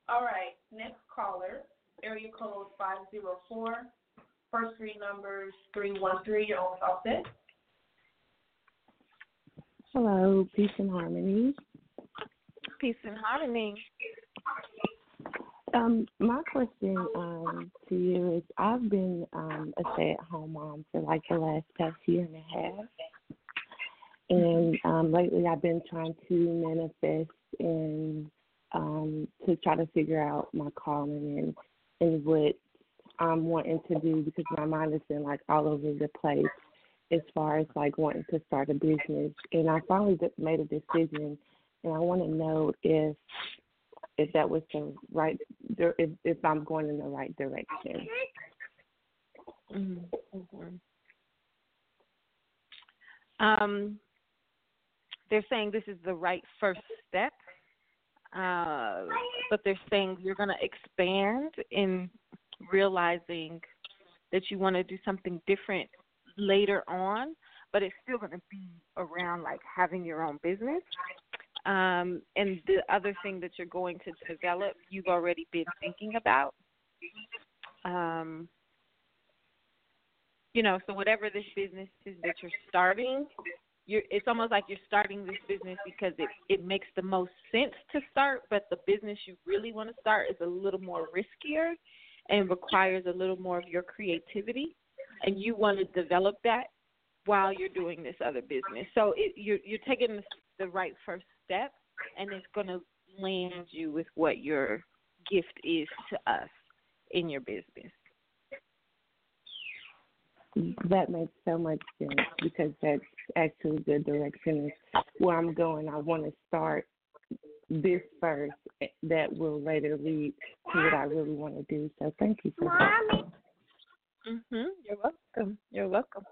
All 0.08 0.22
right, 0.22 0.54
next 0.72 1.00
caller, 1.14 1.64
area 2.04 2.30
code 2.38 2.68
five 2.78 3.00
zero 3.10 3.40
four. 3.50 3.76
First 4.52 4.78
three 4.78 4.96
numbers 5.00 5.54
three 5.74 6.00
one 6.00 6.24
three. 6.24 6.46
You're 6.48 6.60
almost 6.60 6.84
all 6.84 7.02
set. 7.04 7.24
Hello, 9.92 10.48
peace 10.56 10.70
and 10.78 10.92
harmony. 10.92 11.56
Peace 12.80 12.96
and 13.04 13.18
harmony. 13.18 13.74
Um, 15.76 16.06
my 16.20 16.42
question 16.54 17.06
um 17.16 17.70
to 17.90 17.96
you 17.96 18.38
is 18.38 18.44
I've 18.58 18.90
been 18.90 19.28
um 19.34 19.74
a 19.78 19.84
stay 19.94 20.16
at 20.18 20.26
home 20.26 20.54
mom 20.54 20.86
for 20.92 21.02
like 21.02 21.22
the 21.30 21.38
last 21.38 21.66
past 21.78 21.98
year 22.06 22.26
and 22.26 22.36
a 22.36 22.60
half. 22.60 22.86
And 24.30 24.80
um 24.86 25.12
lately 25.12 25.46
I've 25.46 25.62
been 25.62 25.82
trying 25.90 26.16
to 26.30 26.34
manifest 26.34 27.30
and 27.60 28.32
um 28.72 29.28
to 29.46 29.58
try 29.58 29.76
to 29.76 29.86
figure 29.88 30.22
out 30.22 30.48
my 30.54 30.70
calling 30.76 31.40
and 31.40 31.56
and 32.00 32.24
what 32.24 32.54
I'm 33.20 33.46
wanting 33.46 33.82
to 33.90 34.00
do 34.00 34.22
because 34.22 34.46
my 34.58 34.66
mind 34.66 34.94
has 34.94 35.02
been 35.10 35.24
like 35.24 35.42
all 35.50 35.68
over 35.68 35.94
the 35.94 36.10
place 36.22 36.46
as 37.12 37.20
far 37.34 37.58
as 37.58 37.68
like 37.76 37.98
wanting 37.98 38.26
to 38.32 38.42
start 38.48 38.70
a 38.70 38.74
business. 38.74 39.32
And 39.52 39.70
I 39.70 39.80
finally 39.88 40.18
made 40.38 40.60
a 40.60 40.66
decision, 40.66 41.38
and 41.84 41.94
I 41.94 42.00
want 42.00 42.22
to 42.22 42.28
know 42.28 42.74
if 42.84 43.16
if 44.18 44.32
that 44.34 44.50
was 44.50 44.62
the 44.72 44.94
right 45.12 45.38
if 45.78 46.10
if 46.24 46.44
I'm 46.44 46.64
going 46.64 46.90
in 46.90 46.98
the 46.98 47.06
right 47.06 47.36
direction. 47.38 48.08
Mm-hmm. 49.76 50.76
Um, 53.40 54.00
they're 55.30 55.46
saying 55.50 55.72
this 55.72 55.84
is 55.88 55.98
the 56.06 56.14
right 56.14 56.44
first 56.60 56.80
step, 57.10 57.34
uh, 58.36 59.04
but 59.50 59.60
they're 59.66 59.80
saying 59.90 60.18
you're 60.22 60.36
going 60.36 60.50
to 60.50 60.56
expand 60.62 61.52
in 61.72 62.10
realizing 62.72 63.60
that 64.32 64.44
you 64.50 64.58
want 64.58 64.76
to 64.76 64.84
do 64.84 64.98
something 65.04 65.42
different 65.48 65.90
later 66.38 66.84
on, 66.88 67.36
but 67.74 67.84
it's 67.84 67.96
still 68.04 68.18
going 68.18 68.32
to 68.32 68.42
be 68.50 68.70
around 68.98 69.44
like 69.44 69.60
having 69.76 70.04
your 70.06 70.24
own 70.24 70.40
business. 70.44 70.82
Um, 71.66 72.22
and 72.36 72.62
the 72.68 72.82
other 72.90 73.16
thing 73.24 73.40
that 73.40 73.52
you're 73.58 73.68
going 73.68 73.98
to 74.06 74.34
develop, 74.34 74.74
you've 74.90 75.08
already 75.08 75.48
been 75.52 75.66
thinking 75.82 76.16
about. 76.16 76.54
Um, 77.86 78.48
you 80.54 80.64
know, 80.64 80.80
so 80.88 80.94
whatever 80.94 81.30
this 81.30 81.44
business 81.56 81.90
is 82.06 82.16
that 82.24 82.36
you're 82.42 82.52
starting, 82.70 83.26
you're 83.88 84.04
it's 84.10 84.28
almost 84.28 84.52
like 84.52 84.64
you're 84.68 84.80
starting 84.88 85.26
this 85.26 85.36
business 85.48 85.78
because 85.86 86.14
it 86.18 86.30
it 86.50 86.66
makes 86.66 86.88
the 86.96 87.02
most 87.02 87.32
sense 87.52 87.74
to 87.92 88.00
start, 88.12 88.42
but 88.50 88.66
the 88.70 88.78
business 88.88 89.18
you 89.26 89.36
really 89.46 89.74
want 89.74 89.90
to 89.90 89.96
start 90.00 90.28
is 90.30 90.38
a 90.42 90.46
little 90.46 90.80
more 90.80 91.08
riskier 91.16 91.74
and 92.30 92.50
requires 92.50 93.04
a 93.06 93.12
little 93.12 93.38
more 93.38 93.60
of 93.60 93.68
your 93.68 93.84
creativity, 93.84 94.76
and 95.24 95.40
you 95.40 95.56
want 95.56 95.78
to 95.78 96.02
develop 96.02 96.36
that 96.44 96.68
while 97.26 97.52
you're 97.52 97.70
doing 97.70 98.02
this 98.02 98.16
other 98.26 98.42
business. 98.42 98.88
So 98.94 99.14
it, 99.18 99.34
you're 99.36 99.60
you're 99.66 99.80
taking 99.88 100.16
the, 100.16 100.24
the 100.58 100.68
right 100.68 100.94
first 101.06 101.26
step, 101.46 101.72
and 102.18 102.32
it's 102.32 102.46
going 102.54 102.68
to 102.68 102.82
land 103.20 103.68
you 103.70 103.92
with 103.92 104.08
what 104.16 104.40
your 104.40 104.82
gift 105.32 105.54
is 105.64 105.88
to 106.10 106.32
us 106.32 106.50
in 107.12 107.30
your 107.30 107.42
business. 107.42 107.92
That 110.90 111.10
makes 111.10 111.34
so 111.44 111.58
much 111.58 111.80
sense 112.00 112.14
because 112.42 112.72
that's 112.82 113.02
actually 113.36 113.84
the 113.86 114.00
direction 114.00 114.72
where 115.20 115.38
I'm 115.38 115.54
going. 115.54 115.90
I 115.90 115.98
want 115.98 116.24
to 116.24 116.34
start 116.48 116.88
this 117.70 118.02
first 118.22 118.54
that 119.04 119.36
will 119.36 119.62
later 119.62 119.98
lead 119.98 120.34
to 120.72 120.84
what 120.84 120.94
I 120.94 121.04
really 121.04 121.32
want 121.32 121.56
to 121.56 121.64
do. 121.64 121.90
So 122.00 122.14
thank 122.20 122.40
you 122.44 122.54
for 122.58 122.70
that. 122.70 123.26
Mhm. 124.28 124.68
You're 124.84 124.98
welcome. 125.04 125.58
You're 125.72 125.88
welcome. 125.88 126.26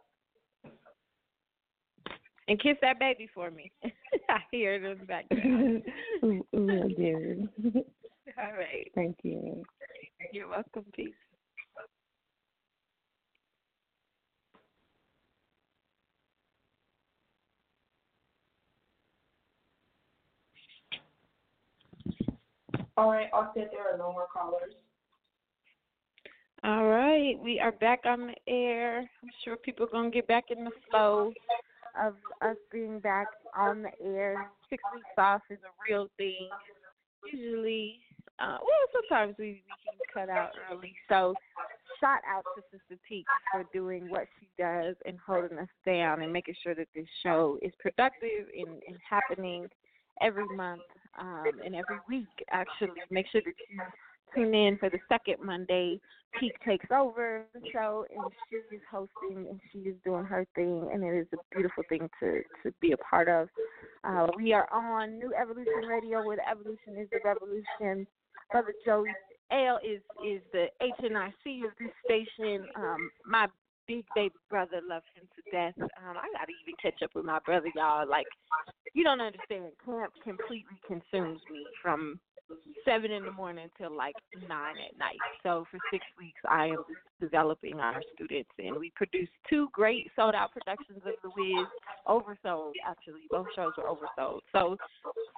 And 2.48 2.60
kiss 2.60 2.78
that 2.82 3.00
baby 3.00 3.30
for 3.34 3.52
me. 3.52 3.72
I 4.30 4.40
hear 4.52 4.76
it 4.76 4.84
in 4.84 4.98
the 5.00 5.06
background. 5.06 5.84
Will 6.52 6.90
do. 6.98 7.48
All 8.38 8.54
right. 8.54 8.92
Thank 8.96 9.18
you. 9.24 9.64
You're 10.32 10.50
welcome. 10.50 10.86
Peace. 10.94 11.14
All 22.96 23.10
right, 23.10 23.32
Auset, 23.32 23.72
there 23.72 23.92
are 23.92 23.98
no 23.98 24.12
more 24.12 24.28
callers. 24.32 24.74
All 26.64 26.86
right, 26.86 27.38
we 27.40 27.60
are 27.60 27.72
back 27.72 28.02
on 28.06 28.28
the 28.28 28.52
air. 28.52 29.00
I'm 29.00 29.30
sure 29.44 29.58
people 29.58 29.86
are 29.86 29.90
gonna 29.90 30.12
get 30.12 30.28
back 30.28 30.46
in 30.50 30.64
the 30.64 30.72
flow 30.90 31.34
of 32.02 32.16
us 32.42 32.58
being 32.72 33.00
back 33.00 33.28
on 33.56 33.84
the 33.84 33.92
air. 34.04 34.50
Six 34.70 34.84
weeks 34.94 35.06
off 35.18 35.42
is 35.50 35.60
a 35.64 35.92
real 35.92 36.08
thing. 36.18 36.50
Usually, 37.32 38.00
uh, 38.40 38.58
well, 38.62 38.88
sometimes 38.92 39.36
we, 39.38 39.46
we 39.46 39.64
can 40.14 40.28
cut 40.28 40.30
out 40.30 40.52
early. 40.72 40.96
So, 41.10 41.34
shout 42.00 42.20
out 42.30 42.44
to 42.56 42.64
Sister 42.72 43.00
Teak 43.08 43.26
for 43.52 43.64
doing 43.72 44.10
what 44.10 44.28
she 44.40 44.48
does 44.62 44.96
and 45.06 45.18
holding 45.26 45.58
us 45.58 45.70
down 45.86 46.22
and 46.22 46.34
making 46.34 46.56
sure 46.64 46.76
that 46.76 46.88
this 46.96 47.08
show 47.22 47.58
is 47.62 47.72
productive 47.80 48.48
and, 48.58 48.82
and 48.88 48.98
happening 49.08 49.68
every 50.22 50.48
month 50.56 50.82
um, 51.20 51.46
and 51.64 51.76
every 51.76 52.00
week. 52.10 52.28
Actually, 52.50 53.02
make 53.10 53.28
sure 53.32 53.42
that 53.46 53.54
you 53.70 53.82
tune 54.36 54.54
in 54.54 54.78
for 54.78 54.90
the 54.90 55.00
second 55.10 55.38
Monday. 55.44 56.00
Peak 56.40 56.54
takes 56.66 56.88
over 56.92 57.46
the 57.54 57.62
show, 57.72 58.06
and 58.10 58.26
she 58.50 58.76
is 58.76 58.82
hosting, 58.90 59.48
and 59.50 59.60
she 59.72 59.80
is 59.90 59.96
doing 60.04 60.26
her 60.26 60.48
thing, 60.56 60.90
and 60.92 61.04
it 61.04 61.16
is 61.16 61.28
a 61.34 61.38
beautiful 61.56 61.84
thing 61.90 62.10
to 62.20 62.42
to 62.64 62.74
be 62.82 62.92
a 62.92 62.98
part 62.98 63.30
of. 63.30 63.50
Uh, 64.04 64.28
we 64.36 64.52
are 64.52 64.68
on 64.74 65.20
New 65.20 65.32
Evolution 65.40 65.88
Radio, 65.88 66.26
where 66.26 66.38
the 66.38 66.50
evolution 66.50 66.98
is 66.98 67.08
the 67.12 67.20
revolution. 67.24 68.08
Brother 68.52 68.74
Joey 68.86 69.10
L 69.52 69.80
is 69.84 70.02
is 70.26 70.42
the 70.52 70.68
HNIC 70.82 71.66
of 71.66 71.72
this 71.80 71.94
station. 72.06 72.66
Um, 72.76 73.12
my 73.26 73.48
big 73.88 74.06
baby 74.16 74.34
brother 74.50 74.82
loves 74.88 75.06
him 75.16 75.28
to 75.36 75.52
death. 75.52 75.74
Um, 75.78 76.18
I 76.18 76.26
gotta 76.34 76.52
even 76.64 76.76
catch 76.82 77.02
up 77.04 77.12
with 77.14 77.26
my 77.26 77.40
brother, 77.46 77.70
y'all. 77.76 78.08
Like, 78.08 78.26
you 78.94 79.04
don't 79.04 79.22
understand. 79.22 79.72
Camp 79.86 80.14
completely 80.24 80.78
consumes 80.88 81.42
me 81.52 81.66
from 81.82 82.20
seven 82.86 83.12
in 83.12 83.24
the 83.24 83.32
morning 83.32 83.68
till 83.78 83.96
like 83.96 84.16
nine 84.48 84.76
at 84.78 84.98
night. 84.98 85.18
So 85.42 85.66
for 85.72 85.80
six 85.92 86.06
weeks, 86.18 86.40
I 86.50 86.68
am 86.68 86.84
developing 87.20 87.80
our 87.80 88.02
students, 88.14 88.50
and 88.60 88.78
we 88.78 88.92
produced 88.96 89.32
two 89.50 89.70
great 89.72 90.10
sold 90.16 90.36
out 90.36 90.52
productions 90.52 91.02
of 91.06 91.14
The 91.24 91.30
Wiz, 91.38 91.68
oversold 92.08 92.74
actually. 92.86 93.22
Both 93.30 93.48
shows 93.56 93.74
were 93.78 93.90
oversold. 93.90 94.40
So 94.52 94.78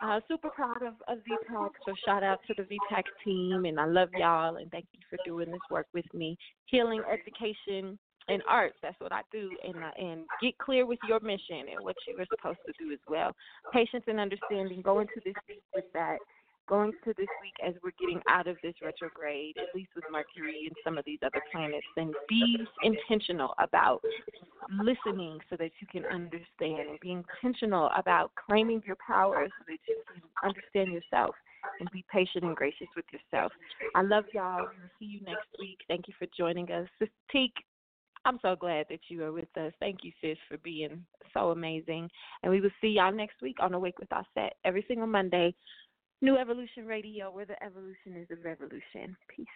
uh, 0.01 0.19
super 0.27 0.49
proud 0.49 0.81
of, 0.81 0.93
of 1.07 1.19
VPAC. 1.19 1.69
So 1.85 1.93
shout 2.05 2.23
out 2.23 2.39
to 2.47 2.53
the 2.57 2.63
VPAC 2.63 3.03
team, 3.23 3.65
and 3.65 3.79
I 3.79 3.85
love 3.85 4.09
y'all, 4.17 4.57
and 4.57 4.69
thank 4.71 4.85
you 4.93 4.99
for 5.09 5.17
doing 5.25 5.51
this 5.51 5.61
work 5.69 5.87
with 5.93 6.11
me. 6.13 6.37
Healing 6.65 7.01
education 7.11 7.97
and 8.27 8.41
arts. 8.49 8.75
That's 8.81 8.99
what 8.99 9.11
I 9.11 9.21
do, 9.31 9.49
and 9.63 9.75
uh, 9.75 9.91
and 9.97 10.21
get 10.41 10.57
clear 10.57 10.85
with 10.85 10.99
your 11.07 11.19
mission 11.19 11.69
and 11.71 11.83
what 11.83 11.95
you 12.07 12.17
are 12.19 12.25
supposed 12.35 12.59
to 12.65 12.73
do 12.83 12.91
as 12.91 12.99
well. 13.07 13.31
Patience 13.71 14.03
and 14.07 14.19
understanding. 14.19 14.81
Go 14.81 14.99
into 14.99 15.13
this 15.23 15.35
week 15.47 15.61
with 15.73 15.85
that. 15.93 16.17
Going 16.67 16.93
to 17.03 17.13
this 17.15 17.27
week 17.41 17.53
as 17.65 17.75
we're 17.83 17.91
getting 17.99 18.21
out 18.27 18.47
of 18.47 18.57
this 18.63 18.73
retrograde, 18.83 19.55
at 19.57 19.75
least 19.75 19.89
with 19.95 20.03
Mercury 20.11 20.63
and 20.65 20.75
some 20.83 20.97
of 20.97 21.05
these 21.05 21.19
other 21.23 21.41
planets, 21.51 21.85
and 21.95 22.13
be 22.27 22.57
intentional 22.81 23.53
about 23.59 24.01
listening 24.81 25.39
so 25.49 25.55
that 25.57 25.71
you 25.79 25.87
can 25.91 26.05
understand, 26.05 26.99
be 27.01 27.11
intentional 27.11 27.91
about 27.95 28.31
claiming 28.47 28.81
your 28.85 28.97
power 29.05 29.45
so 29.45 29.65
that 29.67 29.77
you 29.87 29.95
can 30.11 30.21
understand 30.43 30.91
yourself 30.91 31.35
and 31.79 31.89
be 31.91 32.03
patient 32.11 32.43
and 32.43 32.55
gracious 32.55 32.87
with 32.95 33.05
yourself. 33.13 33.51
I 33.93 34.01
love 34.01 34.25
y'all. 34.33 34.61
We 34.61 34.81
will 34.81 34.89
see 34.99 35.05
you 35.05 35.21
next 35.21 35.47
week. 35.59 35.79
Thank 35.87 36.07
you 36.07 36.15
for 36.17 36.27
joining 36.35 36.71
us. 36.71 36.87
Teak, 37.31 37.53
I'm 38.25 38.39
so 38.41 38.55
glad 38.55 38.87
that 38.89 39.01
you 39.09 39.23
are 39.23 39.31
with 39.31 39.55
us. 39.55 39.71
Thank 39.79 39.99
you, 40.03 40.11
sis, 40.19 40.37
for 40.49 40.57
being 40.57 41.05
so 41.33 41.51
amazing. 41.51 42.09
And 42.41 42.51
we 42.51 42.59
will 42.59 42.71
see 42.81 42.87
y'all 42.87 43.13
next 43.13 43.41
week 43.41 43.57
on 43.59 43.73
Awake 43.75 43.99
with 43.99 44.09
Auset 44.09 44.49
every 44.63 44.83
single 44.87 45.07
Monday. 45.07 45.53
New 46.21 46.37
Evolution 46.37 46.85
Radio, 46.85 47.31
where 47.31 47.45
the 47.45 47.61
evolution 47.63 48.15
is 48.15 48.27
the 48.29 48.37
revolution. 48.37 49.15
Peace. 49.35 49.47